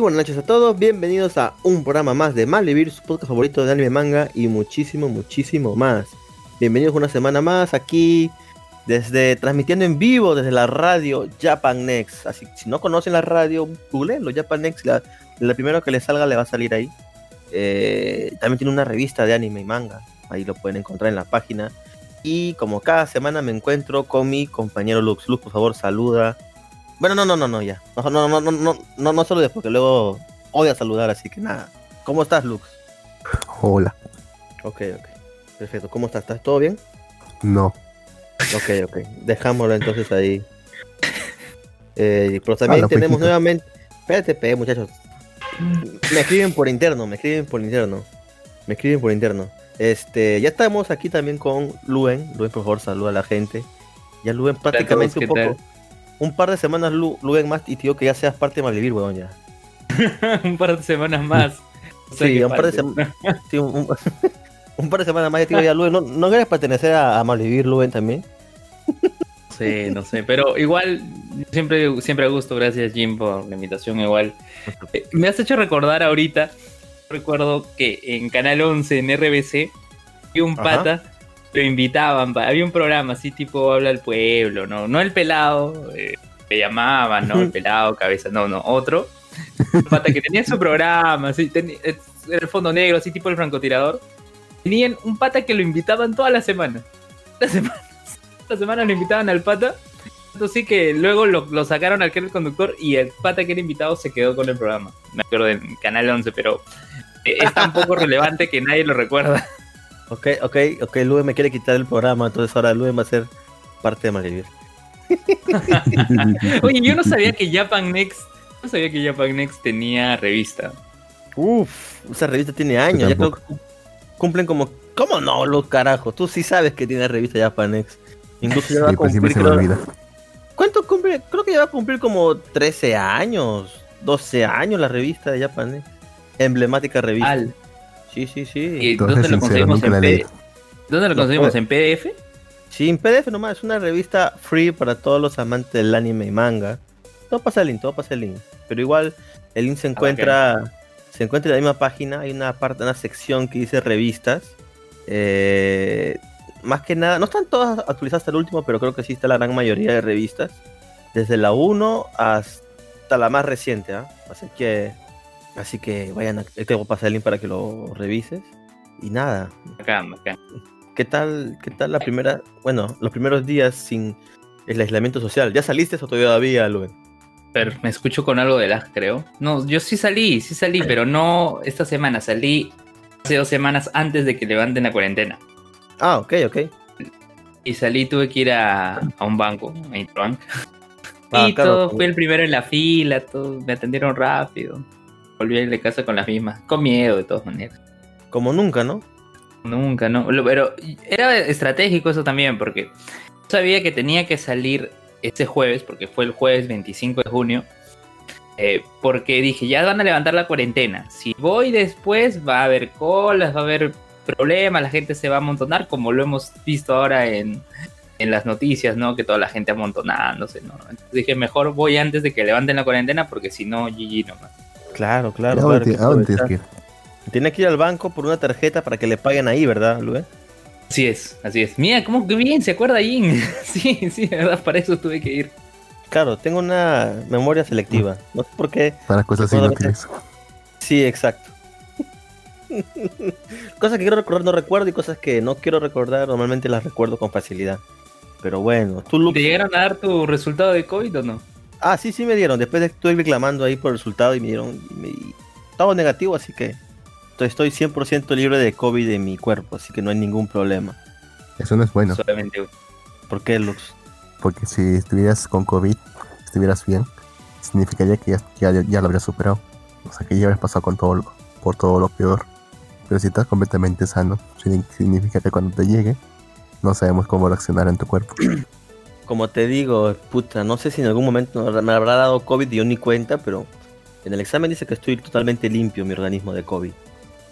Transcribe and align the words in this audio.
Buenas 0.00 0.18
noches 0.18 0.38
a 0.38 0.42
todos, 0.42 0.78
bienvenidos 0.78 1.36
a 1.38 1.54
un 1.64 1.82
programa 1.82 2.14
más 2.14 2.32
de 2.36 2.46
Malvivir, 2.46 2.92
su 2.92 3.02
podcast 3.02 3.26
favorito 3.26 3.64
de 3.64 3.72
anime, 3.72 3.90
manga 3.90 4.30
y 4.32 4.46
muchísimo, 4.46 5.08
muchísimo 5.08 5.74
más. 5.74 6.06
Bienvenidos 6.60 6.94
una 6.94 7.08
semana 7.08 7.40
más 7.40 7.74
aquí, 7.74 8.30
desde 8.86 9.34
transmitiendo 9.34 9.84
en 9.84 9.98
vivo 9.98 10.36
desde 10.36 10.52
la 10.52 10.68
radio 10.68 11.28
Japan 11.42 11.84
Next. 11.84 12.26
Así 12.28 12.46
si 12.54 12.68
no 12.68 12.80
conocen 12.80 13.12
la 13.12 13.22
radio, 13.22 13.68
lo 13.92 14.32
Japan 14.32 14.62
Next, 14.62 14.86
la, 14.86 15.02
la 15.40 15.54
primera 15.54 15.80
que 15.80 15.90
les 15.90 16.04
salga 16.04 16.26
le 16.26 16.36
va 16.36 16.42
a 16.42 16.46
salir 16.46 16.74
ahí. 16.74 16.88
Eh, 17.50 18.36
también 18.40 18.58
tiene 18.58 18.72
una 18.72 18.84
revista 18.84 19.26
de 19.26 19.34
anime 19.34 19.62
y 19.62 19.64
manga, 19.64 20.02
ahí 20.30 20.44
lo 20.44 20.54
pueden 20.54 20.76
encontrar 20.76 21.08
en 21.08 21.16
la 21.16 21.24
página. 21.24 21.72
Y 22.22 22.54
como 22.54 22.80
cada 22.80 23.08
semana 23.08 23.42
me 23.42 23.50
encuentro 23.50 24.04
con 24.04 24.30
mi 24.30 24.46
compañero 24.46 25.02
Lux. 25.02 25.28
Lux, 25.28 25.42
por 25.42 25.52
favor, 25.52 25.74
saluda. 25.74 26.38
Bueno, 26.98 27.14
no, 27.14 27.24
no, 27.24 27.36
no, 27.36 27.48
no, 27.48 27.62
ya. 27.62 27.80
No, 27.96 28.10
no, 28.10 28.28
no, 28.28 28.40
no, 28.40 28.50
no, 28.50 28.78
no, 28.96 29.12
no 29.12 29.24
saludes 29.24 29.50
porque 29.50 29.70
luego 29.70 30.18
odia 30.50 30.74
saludar, 30.74 31.10
así 31.10 31.28
que 31.28 31.40
nada. 31.40 31.68
¿Cómo 32.04 32.22
estás, 32.22 32.44
Lux? 32.44 32.68
Hola. 33.60 33.94
Ok, 34.64 34.82
ok. 34.96 35.06
Perfecto. 35.58 35.88
¿Cómo 35.88 36.06
estás? 36.06 36.22
¿Estás 36.22 36.42
todo 36.42 36.58
bien? 36.58 36.78
No. 37.42 37.66
Ok, 38.54 38.70
ok. 38.84 38.96
Dejámoslo 39.22 39.74
entonces 39.74 40.10
ahí. 40.12 40.42
Eh, 42.00 42.40
pero 42.44 42.56
también 42.56 42.84
Hola, 42.84 42.88
tenemos 42.88 43.16
Pejito. 43.16 43.24
nuevamente. 43.24 43.64
Espérate, 44.02 44.36
pe, 44.36 44.54
muchachos. 44.54 44.88
Me 46.12 46.20
escriben 46.20 46.52
por 46.52 46.68
interno, 46.68 47.08
me 47.08 47.16
escriben 47.16 47.44
por 47.44 47.60
interno. 47.60 48.04
Me 48.68 48.74
escriben 48.74 49.00
por 49.00 49.10
interno. 49.10 49.50
Este, 49.80 50.40
ya 50.40 50.50
estamos 50.50 50.92
aquí 50.92 51.08
también 51.08 51.38
con 51.38 51.72
Luen. 51.88 52.32
Luen, 52.36 52.52
por 52.52 52.62
favor, 52.62 52.78
saluda 52.78 53.10
a 53.10 53.12
la 53.14 53.24
gente. 53.24 53.64
Ya 54.24 54.32
Luen 54.32 54.54
prácticamente 54.54 55.18
un 55.18 55.20
¿qué 55.20 55.26
poco. 55.26 55.56
Un 56.18 56.34
par 56.34 56.50
de 56.50 56.56
semanas 56.56 56.92
Lu- 56.92 57.18
Luen 57.22 57.48
más 57.48 57.62
y 57.66 57.76
tío 57.76 57.96
que 57.96 58.06
ya 58.06 58.14
seas 58.14 58.34
parte 58.34 58.56
de 58.56 58.62
Malvivir, 58.64 58.92
weón, 58.92 59.14
ya. 59.14 59.30
un 60.44 60.56
par 60.58 60.76
de 60.76 60.82
semanas 60.82 61.22
más. 61.24 61.54
O 62.10 62.14
sea 62.14 62.26
Sí, 62.26 62.42
un 62.42 62.50
par 62.50 62.66
de 62.66 62.72
semanas. 62.72 63.08
Sí, 63.50 63.58
un, 63.58 63.74
un- 63.74 63.88
un 64.76 64.90
par 64.90 65.00
de 65.00 65.06
semanas 65.06 65.30
más 65.30 65.40
ya 65.42 65.46
tío 65.46 65.60
ya 65.60 65.74
Luen. 65.74 65.92
¿No, 65.92 66.00
no 66.00 66.28
quieres 66.28 66.46
pertenecer 66.46 66.92
a, 66.94 67.18
a 67.20 67.24
Malvivir, 67.24 67.66
Luen, 67.66 67.90
también? 67.90 68.24
Sí, 69.56 69.88
no 69.92 70.02
sé, 70.02 70.22
pero 70.22 70.56
igual 70.56 71.02
siempre, 71.50 72.00
siempre 72.00 72.26
a 72.26 72.28
gusto, 72.28 72.54
gracias 72.54 72.92
Jim 72.92 73.18
por 73.18 73.44
la 73.48 73.56
invitación 73.56 73.98
igual. 73.98 74.32
Eh, 74.92 75.04
Me 75.12 75.26
has 75.26 75.38
hecho 75.40 75.56
recordar 75.56 76.02
ahorita, 76.04 76.50
recuerdo 77.10 77.66
que 77.76 77.98
en 78.04 78.28
Canal 78.30 78.60
11 78.60 78.98
en 79.00 79.16
RBC, 79.16 79.70
había 80.30 80.44
un 80.44 80.52
Ajá. 80.52 80.62
pata, 80.62 81.02
lo 81.52 81.62
invitaban, 81.62 82.36
había 82.36 82.64
un 82.64 82.72
programa 82.72 83.14
así 83.14 83.30
tipo 83.30 83.72
Habla 83.72 83.90
el 83.90 84.00
Pueblo, 84.00 84.66
no, 84.66 84.86
no 84.86 85.00
el 85.00 85.12
pelado, 85.12 85.90
eh, 85.94 86.14
le 86.48 86.58
llamaban, 86.58 87.28
no 87.28 87.40
el 87.40 87.50
pelado, 87.52 87.94
cabeza, 87.96 88.28
no, 88.30 88.48
no, 88.48 88.60
otro. 88.64 89.08
Un 89.72 89.84
pata 89.84 90.12
que 90.12 90.20
tenía 90.20 90.44
su 90.44 90.58
programa, 90.58 91.28
así, 91.28 91.48
tenía, 91.48 91.78
era 91.82 92.38
el 92.40 92.48
fondo 92.48 92.72
negro, 92.72 92.98
así 92.98 93.10
tipo 93.10 93.28
el 93.28 93.36
francotirador. 93.36 94.00
Tenían 94.62 94.96
un 95.04 95.16
pata 95.16 95.42
que 95.42 95.54
lo 95.54 95.62
invitaban 95.62 96.14
toda 96.14 96.30
la 96.30 96.42
semana. 96.42 96.82
La 97.40 97.48
semana, 97.48 97.80
la 98.48 98.56
semana 98.56 98.84
lo 98.84 98.92
invitaban 98.92 99.28
al 99.28 99.42
pata. 99.42 99.76
Tanto 100.32 100.48
sí 100.48 100.64
que 100.64 100.92
luego 100.92 101.26
lo, 101.26 101.46
lo 101.46 101.64
sacaron 101.64 102.02
al 102.02 102.12
que 102.12 102.18
era 102.18 102.26
el 102.26 102.32
conductor 102.32 102.74
y 102.78 102.96
el 102.96 103.12
pata 103.22 103.44
que 103.44 103.52
era 103.52 103.60
invitado 103.60 103.96
se 103.96 104.12
quedó 104.12 104.36
con 104.36 104.48
el 104.48 104.58
programa. 104.58 104.92
Me 105.14 105.22
acuerdo 105.22 105.48
en 105.48 105.76
Canal 105.76 106.08
11, 106.10 106.32
pero 106.32 106.62
eh, 107.24 107.38
es 107.40 107.54
tan 107.54 107.72
poco 107.72 107.94
relevante 107.94 108.48
que 108.48 108.60
nadie 108.60 108.84
lo 108.84 108.94
recuerda. 108.94 109.46
Ok, 110.10 110.26
ok, 110.42 110.56
ok, 110.82 110.96
Luen 111.04 111.26
me 111.26 111.34
quiere 111.34 111.50
quitar 111.50 111.76
el 111.76 111.86
programa, 111.86 112.26
entonces 112.26 112.54
ahora 112.56 112.72
Luen 112.74 112.96
va 112.96 113.02
a 113.02 113.06
ser 113.06 113.26
parte 113.82 114.08
de 114.08 114.12
Malvivir. 114.12 114.44
Oye, 116.62 116.80
yo 116.80 116.94
no 116.94 117.04
sabía 117.04 117.32
que 117.32 117.50
Japan 117.50 117.92
Next, 117.92 118.20
no 118.62 118.68
sabía 118.68 118.90
que 118.90 119.04
Japan 119.04 119.36
Next 119.36 119.62
tenía 119.62 120.16
revista. 120.16 120.72
Uf, 121.36 122.04
esa 122.10 122.26
revista 122.26 122.52
tiene 122.52 122.78
años, 122.78 123.08
ya 123.08 123.16
creo 123.16 123.32
que 123.32 123.40
cumplen 124.16 124.46
como... 124.46 124.68
¿Cómo 124.94 125.20
no, 125.20 125.46
los 125.46 125.68
carajos? 125.68 126.14
Tú 126.16 126.26
sí 126.26 126.42
sabes 126.42 126.72
que 126.72 126.84
tiene 126.84 127.06
revista 127.06 127.38
Japanex. 127.38 127.98
Incluso 128.40 128.74
ya 128.74 128.80
va 128.80 128.86
a 128.88 128.90
Sí, 128.90 128.96
pues 128.96 129.12
cumplir... 129.12 129.34
creo-. 129.34 129.78
¿Cuánto 130.56 130.84
cumple? 130.84 131.22
Creo 131.30 131.44
que 131.44 131.52
ya 131.52 131.58
va 131.58 131.64
a 131.64 131.68
cumplir 131.68 132.00
como 132.00 132.36
13 132.36 132.96
años, 132.96 133.80
12 134.00 134.44
años 134.44 134.80
la 134.80 134.88
revista 134.88 135.30
de 135.30 135.38
Japanex. 135.38 135.86
Emblemática 136.38 137.00
revista. 137.00 137.30
Al. 137.30 137.54
Sí, 138.12 138.26
sí, 138.26 138.44
sí. 138.46 138.60
¿Y 138.60 138.96
dónde 138.96 139.28
lo 139.28 139.38
conseguimos 139.38 139.80
nunca 139.80 139.96
en 139.96 140.00
P-. 140.00 140.26
¿Dónde 140.88 141.08
lo 141.08 141.14
conseguimos? 141.14 141.50
pues. 141.50 141.54
¿En 141.54 141.66
PDF? 141.66 142.06
Sí, 142.70 142.88
en 142.88 142.98
PDF 142.98 143.28
nomás, 143.28 143.58
es 143.58 143.64
una 143.64 143.78
revista 143.78 144.34
free 144.40 144.72
para 144.72 144.94
todos 144.94 145.20
los 145.20 145.38
amantes 145.38 145.72
del 145.72 145.94
anime 145.94 146.26
y 146.26 146.30
manga. 146.30 146.78
Todo 147.28 147.40
pasa 147.40 147.62
el 147.62 147.68
link, 147.68 147.80
todo 147.80 147.92
pasa 147.92 148.14
el 148.14 148.20
link. 148.20 148.36
Pero 148.68 148.80
igual, 148.80 149.14
el 149.54 149.66
link 149.66 149.78
se 149.78 149.88
encuentra, 149.88 150.72
se 151.10 151.24
encuentra 151.24 151.50
en 151.50 151.56
la 151.56 151.60
misma 151.60 151.78
página, 151.78 152.20
hay 152.20 152.30
una 152.30 152.52
parte, 152.54 152.82
una 152.82 152.94
sección 152.94 153.48
que 153.48 153.58
dice 153.58 153.80
revistas. 153.80 154.42
Eh, 155.06 156.18
más 156.62 156.82
que 156.82 156.96
nada, 156.96 157.18
no 157.18 157.26
están 157.26 157.46
todas 157.46 157.78
actualizadas 157.80 158.22
hasta 158.22 158.30
el 158.30 158.36
último, 158.36 158.62
pero 158.62 158.78
creo 158.78 158.94
que 158.94 159.02
sí 159.02 159.14
está 159.14 159.28
la 159.28 159.38
gran 159.38 159.54
mayoría 159.54 159.92
de 159.92 160.00
revistas. 160.00 160.50
Desde 161.14 161.36
la 161.36 161.52
1 161.52 162.06
hasta 162.16 163.18
la 163.18 163.30
más 163.30 163.44
reciente, 163.44 163.94
¿ah? 163.94 164.06
Así 164.30 164.46
que, 164.56 164.92
así 165.58 165.78
que 165.78 166.12
vayan, 166.12 166.38
a, 166.38 166.44
te 166.44 166.74
voy 166.74 166.84
a 166.84 166.86
pasar 166.86 167.08
el 167.08 167.14
link 167.14 167.22
para 167.24 167.38
que 167.38 167.48
lo 167.48 167.86
revises. 167.94 168.42
Y 169.02 169.10
nada, 169.10 169.48
Acá, 169.78 170.00
acá. 170.00 170.36
¿Qué 170.96 171.04
tal, 171.04 171.56
qué 171.62 171.70
tal 171.70 171.92
la 171.92 172.00
primera, 172.00 172.42
bueno, 172.64 172.96
los 173.00 173.12
primeros 173.12 173.46
días 173.46 173.74
sin 173.74 174.16
el 174.66 174.80
aislamiento 174.80 175.20
social? 175.20 175.52
¿Ya 175.52 175.62
saliste 175.62 175.96
o 176.00 176.08
todavía, 176.08 176.68
Luen? 176.68 176.90
Pero 177.52 177.72
me 177.82 177.88
escucho 177.88 178.24
con 178.24 178.38
algo 178.38 178.58
de 178.58 178.66
lag, 178.66 178.92
creo. 178.92 179.24
No, 179.38 179.64
yo 179.66 179.78
sí 179.78 179.96
salí, 179.96 180.40
sí 180.40 180.54
salí, 180.54 180.82
pero 180.82 181.06
no 181.06 181.60
esta 181.64 181.84
semana. 181.84 182.20
Salí 182.20 182.72
hace 183.24 183.36
dos 183.36 183.48
semanas 183.48 183.90
antes 183.94 184.24
de 184.24 184.36
que 184.36 184.46
levanten 184.46 184.82
la 184.82 184.92
cuarentena. 184.92 185.38
Ah, 186.00 186.18
ok, 186.18 186.34
ok. 186.46 186.56
Y 187.64 187.74
salí, 187.74 188.06
tuve 188.06 188.28
que 188.28 188.40
ir 188.40 188.52
a, 188.52 188.96
a 188.96 189.24
un 189.24 189.36
banco, 189.36 189.72
a 189.92 189.96
Interbank. 189.96 190.38
Ah, 191.30 191.48
y 191.48 191.54
claro, 191.54 191.72
todo, 191.72 191.90
fui 191.90 192.04
el 192.04 192.14
primero 192.14 192.42
en 192.42 192.50
la 192.50 192.62
fila, 192.62 193.20
todo, 193.20 193.60
me 193.60 193.74
atendieron 193.74 194.16
rápido. 194.16 194.82
Volví 195.38 195.56
a 195.58 195.62
ir 195.62 195.70
de 195.70 195.80
casa 195.80 196.04
con 196.04 196.16
las 196.16 196.26
mismas, 196.26 196.60
con 196.62 196.82
miedo 196.82 197.16
de 197.16 197.24
todas 197.24 197.46
maneras. 197.46 197.80
Como 198.30 198.52
nunca, 198.52 198.84
¿no? 198.84 199.00
Nunca, 199.64 200.08
no. 200.08 200.26
Pero 200.44 200.74
era 201.08 201.36
estratégico 201.38 202.10
eso 202.10 202.24
también, 202.24 202.58
porque 202.58 202.90
sabía 203.48 203.82
que 203.82 203.92
tenía 203.92 204.26
que 204.26 204.36
salir 204.38 204.90
este 205.22 205.46
jueves, 205.46 205.82
porque 205.82 206.06
fue 206.06 206.24
el 206.24 206.32
jueves 206.32 206.68
25 206.68 207.22
de 207.22 207.30
junio. 207.30 207.64
eh, 208.58 208.82
porque 209.00 209.40
dije, 209.40 209.68
ya 209.68 209.84
van 209.84 210.00
a 210.00 210.04
levantar 210.04 210.34
la 210.34 210.46
cuarentena. 210.48 211.08
Si 211.10 211.34
voy 211.38 211.70
después, 211.70 212.46
va 212.46 212.62
a 212.62 212.64
haber 212.64 212.90
colas, 212.90 213.54
va 213.54 213.60
a 213.60 213.62
haber 213.62 213.92
problemas, 214.26 214.82
la 214.82 214.90
gente 214.90 215.14
se 215.14 215.28
va 215.28 215.36
a 215.36 215.38
amontonar, 215.38 215.86
como 215.86 216.12
lo 216.12 216.22
hemos 216.24 216.52
visto 216.66 216.92
ahora 216.94 217.26
en, 217.28 217.62
en 218.18 218.30
las 218.30 218.44
noticias, 218.46 218.96
¿no? 218.96 219.14
Que 219.14 219.22
toda 219.24 219.38
la 219.38 219.48
gente 219.48 219.70
amontonándose, 219.70 220.60
¿no? 220.62 220.74
Entonces 220.90 221.12
dije, 221.12 221.34
mejor 221.36 221.72
voy 221.72 221.96
antes 221.98 222.22
de 222.24 222.34
que 222.34 222.44
levanten 222.44 222.76
la 222.76 222.84
cuarentena, 222.84 223.28
porque 223.28 223.50
si 223.50 223.64
no, 223.64 223.86
GG 223.86 224.26
nomás. 224.26 224.50
Claro, 224.98 225.32
claro, 225.32 225.60
¿A 225.60 225.62
claro. 225.62 225.78
dónde 225.78 225.96
que 225.96 226.02
a 226.02 226.06
dónde 226.06 226.26
tienes 226.26 226.44
que 226.44 226.54
ir? 226.54 226.60
Tiene 227.30 227.52
que 227.52 227.62
ir 227.62 227.68
al 227.68 227.76
banco 227.76 228.10
por 228.10 228.26
una 228.26 228.36
tarjeta 228.36 228.82
para 228.82 228.96
que 228.96 229.06
le 229.06 229.16
paguen 229.16 229.46
ahí, 229.46 229.64
¿verdad, 229.64 230.00
Luen? 230.00 230.26
Así 230.90 231.06
es, 231.06 231.38
así 231.44 231.62
es. 231.62 231.78
Mira, 231.78 232.02
cómo 232.02 232.26
que 232.26 232.34
bien, 232.34 232.62
¿se 232.62 232.72
acuerda 232.72 232.98
Jin? 232.98 233.40
sí, 233.64 234.10
sí, 234.10 234.26
de 234.26 234.38
verdad, 234.38 234.60
para 234.60 234.80
eso 234.80 234.98
tuve 234.98 235.20
que 235.20 235.32
ir. 235.32 235.50
Claro, 236.08 236.36
tengo 236.36 236.58
una 236.58 237.12
memoria 237.30 237.62
selectiva. 237.62 238.16
No 238.34 238.42
sé 238.42 238.48
por 238.56 238.70
qué. 238.70 238.92
Para 239.06 239.22
cosas 239.22 239.52
inútiles. 239.52 240.08
Sí, 240.80 241.04
exacto. 241.04 241.48
cosas 243.78 243.98
que 243.98 244.04
quiero 244.04 244.16
recordar 244.16 244.44
no 244.44 244.50
recuerdo 244.50 244.88
y 244.88 244.92
cosas 244.92 245.16
que 245.16 245.40
no 245.40 245.54
quiero 245.54 245.78
recordar 245.78 246.26
normalmente 246.26 246.68
las 246.68 246.82
recuerdo 246.82 247.18
con 247.18 247.30
facilidad. 247.30 247.78
Pero 248.42 248.62
bueno, 248.62 249.04
tú, 249.08 249.20
Lux, 249.20 249.34
¿Te 249.34 249.42
llegaron 249.42 249.72
a 249.76 249.78
dar 249.78 249.94
tu 249.94 250.26
resultado 250.26 250.72
de 250.72 250.84
COVID 250.84 251.20
o 251.20 251.22
no? 251.22 251.40
Ah, 251.80 251.96
sí, 251.96 252.12
sí 252.12 252.24
me 252.24 252.34
dieron. 252.36 252.58
Después 252.58 252.80
de 252.80 252.86
estoy 252.86 253.14
reclamando 253.14 253.64
ahí 253.64 253.76
por 253.76 253.92
el 253.92 253.98
resultado 253.98 254.34
y 254.34 254.40
me 254.40 254.48
dieron. 254.48 254.80
me- 254.96 255.14
Estaba 255.70 255.94
negativo, 255.94 256.34
así 256.34 256.52
que 256.52 256.74
estoy- 257.30 257.46
estoy 257.48 257.70
100% 257.70 258.34
libre 258.34 258.58
de 258.58 258.72
COVID 258.72 259.08
en 259.10 259.24
mi 259.24 259.36
cuerpo, 259.38 259.76
así 259.76 259.92
que 259.92 260.02
no 260.02 260.10
hay 260.10 260.16
ningún 260.16 260.48
problema. 260.48 260.96
Eso 261.58 261.76
no 261.76 261.84
es 261.84 261.92
bueno, 261.92 262.16
Solamente. 262.16 262.66
¿Por 263.28 263.42
qué, 263.42 263.58
Lux? 263.58 263.94
porque 264.40 264.66
si 264.66 264.82
estuvieras 264.96 265.46
con 265.48 265.64
COVID, 265.64 265.96
estuvieras 266.44 266.84
bien, 266.86 267.04
significaría 267.60 268.16
que 268.16 268.32
ya, 268.32 268.40
ya, 268.60 268.70
ya 268.82 269.00
lo 269.00 269.06
habrías 269.06 269.22
superado. 269.24 269.58
O 270.08 270.12
sea, 270.12 270.26
que 270.26 270.36
ya 270.38 270.46
habrías 270.46 270.60
pasado 270.60 270.82
con 270.82 270.96
todo 270.96 271.14
lo- 271.16 271.32
por 271.62 271.74
todo 271.76 271.98
lo 272.00 272.08
peor. 272.08 272.44
Pero 273.08 273.18
si 273.20 273.28
estás 273.28 273.46
completamente 273.46 274.06
sano, 274.06 274.38
signi- 274.62 274.84
significa 274.96 275.40
que 275.40 275.50
cuando 275.50 275.74
te 275.76 275.86
llegue, 275.86 276.16
no 276.82 276.94
sabemos 276.94 277.26
cómo 277.26 277.48
reaccionar 277.48 277.86
en 277.88 277.96
tu 277.96 278.06
cuerpo. 278.06 278.34
Como 279.28 279.48
te 279.48 279.66
digo, 279.66 280.16
puta, 280.30 280.64
no 280.64 280.78
sé 280.78 280.90
si 280.90 281.02
en 281.02 281.06
algún 281.06 281.26
momento 281.26 281.70
me 281.82 281.92
habrá 281.92 282.14
dado 282.14 282.40
COVID 282.40 282.72
y 282.72 282.76
yo 282.76 282.84
ni 282.86 282.96
cuenta, 282.96 283.36
pero 283.36 283.66
en 284.24 284.32
el 284.32 284.40
examen 284.40 284.70
dice 284.70 284.86
que 284.86 284.94
estoy 284.94 285.18
totalmente 285.18 285.68
limpio 285.68 286.06
mi 286.06 286.12
organismo 286.12 286.54
de 286.54 286.62
COVID. 286.62 286.92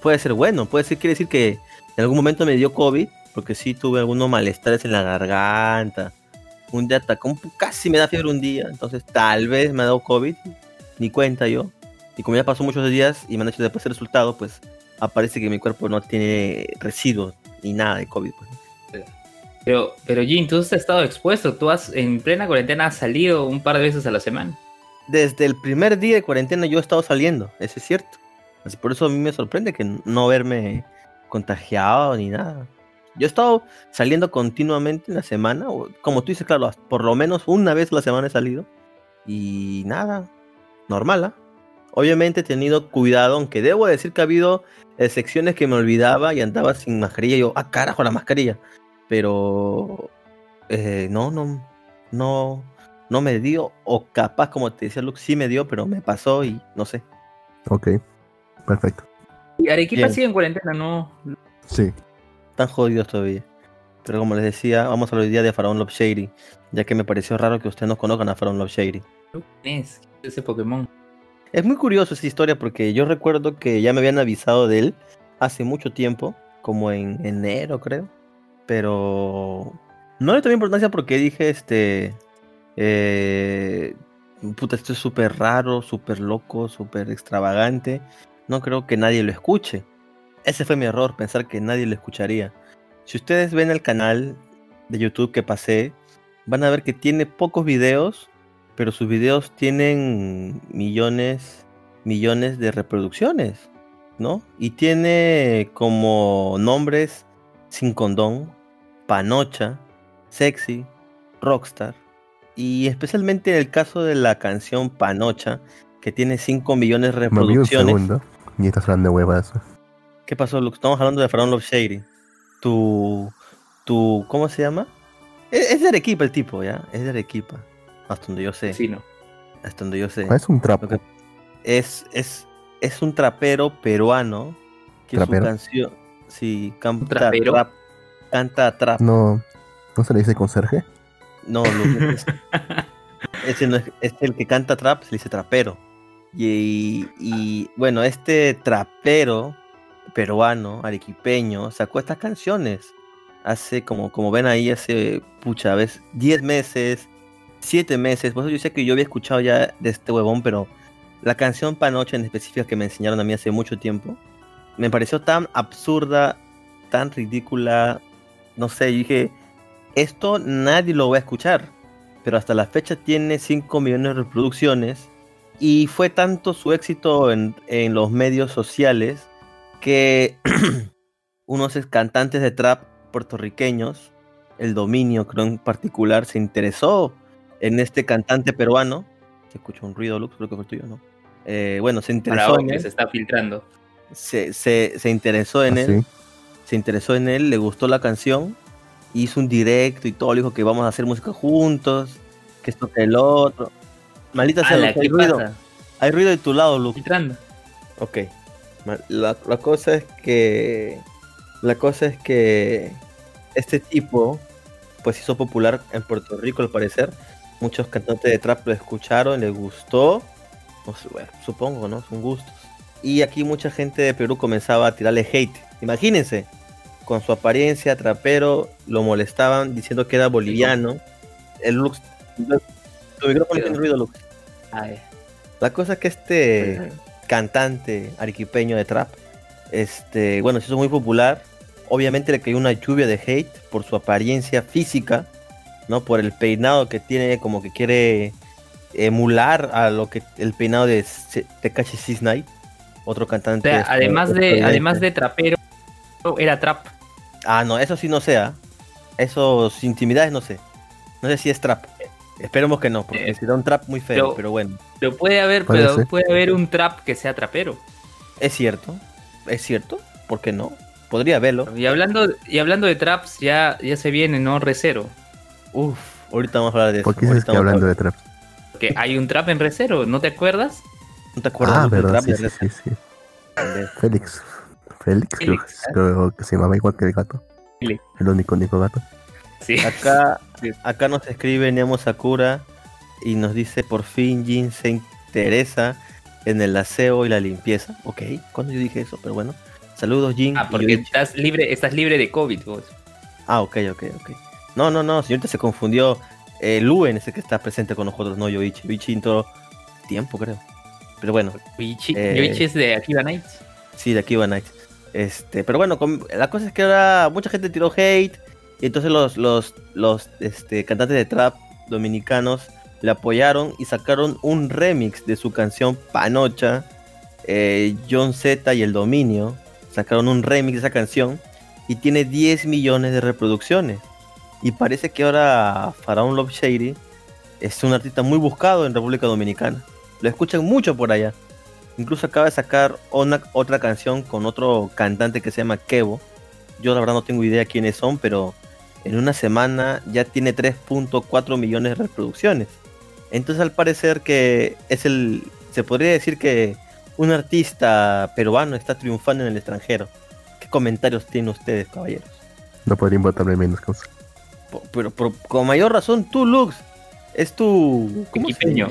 Puede 0.00 0.19
ser 0.19 0.32
bueno, 0.32 0.64
puede 0.64 0.84
ser, 0.84 0.96
quiere 0.96 1.12
decir 1.12 1.28
que 1.28 1.58
en 1.96 2.02
algún 2.02 2.17
momento 2.17 2.46
me 2.46 2.56
dio 2.56 2.73
COVID, 2.73 3.08
porque 3.34 3.55
sí 3.55 3.75
tuve 3.75 4.00
algunos 4.00 4.31
malestares 4.31 4.87
en 4.87 4.93
la 4.93 5.02
garganta. 5.02 6.14
Un 6.73 6.88
día 6.88 6.96
atacó, 6.96 7.38
casi 7.58 7.90
me 7.90 7.99
da 7.99 8.08
fiebre 8.08 8.31
un 8.31 8.40
día, 8.40 8.69
entonces 8.70 9.05
tal 9.05 9.46
vez 9.49 9.70
me 9.75 9.82
ha 9.82 9.87
dado 9.87 10.00
COVID, 10.00 10.34
ni 10.99 11.11
cuenta 11.11 11.46
yo. 11.46 11.70
Y 12.17 12.23
como 12.23 12.38
ya 12.38 12.44
pasó 12.44 12.64
muchos 12.64 12.90
días 12.90 13.26
y 13.28 13.37
me 13.37 13.43
han 13.43 13.50
hecho 13.50 13.62
después 13.62 13.84
el 13.84 13.93
resultado, 13.93 14.38
pues 14.38 14.62
aparece 14.99 15.43
que 15.43 15.50
mi 15.50 15.58
cuerpo 15.58 15.90
no 15.90 16.00
tiene 16.00 16.69
residuos 16.81 17.34
ni 17.62 17.75
nada 17.75 17.96
de 17.96 18.06
COVID. 18.06 18.32
Pues. 18.38 19.05
Pero, 19.66 19.96
pero 20.06 20.22
Jin, 20.22 20.46
tú 20.46 20.58
has 20.58 20.72
estado 20.72 21.02
expuesto, 21.02 21.56
tú 21.56 21.70
has 21.70 21.92
en 21.92 22.20
plena 22.20 22.46
cuarentena 22.46 22.86
has 22.86 22.98
salido 22.98 23.46
un 23.46 23.60
par 23.60 23.76
de 23.76 23.82
veces 23.82 24.06
a 24.06 24.12
la 24.12 24.20
semana. 24.20 24.56
Desde 25.08 25.44
el 25.44 25.56
primer 25.60 25.98
día 25.98 26.14
de 26.14 26.22
cuarentena 26.22 26.66
yo 26.66 26.78
he 26.78 26.80
estado 26.80 27.02
saliendo, 27.02 27.50
eso 27.58 27.74
es 27.78 27.82
cierto. 27.82 28.16
Así 28.64 28.76
por 28.76 28.92
eso 28.92 29.06
a 29.06 29.08
mí 29.08 29.18
me 29.18 29.32
sorprende 29.32 29.72
que 29.72 29.84
no 30.04 30.28
verme 30.28 30.84
contagiado 31.28 32.16
ni 32.16 32.28
nada. 32.28 32.68
Yo 33.16 33.26
he 33.26 33.28
estado 33.28 33.64
saliendo 33.90 34.30
continuamente 34.30 35.10
en 35.10 35.16
la 35.16 35.24
semana, 35.24 35.66
como 36.00 36.22
tú 36.22 36.28
dices, 36.28 36.46
claro, 36.46 36.70
por 36.88 37.02
lo 37.02 37.16
menos 37.16 37.42
una 37.46 37.74
vez 37.74 37.90
a 37.90 37.96
la 37.96 38.02
semana 38.02 38.28
he 38.28 38.30
salido. 38.30 38.64
Y 39.26 39.82
nada, 39.84 40.30
normal, 40.88 41.24
¿ah? 41.24 41.34
Obviamente 41.90 42.40
he 42.40 42.44
tenido 42.44 42.88
cuidado, 42.90 43.34
aunque 43.34 43.62
debo 43.62 43.88
decir 43.88 44.12
que 44.12 44.20
ha 44.20 44.24
habido 44.24 44.62
secciones 45.08 45.56
que 45.56 45.66
me 45.66 45.74
olvidaba 45.74 46.34
y 46.34 46.40
andaba 46.40 46.74
sin 46.74 47.00
mascarilla. 47.00 47.36
Yo, 47.36 47.52
ah, 47.56 47.70
carajo, 47.70 48.04
la 48.04 48.12
mascarilla. 48.12 48.58
Pero 49.08 50.11
eh, 50.69 51.08
no, 51.11 51.31
no, 51.31 51.64
no, 52.11 52.64
no 53.08 53.20
me 53.20 53.41
dio. 53.41 53.73
O 53.85 54.06
capaz, 54.06 54.50
como 54.50 54.73
te 54.73 54.87
decía 54.87 55.03
Luke, 55.03 55.20
sí 55.20 55.37
me 55.37 55.49
dio, 55.49 55.67
pero 55.69 55.87
me 55.87 56.00
pasó 56.00 56.44
y 56.44 56.61
no 56.75 56.85
sé. 56.85 57.03
Ok, 57.69 57.88
perfecto. 58.67 59.05
¿Y 59.58 59.69
Arequipa 59.69 60.08
sigue 60.08 60.26
en 60.26 60.32
cuarentena, 60.32 60.73
no? 60.73 61.11
Sí. 61.67 61.93
Están 62.50 62.69
jodidos 62.69 63.08
todavía. 63.08 63.44
Pero 64.05 64.20
como 64.20 64.35
les 64.35 64.44
decía, 64.44 64.87
vamos 64.88 65.11
a 65.11 65.17
hablar 65.17 65.26
hoy 65.26 65.31
día 65.31 65.43
de 65.43 65.52
Faraón 65.52 65.79
Love 65.79 65.91
Shady, 65.91 66.31
ya 66.70 66.85
que 66.85 66.94
me 66.94 67.05
pareció 67.05 67.37
raro 67.37 67.59
que 67.59 67.69
ustedes 67.69 67.88
no 67.88 67.99
conozcan 67.99 68.29
a 68.29 68.37
Faraón 68.37 68.59
Love 68.59 68.70
Shady. 68.70 69.02
¿Quién 69.62 69.81
es 69.81 70.00
ese 70.23 70.43
Pokémon? 70.43 70.88
Es 71.52 71.64
muy 71.64 71.76
curioso 71.76 72.14
esa 72.14 72.26
historia 72.26 72.59
porque 72.59 72.93
yo 72.93 73.05
recuerdo 73.05 73.56
que 73.56 73.82
ya 73.82 73.93
me 73.93 73.99
habían 73.99 74.19
avisado 74.19 74.69
de 74.69 74.79
él 74.79 74.94
hace 75.41 75.64
mucho 75.64 75.93
tiempo, 75.93 76.35
como 76.62 76.93
en 76.93 77.25
enero 77.26 77.81
creo, 77.81 78.09
pero 78.66 79.72
no 80.20 80.34
le 80.34 80.42
tomé 80.42 80.54
importancia 80.54 80.90
porque 80.90 81.18
dije, 81.18 81.48
este, 81.50 82.14
eh, 82.76 83.94
puta, 84.56 84.76
esto 84.76 84.92
es 84.92 84.98
súper 84.98 85.38
raro, 85.38 85.82
súper 85.82 86.20
loco, 86.20 86.68
súper 86.68 87.10
extravagante, 87.10 88.00
no 88.48 88.60
creo 88.60 88.86
que 88.86 88.96
nadie 88.96 89.22
lo 89.22 89.32
escuche. 89.32 89.84
Ese 90.44 90.64
fue 90.64 90.76
mi 90.76 90.86
error, 90.86 91.16
pensar 91.16 91.48
que 91.48 91.60
nadie 91.60 91.86
lo 91.86 91.94
escucharía. 91.94 92.52
Si 93.04 93.18
ustedes 93.18 93.52
ven 93.52 93.70
el 93.70 93.82
canal 93.82 94.36
de 94.88 94.98
YouTube 94.98 95.32
que 95.32 95.42
pasé, 95.42 95.92
van 96.46 96.64
a 96.64 96.70
ver 96.70 96.82
que 96.82 96.92
tiene 96.92 97.26
pocos 97.26 97.64
videos 97.64 98.30
pero 98.76 98.92
sus 98.92 99.08
videos 99.08 99.50
tienen 99.56 100.60
millones, 100.70 101.66
millones 102.04 102.58
de 102.58 102.70
reproducciones, 102.70 103.70
¿no? 104.18 104.42
Y 104.58 104.70
tiene 104.70 105.70
como 105.72 106.56
nombres 106.60 107.26
Sin 107.70 107.94
Condón, 107.94 108.54
Panocha, 109.06 109.79
Sexy, 110.31 110.85
Rockstar. 111.41 111.94
Y 112.55 112.87
especialmente 112.87 113.50
en 113.50 113.58
el 113.58 113.70
caso 113.70 114.03
de 114.03 114.14
la 114.14 114.38
canción 114.38 114.91
Panocha, 114.91 115.61
que 116.00 116.12
tiene 116.12 116.38
5 116.38 116.76
millones 116.76 117.12
de 117.14 117.20
reproducciones. 117.20 117.94
un 117.94 118.00
segundo, 118.00 118.23
y 118.58 118.67
estás 118.67 118.85
hablando 118.85 119.11
de 119.11 119.14
huevas. 119.17 119.53
¿Qué 120.26 120.37
pasó, 120.37 120.61
Luke? 120.61 120.76
Estamos 120.76 120.99
hablando 121.00 121.20
de 121.20 121.29
From 121.29 121.50
Love 121.50 121.62
Shady. 121.62 122.03
Tu, 122.61 123.31
tu, 123.85 124.25
¿cómo 124.29 124.49
se 124.49 124.62
llama? 124.62 124.88
Es, 125.50 125.70
es 125.70 125.81
de 125.82 125.88
Arequipa 125.88 126.25
el 126.25 126.32
tipo, 126.32 126.62
¿ya? 126.62 126.85
Es 126.93 127.02
de 127.02 127.11
Arequipa. 127.11 127.56
Hasta 128.09 128.26
donde 128.26 128.43
yo 128.43 128.52
sé. 128.52 128.73
Sí, 128.73 128.88
no. 128.88 129.02
Hasta 129.62 129.85
donde 129.85 129.99
yo 129.99 130.09
sé. 130.09 130.26
Es 130.35 130.49
un 130.49 130.61
trapo. 130.61 130.88
Es, 131.62 132.06
es, 132.12 132.47
es 132.81 133.02
un 133.02 133.14
trapero 133.14 133.81
peruano 133.81 134.56
que 135.06 135.19
su 135.19 135.26
canción. 135.26 135.93
Sí, 136.29 136.75
canta 136.81 137.06
¿Trapero? 137.06 137.52
trap. 137.52 137.70
Canta 138.31 138.76
trap. 138.76 139.00
No, 139.00 139.43
¿no 139.96 140.05
se 140.05 140.12
le 140.12 140.20
dice 140.20 140.34
conserje? 140.34 140.84
No, 141.46 141.62
lo 141.64 142.11
es, 142.11 142.26
ese 143.46 143.67
no 143.67 143.76
es, 143.76 143.90
es 144.00 144.14
el 144.20 144.34
que 144.34 144.46
canta 144.46 144.76
trap, 144.76 145.02
se 145.02 145.12
le 145.12 145.19
dice 145.19 145.28
trapero. 145.28 145.76
Y, 146.34 147.08
y, 147.19 147.70
bueno, 147.76 148.02
este 148.02 148.55
trapero 148.55 149.56
peruano, 150.14 150.81
arequipeño, 150.82 151.70
sacó 151.70 151.99
estas 151.99 152.19
canciones 152.19 152.94
hace 153.46 153.82
como, 153.82 154.11
como 154.11 154.31
ven 154.31 154.46
ahí, 154.46 154.70
hace 154.70 155.23
pucha, 155.40 155.75
vez 155.76 156.02
10 156.14 156.43
meses, 156.43 157.08
siete 157.61 157.96
meses. 157.96 158.32
Por 158.32 158.44
eso 158.44 158.50
yo 158.50 158.58
sé 158.58 158.73
que 158.73 158.84
yo 158.84 158.93
había 158.93 159.05
escuchado 159.05 159.40
ya 159.40 159.73
de 159.78 159.90
este 159.90 160.11
huevón, 160.12 160.43
pero 160.43 160.67
la 161.23 161.37
canción 161.37 161.76
Panoche 161.76 162.17
en 162.17 162.25
específico 162.25 162.67
que 162.67 162.76
me 162.76 162.87
enseñaron 162.87 163.20
a 163.20 163.25
mí 163.25 163.32
hace 163.32 163.50
mucho 163.50 163.78
tiempo, 163.78 164.17
me 164.76 164.90
pareció 164.90 165.20
tan 165.20 165.49
absurda, 165.55 166.37
tan 166.90 167.11
ridícula. 167.11 168.00
No 168.56 168.69
sé, 168.69 168.93
yo 168.93 168.99
dije, 168.99 169.31
esto 169.94 170.38
nadie 170.38 170.94
lo 170.94 171.11
va 171.11 171.17
a 171.17 171.20
escuchar. 171.20 171.70
Pero 172.25 172.37
hasta 172.37 172.55
la 172.55 172.67
fecha 172.67 172.97
tiene 172.97 173.38
5 173.38 173.81
millones 173.81 174.14
de 174.17 174.23
reproducciones. 174.23 175.08
Y 175.61 175.87
fue 175.87 176.11
tanto 176.11 176.53
su 176.55 176.73
éxito 176.73 177.31
en, 177.32 177.55
en 177.67 177.94
los 177.94 178.11
medios 178.11 178.53
sociales 178.53 179.26
que 179.81 180.37
unos 181.47 181.79
cantantes 181.88 182.43
de 182.43 182.50
trap 182.50 182.82
puertorriqueños, 183.12 184.12
el 184.59 184.75
dominio 184.75 185.26
creo 185.26 185.47
en 185.47 185.59
particular, 185.59 186.26
se 186.26 186.38
interesó 186.38 187.14
en 187.61 187.81
este 187.81 188.05
cantante 188.05 188.52
peruano. 188.52 189.05
Se 189.50 189.59
escucha 189.59 189.87
un 189.87 189.94
ruido, 189.94 190.19
Lux, 190.19 190.37
creo 190.37 190.49
que 190.49 190.56
fue 190.56 190.64
tuyo, 190.64 190.82
¿no? 190.87 191.00
Eh, 191.44 191.79
bueno, 191.81 192.02
se 192.02 192.12
interesó 192.12 192.59
en 192.59 192.69
que 192.69 192.75
él. 192.75 192.81
se 192.81 192.88
está 192.88 193.06
filtrando. 193.06 193.64
Se, 194.12 194.52
se, 194.52 194.94
se 194.99 195.11
interesó 195.11 195.64
en 195.64 195.79
¿Ah, 195.79 195.81
él. 195.82 196.00
sí? 196.00 196.06
Se 196.66 196.76
interesó 196.76 197.14
en 197.14 197.28
él, 197.28 197.48
le 197.48 197.56
gustó 197.56 197.88
la 197.88 198.00
canción. 198.00 198.56
Hizo 199.14 199.40
un 199.40 199.48
directo 199.48 200.08
y 200.08 200.12
todo. 200.12 200.34
Le 200.34 200.40
dijo 200.40 200.52
que 200.52 200.64
vamos 200.64 200.84
a 200.84 200.88
hacer 200.88 201.06
música 201.06 201.32
juntos. 201.32 202.18
Que 202.62 202.70
esto 202.70 202.90
que 202.90 203.04
el 203.04 203.16
otro. 203.16 203.70
Maldita 204.32 204.66
sea, 204.66 204.92
¿qué 204.92 205.00
hay 205.00 205.08
ruido. 205.08 205.38
pasa? 205.38 205.54
Hay 206.00 206.10
ruido 206.10 206.30
de 206.30 206.36
tu 206.36 206.52
lado, 206.52 206.78
Lux. 206.78 206.96
Filtrando. 206.96 207.36
Ok. 207.98 208.18
La, 209.08 209.36
la 209.46 209.56
cosa 209.58 209.94
es 209.94 210.04
que. 210.22 210.98
La 211.62 211.76
cosa 211.76 212.06
es 212.06 212.18
que. 212.18 212.92
Este 213.54 213.80
tipo. 213.80 214.38
Pues 215.02 215.20
hizo 215.20 215.37
popular 215.37 215.80
en 215.92 216.02
Puerto 216.02 216.37
Rico 216.37 216.62
al 216.62 216.68
parecer. 216.68 217.11
Muchos 217.61 217.87
cantantes 217.87 218.30
de 218.30 218.38
trap 218.38 218.66
lo 218.66 218.73
escucharon, 218.73 219.40
les 219.40 219.54
gustó. 219.54 220.20
Bueno, 221.11 221.28
supongo, 221.44 221.88
¿no? 221.88 222.02
Son 222.02 222.20
gustos. 222.20 222.52
Y 223.02 223.23
aquí 223.23 223.44
mucha 223.44 223.70
gente 223.70 224.02
de 224.02 224.14
Perú 224.14 224.37
comenzaba 224.37 224.88
a 224.88 224.96
tirarle 224.96 225.26
hate. 225.32 225.56
Imagínense. 225.80 226.46
Con 227.06 227.22
su 227.22 227.30
apariencia 227.30 227.94
trapero 227.94 228.68
lo 228.88 229.02
molestaban 229.04 229.76
diciendo 229.76 230.08
que 230.08 230.16
era 230.16 230.26
boliviano. 230.26 230.96
El 231.62 231.76
Lux. 231.76 232.02
Tu 232.36 233.28
micrófono 233.28 233.62
tiene 233.62 233.76
ruido, 233.78 233.96
Lux. 233.96 234.18
Ay, 234.72 235.00
La 235.60 235.72
cosa 235.72 235.94
es 235.94 235.98
que 236.00 236.08
este 236.08 236.90
cantante 237.28 238.10
arequipeño 238.18 238.76
de 238.76 238.84
trap, 238.84 239.08
este, 239.70 240.42
bueno, 240.42 240.60
se 240.60 240.66
hizo 240.66 240.76
muy 240.76 240.88
popular. 240.88 241.42
Obviamente 241.88 242.32
le 242.32 242.40
cayó 242.40 242.56
una 242.56 242.72
lluvia 242.72 243.06
de 243.06 243.20
hate 243.25 243.56
por 243.70 243.84
su 243.84 243.94
apariencia 243.94 244.60
física, 244.62 245.26
¿no? 245.86 246.02
Por 246.02 246.18
el 246.18 246.32
peinado 246.32 246.88
que 246.88 246.98
tiene, 246.98 247.38
como 247.38 247.62
que 247.62 247.70
quiere 247.72 248.32
emular 248.94 249.70
a 249.72 249.90
lo 249.90 250.10
que 250.10 250.25
el 250.38 250.54
peinado 250.54 250.86
de 250.86 251.04
Tekashi 251.62 251.96
69, 251.96 252.44
otro 253.04 253.26
O 253.26 253.28
cantante. 253.28 253.70
sea, 253.70 253.82
este, 253.82 253.92
además 253.92 254.34
de, 254.34 254.64
además 254.64 254.98
de 254.98 255.12
trapero, 255.12 255.56
era 256.38 256.58
trap. 256.58 256.96
Ah, 257.47 257.65
no, 257.65 257.79
eso 257.79 257.97
sí 257.97 258.09
no 258.09 258.21
sea. 258.21 258.55
Esos 259.19 259.83
intimidades 259.85 260.33
no 260.33 260.41
sé. 260.41 260.59
No 261.23 261.29
sé 261.29 261.38
si 261.38 261.50
es 261.50 261.61
trap. 261.61 261.85
Esperemos 262.38 262.81
que 262.81 262.91
no, 262.91 263.05
porque 263.07 263.31
Eh, 263.31 263.35
será 263.35 263.55
un 263.55 263.62
trap 263.62 263.85
muy 263.88 264.00
feo, 264.00 264.17
pero- 264.25 264.35
pero 264.37 264.50
bueno. 264.50 264.76
Pero 265.00 265.17
puede 265.17 265.41
haber, 265.41 265.65
Puede 265.65 265.87
pero 265.88 266.07
puede 266.07 266.31
haber 266.31 266.53
un 266.53 266.69
trap 266.69 267.00
que 267.05 267.15
sea 267.15 267.35
trapero. 267.35 267.79
Es 268.41 268.53
cierto, 268.55 268.95
es 269.47 269.62
cierto, 269.62 269.99
¿por 270.29 270.41
qué 270.43 270.53
no? 270.53 270.73
Podría 271.09 271.38
verlo. 271.38 271.67
Y 271.75 271.87
hablando, 271.87 272.29
y 272.47 272.59
hablando 272.59 272.87
de 272.87 272.97
traps, 272.97 273.38
ya, 273.41 273.79
ya 273.81 273.97
se 273.97 274.11
viene, 274.11 274.38
¿no? 274.38 274.59
Recero. 274.59 275.07
Uf, 275.73 275.97
ahorita 276.33 276.59
vamos 276.59 276.75
a 276.75 276.79
hablar 276.79 276.93
de 276.93 276.99
eso. 277.00 277.05
¿Por 277.05 277.15
qué 277.15 277.26
dices 277.26 277.45
que 277.45 277.57
hablando 277.57 277.87
de 277.87 277.95
trap? 277.95 278.15
Porque 278.73 278.93
hay 278.97 279.17
un 279.17 279.26
trap 279.29 279.49
en 279.49 279.59
Recero, 279.59 280.05
¿no 280.05 280.21
te 280.21 280.26
acuerdas? 280.26 280.83
¿No 281.35 281.41
te 281.41 281.49
acuerdas 281.49 281.79
Ah, 281.79 281.83
del 281.88 282.03
verdad, 282.03 282.23
trap 282.23 282.25
sí, 282.37 282.43
de 282.43 282.50
sí, 282.50 282.69
sí? 282.85 282.91
Félix. 284.00 284.43
Félix, 285.06 285.28
creo, 285.38 285.56
Félix, 285.56 285.82
que- 285.86 285.92
creo 285.94 286.34
que 286.36 286.44
se 286.44 286.56
llamaba 286.56 286.76
igual 286.76 286.94
que 286.98 287.06
el 287.06 287.12
gato. 287.12 287.42
Félix. 287.80 288.02
El 288.20 288.28
único, 288.28 288.54
único 288.54 288.78
gato. 288.78 289.00
Sí. 289.60 289.78
Acá, 289.80 290.38
acá 290.84 291.08
nos 291.08 291.26
escribe 291.26 291.72
Nemo 291.72 291.96
Sakura 291.96 292.60
y 293.25 293.34
nos 293.36 293.54
dice 293.54 293.82
por 293.82 294.02
fin 294.02 294.44
Jin 294.44 294.70
se 294.72 294.90
interesa 294.90 295.96
en 296.44 296.60
el 296.60 296.76
aseo 296.76 297.25
y 297.25 297.28
la 297.30 297.40
limpieza. 297.40 297.96
Ok, 298.04 298.22
cuando 298.52 298.72
yo 298.75 298.78
dije 298.80 299.00
eso, 299.00 299.18
pero 299.22 299.32
bueno. 299.34 299.54
Saludos 299.96 300.34
Jin. 300.36 300.58
Ah, 300.58 300.68
porque 300.70 300.92
estás 300.92 301.34
libre, 301.34 301.72
estás 301.72 301.94
libre 301.94 302.18
de 302.18 302.30
COVID, 302.30 302.64
vos. 302.66 302.84
Ah, 303.46 303.62
ok, 303.62 303.78
ok, 303.92 304.02
ok. 304.20 304.30
No, 304.75 304.90
no, 304.90 305.02
no, 305.02 305.22
señorita 305.22 305.48
se 305.48 305.56
confundió. 305.56 306.18
Eh, 306.60 306.80
Luen 306.82 307.16
es 307.16 307.26
el 307.28 307.32
que 307.34 307.40
está 307.40 307.58
presente 307.58 307.94
con 307.94 308.06
nosotros, 308.06 308.36
no 308.36 308.48
Yoichi. 308.48 308.86
Yoichi 308.88 309.12
entró 309.14 309.46
tiempo, 310.08 310.36
creo. 310.38 310.58
Pero 311.20 311.32
bueno, 311.32 311.52
Yoichi, 311.78 312.14
Eh, 312.16 312.34
Yoichi 312.36 312.64
es 312.64 312.75
de 312.75 312.94
Akiba 312.94 313.22
Nights. 313.22 313.58
sí, 313.96 314.12
de 314.12 314.20
aquí 314.20 314.36
va 314.36 314.46
Night. 314.46 314.64
Este, 315.16 315.64
pero 315.64 315.78
bueno, 315.78 315.99
la 316.37 316.50
cosa 316.50 316.66
es 316.66 316.73
que 316.75 316.82
ahora 316.82 317.30
mucha 317.32 317.49
gente 317.49 317.70
tiró 317.70 317.90
hate. 317.96 318.38
Y 318.82 318.87
entonces 318.87 319.11
los, 319.11 319.38
los, 319.38 319.73
los 319.94 320.28
este, 320.40 320.85
cantantes 320.85 321.16
de 321.16 321.25
trap 321.25 321.54
dominicanos 321.88 322.68
le 323.00 323.11
apoyaron 323.12 323.73
y 323.78 323.87
sacaron 323.87 324.37
un 324.42 324.68
remix 324.68 325.25
de 325.25 325.37
su 325.37 325.52
canción 325.52 325.96
Panocha. 326.12 326.85
eh, 327.44 327.96
John 328.11 328.35
Z 328.35 328.75
y 328.75 328.82
el 328.82 328.92
Dominio 328.92 329.56
sacaron 329.90 330.28
un 330.28 330.42
remix 330.42 330.75
de 330.75 330.78
esa 330.80 330.90
canción 330.90 331.40
y 331.88 331.94
tiene 331.94 332.25
10 332.25 332.66
millones 332.66 333.12
de 333.12 333.23
reproducciones. 333.23 334.00
Y 334.62 334.73
parece 334.73 335.08
que 335.08 335.23
ahora 335.23 335.94
Faraón 335.99 336.37
Love 336.37 336.50
Shady 336.50 336.94
es 337.61 337.82
un 337.82 337.94
artista 337.94 338.20
muy 338.20 338.37
buscado 338.37 338.85
en 338.85 338.92
República 338.92 339.26
Dominicana. 339.26 339.82
Lo 340.20 340.28
escuchan 340.28 340.62
mucho 340.62 340.94
por 340.94 341.11
allá. 341.11 341.32
Incluso 341.99 342.26
acaba 342.26 342.47
de 342.47 342.53
sacar 342.53 342.97
una, 343.11 343.41
otra 343.53 343.79
canción 343.79 344.23
con 344.23 344.45
otro 344.47 344.91
cantante 344.95 345.41
que 345.41 345.50
se 345.50 345.59
llama 345.62 345.79
Kevo. 345.79 346.21
Yo 346.81 346.93
la 346.95 347.00
verdad 347.00 347.15
no 347.15 347.23
tengo 347.23 347.43
idea 347.43 347.65
quiénes 347.65 347.97
son, 347.97 348.19
pero 348.19 348.55
en 349.05 349.17
una 349.17 349.33
semana 349.33 350.03
ya 350.12 350.25
tiene 350.25 350.55
3.4 350.55 351.57
millones 351.59 351.97
de 351.97 352.05
reproducciones. 352.05 352.69
Entonces 353.31 353.61
al 353.62 353.73
parecer 353.73 354.21
que 354.21 354.76
es 354.88 355.07
el... 355.07 355.43
Se 355.73 355.85
podría 355.85 356.11
decir 356.12 356.38
que 356.38 356.76
un 357.17 357.31
artista 357.33 358.33
peruano 358.37 358.76
está 358.76 358.99
triunfando 358.99 359.45
en 359.45 359.50
el 359.50 359.57
extranjero. 359.57 360.09
¿Qué 360.61 360.69
comentarios 360.69 361.25
tienen 361.26 361.49
ustedes, 361.50 361.88
caballeros? 361.88 362.29
No 362.85 362.97
podría 362.97 363.17
importarme 363.17 363.57
menos 363.57 363.81
cosas. 363.81 364.09
Po- 364.71 364.83
Pero, 364.93 365.11
pero 365.11 365.33
con 365.49 365.67
mayor 365.67 365.93
razón, 365.93 366.25
tú, 366.31 366.45
Lux, 366.47 366.76
es 367.35 367.53
tu... 367.53 368.26
¿cómo 368.31 368.49
se 368.49 368.55
Arequipeño. 368.55 368.88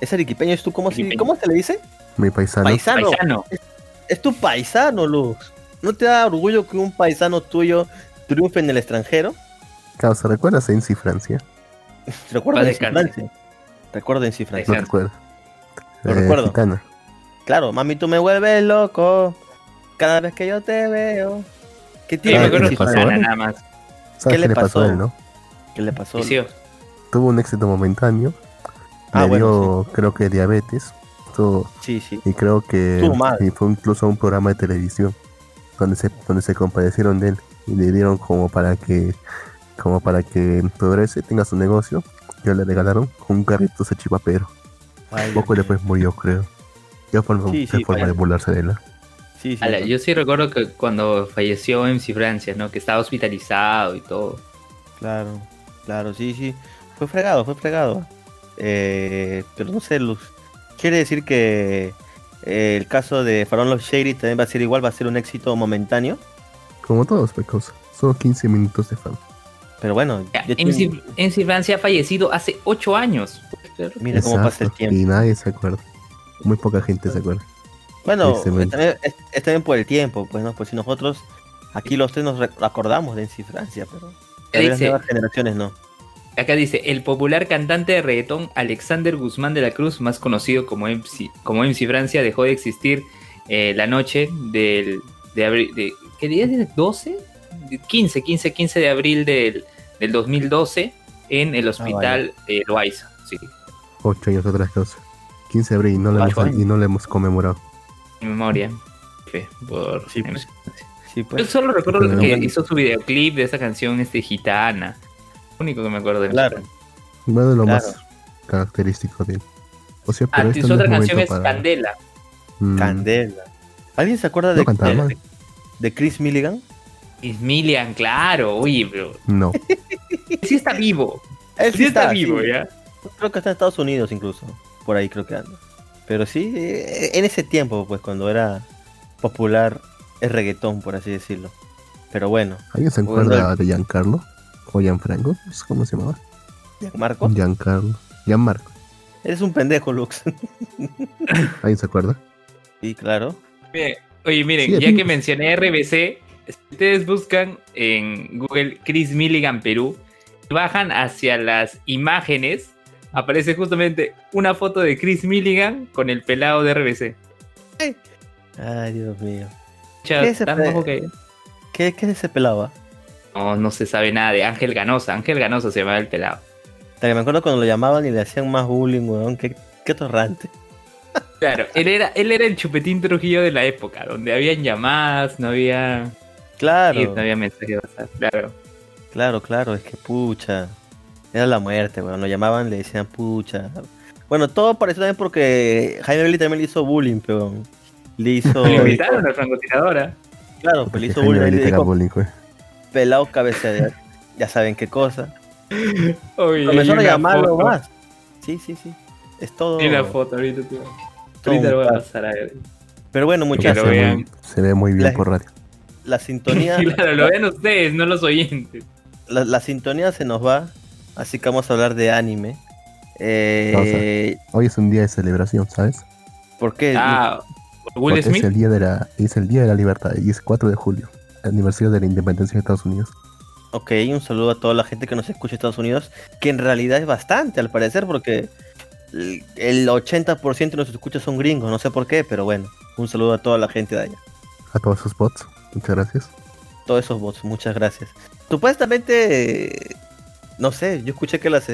Es 0.00 0.12
arequipeño, 0.12 0.52
es 0.52 0.62
tu... 0.62 0.72
¿Cómo, 0.72 0.90
se. 0.90 1.16
¿cómo 1.16 1.34
se 1.36 1.46
le 1.46 1.54
dice? 1.54 1.80
Mi 2.16 2.30
paisano. 2.30 2.64
Paisano. 2.64 3.10
Paisano. 3.10 3.44
Es 4.08 4.22
tu 4.22 4.34
paisano, 4.34 5.06
Lux. 5.06 5.52
¿No 5.82 5.92
te 5.92 6.04
da 6.06 6.26
orgullo 6.26 6.66
que 6.66 6.76
un 6.76 6.92
paisano 6.92 7.40
tuyo 7.40 7.86
triunfe 8.26 8.60
en 8.60 8.70
el 8.70 8.76
extranjero? 8.76 9.34
Causa, 9.98 10.28
¿recuerdas 10.28 10.68
en 10.68 10.82
Francia? 10.82 11.38
Recuerda 12.32 12.60
Paz 12.60 12.66
en 12.66 12.72
descanse. 12.72 13.12
Francia. 13.12 13.30
Recuerda 13.92 14.26
en 14.26 14.32
Francia. 14.32 14.74
No 14.74 14.80
recuerdo. 14.80 15.10
Lo 16.02 16.14
recuerdo. 16.14 16.46
Gitana. 16.48 16.82
Claro, 17.46 17.72
mami, 17.72 17.96
tú 17.96 18.08
me 18.08 18.18
vuelves 18.18 18.62
loco. 18.62 19.34
Cada 19.96 20.20
vez 20.20 20.34
que 20.34 20.46
yo 20.46 20.60
te 20.60 20.88
veo. 20.88 21.42
¿Qué 22.08 22.18
tiene 22.18 22.38
me 22.38 22.50
que 22.50 22.56
acuerdo 22.56 22.84
¿qué 22.84 22.98
de 22.98 23.04
ver 23.04 23.14
eh? 23.14 23.18
nada 23.18 23.36
más. 23.36 23.56
¿Sabes 24.18 24.40
le 24.40 24.44
qué 24.44 24.48
le 24.48 24.54
pasó 24.54 24.80
a 24.80 24.86
él, 24.86 24.98
no? 24.98 25.12
¿Qué 25.74 25.82
le 25.82 25.92
pasó? 25.92 26.20
Tuvo 27.12 27.28
un 27.28 27.38
éxito 27.38 27.66
momentáneo. 27.66 28.32
Ah, 29.12 29.22
le 29.22 29.28
bueno, 29.28 29.46
dio, 29.46 29.92
creo 29.92 30.14
que 30.14 30.28
diabetes. 30.28 30.92
Sí, 31.80 32.00
sí. 32.00 32.20
y 32.24 32.32
creo 32.32 32.60
que 32.62 33.08
y 33.40 33.50
fue 33.50 33.68
incluso 33.70 34.06
un 34.08 34.16
programa 34.16 34.50
de 34.50 34.56
televisión 34.56 35.14
donde 35.78 35.96
se 35.96 36.10
donde 36.26 36.42
se 36.42 36.54
compadecieron 36.54 37.18
de 37.20 37.28
él 37.30 37.36
y 37.66 37.74
le 37.74 37.92
dieron 37.92 38.16
como 38.18 38.48
para 38.48 38.76
que 38.76 39.14
como 39.76 40.00
para 40.00 40.22
que 40.22 40.62
progrese 40.78 41.22
tenga 41.22 41.44
su 41.44 41.56
negocio 41.56 42.02
yo 42.44 42.54
le 42.54 42.64
regalaron 42.64 43.10
un 43.28 43.44
carrito 43.44 43.84
sachipapero 43.84 44.48
poco 45.34 45.54
después 45.54 45.82
murió 45.82 46.12
creo 46.12 46.44
ya 47.12 47.22
forma, 47.22 47.50
Sí, 47.50 47.66
fue 47.66 47.78
sí, 47.78 47.84
forma 47.84 48.00
vaya. 48.02 48.12
de 48.12 48.18
burlarse 48.18 48.50
de 48.52 48.60
él. 48.60 48.72
Sí, 49.40 49.56
sí. 49.56 49.64
Ala, 49.64 49.80
yo 49.80 49.98
sí 49.98 50.12
recuerdo 50.12 50.50
que 50.50 50.68
cuando 50.70 51.26
falleció 51.26 51.84
MC 51.84 52.12
Francia, 52.14 52.54
¿no? 52.56 52.70
Que 52.70 52.78
estaba 52.78 52.98
hospitalizado 53.00 53.94
y 53.94 54.00
todo. 54.00 54.40
Claro, 54.98 55.40
claro, 55.84 56.14
sí, 56.14 56.34
sí. 56.34 56.54
Fue 56.98 57.06
fregado, 57.06 57.44
fue 57.44 57.54
fregado. 57.54 58.04
Eh, 58.56 59.44
pero 59.56 59.70
no 59.70 59.80
sé, 59.80 60.00
Luz. 60.00 60.18
Quiere 60.80 60.98
decir 60.98 61.24
que 61.24 61.94
eh, 62.42 62.76
el 62.76 62.86
caso 62.86 63.24
de 63.24 63.46
Farón 63.46 63.70
Love 63.70 63.82
Shady 63.82 64.14
también 64.14 64.38
va 64.38 64.44
a 64.44 64.46
ser 64.46 64.62
igual, 64.62 64.84
va 64.84 64.88
a 64.88 64.92
ser 64.92 65.06
un 65.06 65.16
éxito 65.16 65.54
momentáneo. 65.56 66.18
como 66.86 67.04
todos 67.04 67.32
pecos 67.32 67.72
solo 67.98 68.14
15 68.14 68.48
minutos 68.48 68.90
de 68.90 68.96
fama 68.96 69.18
Pero 69.80 69.94
bueno, 69.94 70.24
MC, 70.46 71.02
MC 71.16 71.44
Francia 71.44 71.76
ha 71.76 71.78
fallecido 71.78 72.32
hace 72.32 72.58
8 72.64 72.96
años. 72.96 73.42
mira 74.00 74.20
cómo 74.22 74.36
pasa 74.36 74.64
el 74.64 74.72
tiempo. 74.72 74.94
y 74.94 75.04
nadie 75.04 75.34
se 75.34 75.48
acuerda 75.48 75.78
muy 76.44 76.56
poca 76.56 76.82
gente 76.82 77.10
se 77.10 77.18
acuerda 77.18 77.42
Bueno, 78.04 78.34
también, 78.42 78.70
es, 79.02 79.14
es 79.32 79.42
también 79.42 79.62
por 79.62 79.78
el 79.78 79.86
tiempo, 79.86 80.28
pues 80.30 80.44
no, 80.44 80.52
pues 80.52 80.68
si 80.68 80.76
nosotros 80.76 81.18
aquí 81.72 81.96
los 81.96 82.12
tres 82.12 82.24
nos 82.24 82.40
acordamos 82.60 83.16
de 83.16 83.22
MC 83.22 83.44
Francia, 83.44 83.86
pero 83.90 84.12
las 84.52 84.80
nuevas 84.80 85.04
generaciones 85.04 85.56
no. 85.56 85.72
Acá 86.36 86.54
dice, 86.54 86.82
el 86.84 87.02
popular 87.02 87.48
cantante 87.48 87.92
de 87.92 88.02
reggaetón 88.02 88.50
Alexander 88.54 89.16
Guzmán 89.16 89.54
de 89.54 89.62
la 89.62 89.70
Cruz, 89.70 90.00
más 90.00 90.18
conocido 90.18 90.66
como 90.66 90.86
MC, 90.86 91.30
como 91.42 91.64
MC 91.64 91.86
Francia, 91.86 92.22
dejó 92.22 92.42
de 92.44 92.52
existir 92.52 93.02
eh, 93.48 93.72
la 93.74 93.86
noche 93.86 94.28
del, 94.50 95.00
de 95.34 95.46
abril, 95.46 95.74
de, 95.74 95.92
¿qué 96.20 96.28
día 96.28 96.44
es? 96.44 96.50
¿12? 96.76 97.16
De 97.70 97.78
15, 97.78 98.22
15, 98.22 98.52
15 98.52 98.80
de 98.80 98.88
abril 98.90 99.24
del, 99.24 99.64
del 99.98 100.12
2012 100.12 100.92
en 101.30 101.54
el 101.54 101.68
hospital 101.68 102.34
eh, 102.48 102.62
Loaiza. 102.66 103.10
Sí, 103.28 103.38
8 104.02 104.30
años 104.30 104.46
atrás 104.46 104.70
causa 104.72 104.98
15 105.50 105.74
de 105.74 105.76
abril 105.76 105.94
y 105.94 105.98
no 105.98 106.12
le 106.12 106.22
Ocho 106.22 106.42
hemos, 106.42 106.60
y 106.60 106.64
no 106.64 106.76
le 106.76 106.84
hemos 106.84 107.06
conmemorado 107.06 107.56
en 108.20 108.28
memoria. 108.28 108.70
Por 109.68 110.08
Sí, 110.10 110.22
pues. 110.22 110.46
Sí, 111.12 111.22
Yo 111.22 111.28
pues. 111.28 111.48
solo 111.48 111.72
recuerdo 111.72 112.18
que 112.18 112.38
hizo 112.38 112.64
su 112.64 112.74
videoclip 112.74 113.36
de 113.36 113.42
esa 113.42 113.58
canción 113.58 114.00
este, 114.00 114.22
gitana. 114.22 114.96
Único 115.58 115.82
que 115.82 115.88
me 115.88 115.98
acuerdo 115.98 116.20
de 116.20 116.28
Claro. 116.30 116.62
Bueno, 117.26 117.54
lo 117.54 117.64
Claro. 117.64 117.84
más 117.86 117.96
característico 118.46 119.24
de 119.24 119.34
él. 119.34 119.42
O 120.04 120.12
sea, 120.12 120.28
Ah, 120.30 120.36
pero 120.38 120.52
su 120.52 120.58
esto 120.60 120.68
no 120.68 120.74
otra 120.74 120.86
es 120.86 120.90
canción 120.92 121.18
es 121.20 121.28
para- 121.28 121.42
Candela. 121.42 121.90
Mm, 122.60 122.78
Candela. 122.78 123.44
¿Alguien 123.96 124.18
se 124.18 124.26
acuerda 124.26 124.54
No 124.54 124.62
de, 124.64 125.06
de, 125.08 125.18
de 125.78 125.94
Chris 125.94 126.20
Milligan? 126.20 126.62
Ismilian, 127.22 127.94
claro, 127.94 128.56
oye, 128.56 128.86
pero 128.90 129.12
No, 129.26 129.50
sí 130.42 130.54
está 130.56 130.74
vivo. 130.74 131.22
Él 131.56 131.72
Sí 131.74 131.86
está 131.86 132.10
vivo, 132.10 132.40
sí. 132.40 132.48
ya. 132.48 132.68
Creo 133.18 133.32
que 133.32 133.38
está 133.38 133.50
en 133.50 133.54
Estados 133.54 133.78
Unidos 133.78 134.12
incluso. 134.12 134.46
Por 134.84 134.96
ahí 134.96 135.08
creo 135.08 135.26
que 135.26 135.34
anda. 135.36 135.58
Pero 136.06 136.26
sí, 136.26 136.52
en 136.54 137.24
ese 137.24 137.42
tiempo, 137.42 137.86
pues 137.88 138.00
cuando 138.00 138.28
era 138.30 138.62
popular 139.20 139.80
el 140.20 140.30
reggaetón, 140.30 140.82
por 140.82 140.94
así 140.94 141.10
decirlo. 141.10 141.50
Pero 142.12 142.28
bueno, 142.28 142.56
¿alguien 142.72 142.90
se 142.92 143.02
Bueno, 143.02 143.22
acuerda 143.22 143.56
de 143.56 143.64
Giancarlo? 143.64 144.22
¿O 144.72 144.80
Gianfranco? 144.80 145.36
No 145.46 145.52
sé 145.52 145.64
¿Cómo 145.68 145.84
se 145.86 145.96
llamaba? 145.96 146.18
Marco, 146.94 147.28
Giancarlo. 147.30 147.94
Gianmarco. 148.26 148.70
eres 149.24 149.40
un 149.40 149.52
pendejo, 149.52 149.92
Lux. 149.92 150.22
¿Alguien 151.62 151.76
se 151.78 151.86
acuerda? 151.86 152.16
sí, 152.80 152.94
claro. 152.94 153.34
Oye, 154.24 154.44
miren, 154.44 154.66
Sí, 154.74 154.80
ya 154.80 154.94
que 154.94 155.04
mencioné 155.04 155.54
RBC, 155.56 156.18
si 156.48 156.56
ustedes 156.72 157.06
buscan 157.06 157.58
en 157.74 158.38
Google 158.38 158.78
Chris 158.84 159.10
Milligan 159.12 159.60
Perú, 159.60 159.96
y 160.50 160.54
bajan 160.54 160.90
hacia 160.92 161.36
las 161.38 161.78
imágenes, 161.86 162.70
aparece 163.12 163.54
justamente 163.54 164.14
una 164.32 164.54
foto 164.54 164.80
de 164.80 164.98
Chris 164.98 165.24
Milligan 165.24 165.86
con 165.86 166.10
el 166.10 166.22
pelado 166.22 166.62
de 166.62 166.74
RBC. 166.74 167.14
Ay, 168.58 168.92
Dios 168.92 169.18
mío. 169.20 169.46
¿Qué 170.04 170.20
es 170.20 170.40
ese 170.40 170.46
pe- 170.46 170.82
que- 170.84 171.08
¿Qué, 171.72 171.92
qué 171.92 172.06
es 172.06 172.12
ese 172.18 172.28
pelado? 172.28 172.62
ah? 172.64 172.72
No, 173.36 173.56
no 173.56 173.70
se 173.70 173.86
sabe 173.86 174.12
nada 174.12 174.32
de 174.32 174.44
Ángel 174.44 174.72
Ganosa. 174.72 175.14
Ángel 175.14 175.38
Ganosa 175.38 175.70
se 175.70 175.80
llamaba 175.80 175.98
el 175.98 176.08
pelado. 176.08 176.38
Hasta 176.94 177.08
que 177.08 177.14
me 177.14 177.20
acuerdo 177.20 177.42
cuando 177.42 177.60
lo 177.60 177.66
llamaban 177.66 178.06
y 178.06 178.10
le 178.10 178.20
hacían 178.20 178.50
más 178.50 178.66
bullying, 178.66 179.08
weón. 179.08 179.36
Qué, 179.36 179.54
qué 179.84 179.94
torrante. 179.94 180.48
Claro, 181.38 181.66
él 181.74 181.88
era, 181.88 182.08
él 182.14 182.32
era 182.32 182.46
el 182.46 182.56
chupetín 182.56 183.02
Trujillo 183.02 183.42
de 183.42 183.52
la 183.52 183.64
época, 183.64 184.06
donde 184.06 184.32
habían 184.32 184.62
llamadas, 184.62 185.38
no 185.38 185.48
había, 185.48 186.10
Claro, 186.58 187.14
no 187.14 187.20
había 187.20 187.36
mensajes 187.36 187.78
claro. 188.18 188.52
claro, 189.12 189.42
claro. 189.42 189.74
Es 189.74 189.82
que 189.82 189.96
pucha. 189.96 190.68
Era 191.32 191.46
la 191.46 191.58
muerte, 191.58 192.00
weón. 192.00 192.20
Lo 192.20 192.26
llamaban, 192.26 192.70
le 192.70 192.78
decían 192.78 193.06
pucha. 193.06 193.70
Bueno, 194.28 194.48
todo 194.48 194.74
pareció 194.74 195.02
también 195.02 195.16
porque 195.16 196.00
Jaime 196.02 196.22
Belli 196.22 196.38
también 196.38 196.58
le 196.58 196.64
hizo 196.64 196.84
bullying, 196.84 197.20
pero 197.24 197.52
le 198.16 198.30
hizo. 198.30 198.64
Le 198.66 198.76
invitaron 198.76 199.24
a 199.24 199.28
la 199.28 199.34
francotiradora. 199.34 200.14
Claro, 200.60 200.84
pues 200.84 200.90
Porque 200.90 201.00
le 201.00 201.06
hizo 201.08 201.20
Jaime 201.20 201.38
bullying. 201.38 201.52
Le 201.52 201.58
te 201.58 201.66
dijo 201.66 201.84
bullying, 201.84 202.08
güey. 202.08 202.26
Pelado 202.96 203.26
cabeza 203.26 203.68
de. 203.68 203.92
Ya 204.38 204.48
saben 204.48 204.74
qué 204.74 204.86
cosa. 204.86 205.34
Oye, 206.36 206.66
Comenzó 206.66 206.92
hay 206.92 206.98
a 207.06 207.10
llamarlo 207.12 207.56
foto. 207.56 207.64
más. 207.64 207.88
Sí, 208.44 208.58
sí, 208.64 208.76
sí. 208.82 208.92
Es 209.40 209.54
todo. 209.56 209.78
Hay 209.80 209.88
una 209.88 210.04
foto 210.04 210.36
ahorita, 210.36 210.60
tío. 210.68 210.80
Ahorita 211.46 211.70
lo 211.70 211.76
voy 211.78 211.86
a 211.86 211.90
pasar 211.90 212.26
a 212.26 212.32
ver. 212.34 212.52
Pero 213.12 213.24
bueno, 213.24 213.46
muchachos, 213.46 213.82
se, 213.84 213.88
ve 213.90 213.98
vean. 213.98 214.14
muy, 214.16 214.26
se 214.42 214.60
ve 214.60 214.74
muy 214.74 214.92
bien 214.92 215.04
La- 215.04 215.12
por 215.14 215.30
radio. 215.30 215.46
la 216.04 216.18
sintonía. 216.18 216.76
Claro, 216.94 217.14
lo 217.14 217.30
ven 217.30 217.44
ustedes, 217.46 217.94
no 217.94 218.04
los 218.04 218.22
oyentes. 218.22 218.84
la, 219.28 219.44
la 219.46 219.60
sintonía 219.60 220.12
se 220.12 220.26
nos 220.26 220.44
va. 220.44 220.68
Así 221.16 221.38
que 221.38 221.48
vamos 221.48 221.70
a 221.70 221.72
hablar 221.74 221.94
de 221.94 222.10
anime. 222.10 222.56
Eh, 223.18 224.36
Hoy 224.52 224.66
es 224.66 224.76
un 224.76 224.90
día 224.90 225.00
de 225.00 225.08
celebración, 225.08 225.66
¿sabes? 225.70 225.96
¿Por 226.60 226.74
qué? 226.74 226.94
Ah, 226.96 227.40
Will 227.94 228.16
Porque 228.16 228.22
Smith. 228.22 228.36
es 228.36 228.44
el 228.44 228.52
día 228.54 228.68
de 228.68 228.80
la 228.80 229.08
es 229.16 229.36
el 229.38 229.48
día 229.48 229.62
de 229.62 229.68
la 229.68 229.74
libertad 229.74 230.12
y 230.22 230.28
es 230.28 230.42
4 230.42 230.68
de 230.68 230.74
julio, 230.74 231.08
aniversario 231.46 231.90
de 231.90 232.00
la 232.00 232.06
independencia 232.06 232.54
de 232.54 232.60
Estados 232.60 232.84
Unidos. 232.84 233.10
Ok, 233.72 233.92
un 234.08 234.20
saludo 234.20 234.50
a 234.52 234.60
toda 234.60 234.74
la 234.74 234.84
gente 234.84 235.06
que 235.06 235.16
nos 235.16 235.28
escucha 235.28 235.54
en 235.54 235.56
Estados 235.56 235.78
Unidos, 235.78 236.10
que 236.40 236.50
en 236.50 236.58
realidad 236.58 236.98
es 236.98 237.06
bastante 237.06 237.60
al 237.60 237.70
parecer, 237.70 238.06
porque 238.06 238.48
el 239.12 239.44
el 239.56 239.88
80% 239.88 240.40
de 240.42 240.76
nuestros 240.76 240.90
escuchas 240.90 241.22
son 241.22 241.38
gringos, 241.38 241.70
no 241.70 241.78
sé 241.78 241.90
por 241.90 242.06
qué, 242.06 242.24
pero 242.24 242.44
bueno, 242.44 242.68
un 242.96 243.08
saludo 243.08 243.34
a 243.34 243.38
toda 243.38 243.58
la 243.58 243.68
gente 243.68 243.94
de 243.94 244.02
allá. 244.02 244.18
A 244.72 244.78
todos 244.78 245.00
sus 245.00 245.16
bots. 245.16 245.46
Muchas 245.74 245.96
gracias. 245.96 246.30
Todos 246.86 247.04
esos 247.04 247.20
bots, 247.20 247.44
muchas 247.44 247.74
gracias. 247.74 248.10
Supuestamente, 248.48 249.96
no 250.58 250.72
sé, 250.72 251.02
yo 251.02 251.12
escuché 251.12 251.40
que 251.40 251.50
las, 251.50 251.66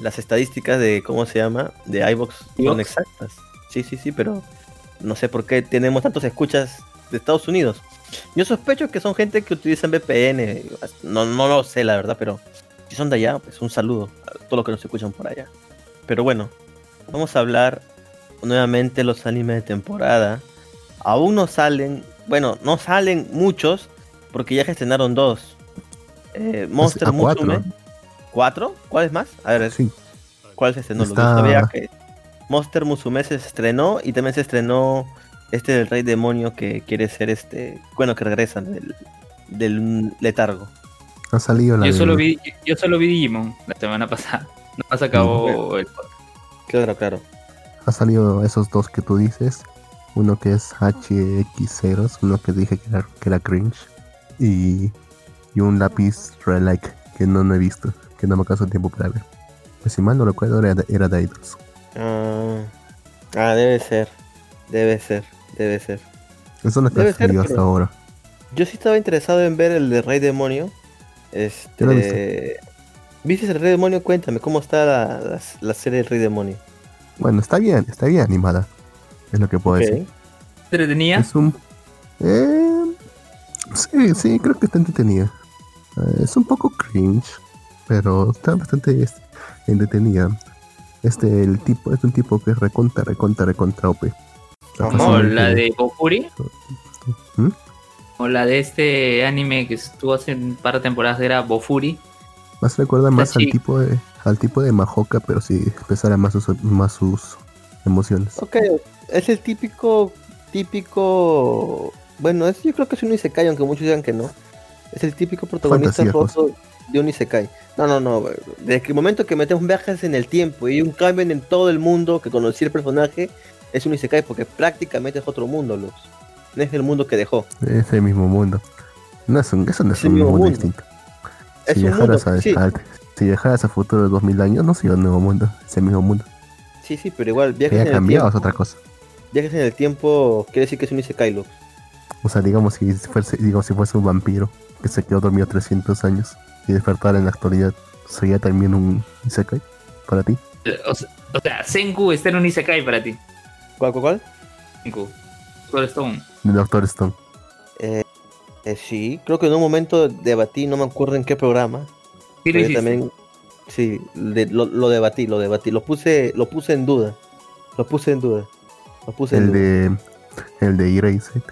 las 0.00 0.18
estadísticas 0.18 0.78
de, 0.78 1.02
¿cómo 1.04 1.26
se 1.26 1.38
llama? 1.38 1.72
De 1.86 2.08
iVox 2.12 2.36
son 2.56 2.80
exactas. 2.80 3.32
Sí, 3.70 3.82
sí, 3.82 3.96
sí, 3.96 4.12
pero 4.12 4.42
no 5.00 5.16
sé 5.16 5.28
por 5.28 5.44
qué 5.44 5.62
tenemos 5.62 6.02
tantos 6.02 6.24
escuchas 6.24 6.78
de 7.10 7.18
Estados 7.18 7.48
Unidos. 7.48 7.80
Yo 8.34 8.44
sospecho 8.44 8.88
que 8.90 9.00
son 9.00 9.14
gente 9.14 9.42
que 9.42 9.54
utilizan 9.54 9.90
VPN, 9.90 10.62
no, 11.02 11.24
no 11.24 11.48
lo 11.48 11.64
sé 11.64 11.84
la 11.84 11.96
verdad, 11.96 12.16
pero 12.18 12.40
si 12.88 12.96
son 12.96 13.10
de 13.10 13.16
allá, 13.16 13.38
pues 13.38 13.60
un 13.60 13.70
saludo 13.70 14.08
a 14.26 14.32
todos 14.32 14.58
los 14.58 14.64
que 14.64 14.72
nos 14.72 14.84
escuchan 14.84 15.12
por 15.12 15.28
allá. 15.28 15.46
Pero 16.06 16.22
bueno, 16.24 16.48
vamos 17.10 17.34
a 17.36 17.40
hablar 17.40 17.82
nuevamente 18.42 18.96
de 18.96 19.04
los 19.04 19.24
animes 19.26 19.56
de 19.56 19.62
temporada. 19.62 20.40
Aún 21.00 21.34
no 21.34 21.46
salen, 21.46 22.04
bueno, 22.26 22.58
no 22.62 22.76
salen 22.78 23.28
muchos, 23.32 23.88
porque 24.32 24.54
ya 24.54 24.64
gestionaron 24.64 25.14
dos. 25.14 25.56
Eh, 26.34 26.66
Monster 26.70 27.08
a 27.08 27.12
cuatro. 27.12 27.44
Musume. 27.46 27.64
¿Cuatro? 28.30 28.74
¿Cuál 28.88 29.06
es 29.06 29.12
más? 29.12 29.28
A 29.44 29.52
ver, 29.52 29.70
Sí. 29.70 29.90
¿cuál 30.54 30.74
se 30.74 30.80
estrenó? 30.80 31.00
Lo 31.04 31.06
que 31.06 31.12
Está- 31.20 31.34
sabía 31.34 31.68
que 31.70 31.90
Monster 32.48 32.84
Musume 32.84 33.22
se 33.24 33.34
estrenó 33.34 33.98
y 34.02 34.12
también 34.12 34.34
se 34.34 34.40
estrenó 34.42 35.06
este 35.52 35.72
del 35.72 35.86
Rey 35.86 36.02
Demonio 36.02 36.54
que 36.54 36.80
quiere 36.80 37.08
ser 37.08 37.30
este. 37.30 37.80
Bueno, 37.96 38.14
que 38.14 38.24
regresan 38.24 38.72
del, 38.72 38.94
del 39.48 40.12
letargo. 40.20 40.66
Ha 41.30 41.38
salido 41.38 41.76
la 41.78 41.86
Yo 41.86 41.92
solo, 41.92 42.16
vi, 42.16 42.38
yo 42.66 42.74
solo 42.76 42.98
vi 42.98 43.06
Digimon 43.06 43.54
la 43.66 43.74
semana 43.78 44.06
pasada. 44.08 44.46
No 44.78 44.84
más 44.90 45.02
acabó 45.02 45.76
el 45.76 45.84
podcast. 45.84 46.08
Claro, 46.68 46.96
claro. 46.96 47.20
Ha 47.84 47.92
salido 47.92 48.42
esos 48.42 48.70
dos 48.70 48.88
que 48.88 49.02
tú 49.02 49.18
dices. 49.18 49.60
Uno 50.14 50.38
que 50.38 50.52
es 50.52 50.72
HX0, 50.76 52.18
uno 52.22 52.38
que 52.38 52.52
dije 52.52 52.78
que 52.78 52.88
era, 52.88 53.06
que 53.20 53.28
era 53.28 53.38
cringe. 53.38 53.76
Y, 54.38 54.90
y 55.54 55.60
un 55.60 55.78
lápiz 55.78 56.32
Relic 56.46 56.94
que 57.18 57.26
no, 57.26 57.44
no 57.44 57.54
he 57.54 57.58
visto, 57.58 57.92
que 58.18 58.26
no 58.26 58.36
me 58.36 58.40
alcanzó 58.40 58.66
tiempo 58.66 58.88
para 58.88 59.10
ver. 59.10 59.22
Pues 59.82 59.92
si 59.94 60.00
mal 60.00 60.16
no 60.16 60.24
recuerdo, 60.24 60.58
era, 60.60 60.74
de- 60.74 60.86
era 60.88 61.06
de 61.08 61.22
Idols. 61.22 61.58
Ah, 61.96 62.62
ah, 63.36 63.54
debe 63.54 63.78
ser. 63.78 64.08
Debe 64.70 64.98
ser. 64.98 65.24
Debe 65.62 65.78
ser. 65.80 66.00
Eso 66.64 66.68
es 66.68 66.76
lo 66.76 66.90
que 66.90 66.96
Debe 66.96 67.10
ha 67.10 67.12
ser, 67.14 67.26
salido 67.28 67.42
hasta 67.42 67.60
ahora. 67.60 67.90
Yo 68.54 68.66
sí 68.66 68.72
estaba 68.74 68.96
interesado 68.98 69.42
en 69.44 69.56
ver 69.56 69.72
el 69.72 69.88
de 69.90 70.02
Rey 70.02 70.18
Demonio. 70.20 70.70
Este. 71.32 72.56
¿Viste 73.24 73.46
el 73.46 73.58
Rey 73.60 73.70
Demonio? 73.70 74.02
Cuéntame, 74.02 74.40
¿cómo 74.40 74.58
está 74.58 74.84
la, 74.84 75.20
la- 75.20 75.40
la 75.60 75.74
serie 75.74 75.98
del 75.98 76.06
Rey 76.06 76.18
Demonio? 76.18 76.56
Bueno, 77.18 77.40
está 77.40 77.58
bien, 77.58 77.86
está 77.88 78.06
bien 78.06 78.22
animada. 78.22 78.66
Es 79.32 79.38
lo 79.40 79.48
que 79.48 79.58
puedo 79.58 79.76
Ok. 79.76 79.84
decir. 79.88 80.06
¿Entretenía? 80.64 81.18
Es 81.18 81.34
un. 81.34 81.54
Eh, 82.20 82.84
sí, 83.74 84.14
sí, 84.14 84.38
creo 84.38 84.58
que 84.58 84.66
está 84.66 84.78
entretenida. 84.78 85.32
Eh, 85.96 86.24
es 86.24 86.36
un 86.36 86.44
poco 86.44 86.70
cringe, 86.70 87.26
pero 87.86 88.30
está 88.32 88.54
bastante 88.54 89.02
es- 89.02 89.14
entretenida. 89.66 90.28
Este, 91.02 91.42
el 91.42 91.58
tipo, 91.60 91.92
es 91.92 92.02
un 92.04 92.12
tipo 92.12 92.38
que 92.38 92.52
es 92.52 92.58
recontra, 92.58 93.04
recontra, 93.04 93.44
recontra 93.46 93.88
OP. 93.90 94.04
Ajá. 94.78 94.86
¿O 94.88 94.90
Fácilmente- 94.90 95.34
la 95.34 95.48
de 95.50 95.74
Bofuri? 95.76 96.28
¿Mm? 97.36 97.48
¿O 98.18 98.28
la 98.28 98.46
de 98.46 98.58
este 98.58 99.26
anime 99.26 99.66
que 99.66 99.74
estuvo 99.74 100.14
hace 100.14 100.34
un 100.34 100.56
par 100.56 100.74
de 100.74 100.80
temporadas 100.80 101.18
que 101.18 101.24
era 101.24 101.40
Bofuri? 101.40 101.98
Más 102.60 102.76
recuerda 102.78 103.08
Está 103.08 103.16
más 103.16 103.36
al 103.36 103.46
tipo 103.46 103.78
de 103.78 103.98
al 104.24 104.38
tipo 104.38 104.62
de 104.62 104.70
Mahoka, 104.70 105.18
pero 105.20 105.40
si 105.40 105.56
expresara 105.56 106.16
más 106.16 106.32
sus, 106.34 106.48
más 106.62 106.92
sus 106.92 107.36
emociones. 107.84 108.40
Ok, 108.40 108.56
es 109.08 109.28
el 109.28 109.38
típico. 109.40 110.12
Típico. 110.52 111.92
Bueno, 112.18 112.46
es, 112.46 112.62
yo 112.62 112.72
creo 112.72 112.86
que 112.86 112.94
es 112.96 113.02
un 113.02 113.12
Isekai, 113.12 113.48
aunque 113.48 113.64
muchos 113.64 113.82
digan 113.82 114.02
que 114.02 114.12
no. 114.12 114.30
Es 114.92 115.02
el 115.02 115.14
típico 115.14 115.46
protagonista 115.46 116.04
Fantasía, 116.04 116.12
roto 116.12 116.54
de 116.92 117.00
un 117.00 117.08
Isekai. 117.08 117.48
No, 117.76 117.86
no, 117.86 117.98
no. 118.00 118.24
Desde 118.58 118.86
el 118.86 118.94
momento 118.94 119.26
que 119.26 119.34
metemos 119.34 119.66
viajes 119.66 120.04
en 120.04 120.14
el 120.14 120.26
tiempo 120.28 120.68
y 120.68 120.82
un 120.82 120.92
cambio 120.92 121.22
en 121.28 121.40
todo 121.40 121.68
el 121.70 121.78
mundo 121.78 122.20
que 122.20 122.30
conocí 122.30 122.64
el 122.64 122.70
personaje, 122.70 123.30
es 123.72 123.86
un 123.86 123.94
Isekai 123.94 124.22
porque 124.22 124.44
prácticamente 124.44 125.18
es 125.18 125.28
otro 125.28 125.46
mundo, 125.46 125.76
Luz. 125.76 125.92
No 126.54 126.62
es 126.62 126.72
el 126.74 126.82
mundo 126.82 127.06
que 127.06 127.16
dejó. 127.16 127.46
Es 127.66 127.92
el 127.92 128.02
mismo 128.02 128.28
mundo. 128.28 128.60
No 129.26 129.40
es 129.40 129.52
un, 129.52 129.68
eso 129.68 129.84
no 129.84 129.94
es 129.94 130.04
un 130.04 130.14
mismo 130.14 130.30
mundo, 130.30 130.44
mundo. 130.46 130.50
distinto. 130.58 130.82
Es 131.66 131.74
Si 131.74 131.80
un 131.80 131.86
viajaras, 131.86 132.26
mundo, 132.26 132.38
a, 132.38 132.42
sí. 132.42 132.54
si 133.16 133.24
viajaras 133.24 133.64
a 133.64 133.68
futuro 133.68 134.02
de 134.02 134.08
2000 134.08 134.40
años, 134.40 134.64
no 134.64 134.74
sería 134.74 134.96
un 134.96 135.02
nuevo 135.02 135.20
mundo, 135.20 135.48
es 135.66 135.76
el 135.76 135.84
mismo 135.84 136.02
mundo. 136.02 136.24
Sí, 136.82 136.96
sí, 136.96 137.10
pero 137.10 137.30
igual 137.30 137.52
viajes 137.54 137.76
en 137.76 137.80
haya 137.82 137.90
el 137.90 137.96
cambiado 137.96 138.26
es 138.28 138.32
tiempo. 138.32 138.38
otra 138.48 138.52
cosa. 138.56 138.76
Viajes 139.32 139.54
en 139.54 139.60
el 139.60 139.72
tiempo 139.72 140.44
quiere 140.50 140.62
decir 140.66 140.78
que 140.78 140.84
es 140.84 140.92
un 140.92 140.98
Isekai, 140.98 141.32
Luz. 141.32 141.46
O 142.22 142.28
sea, 142.28 142.42
digamos 142.42 142.74
si 142.74 142.92
fuese, 142.92 143.36
digamos, 143.38 143.66
si 143.66 143.74
fuese 143.74 143.96
un 143.96 144.04
vampiro 144.04 144.50
que 144.82 144.88
se 144.88 145.02
quedó 145.04 145.20
dormido 145.20 145.46
300 145.46 146.04
años 146.04 146.36
y 146.68 146.72
despertar 146.72 147.16
en 147.16 147.24
la 147.24 147.30
actualidad, 147.30 147.72
¿sería 148.08 148.38
también 148.38 148.74
un 148.74 149.02
Isekai 149.26 149.60
para 150.08 150.22
ti? 150.22 150.36
O 150.86 150.94
sea, 150.94 151.08
o 151.32 151.40
sea, 151.40 151.64
Senku 151.64 152.12
está 152.12 152.28
en 152.28 152.36
un 152.36 152.46
Isekai 152.46 152.84
para 152.84 153.02
ti. 153.02 153.16
¿Cuál, 153.78 153.92
cuál, 153.92 154.02
cuál? 154.02 154.22
Soul 155.70 155.84
Stone. 155.84 156.22
De 156.42 156.52
Doctor 156.52 156.84
Stone. 156.84 157.12
Eh, 157.78 158.04
eh, 158.64 158.76
sí, 158.76 159.20
creo 159.24 159.38
que 159.38 159.46
en 159.46 159.54
un 159.54 159.60
momento 159.60 160.08
debatí, 160.08 160.66
no 160.66 160.76
me 160.76 160.84
acuerdo 160.84 161.16
en 161.16 161.24
qué 161.24 161.36
programa. 161.36 161.86
Sí, 162.44 162.52
lo 162.52 162.60
pero 162.60 162.74
también, 162.74 163.10
sí, 163.68 164.00
de- 164.14 164.46
lo, 164.46 164.66
lo 164.66 164.88
debatí, 164.88 165.26
lo 165.26 165.38
debatí, 165.38 165.70
lo 165.70 165.82
puse, 165.82 166.32
lo 166.36 166.48
puse 166.48 166.72
en 166.74 166.86
duda. 166.86 167.14
Lo 167.78 167.86
puse 167.86 168.12
en 168.12 168.20
duda. 168.20 168.44
Lo 169.06 169.12
puse 169.14 169.36
en 169.36 169.44
El 169.44 169.48
duda. 169.48 169.58
de. 169.58 170.66
El 170.66 170.76
de 170.76 170.96
Erased. 170.98 171.42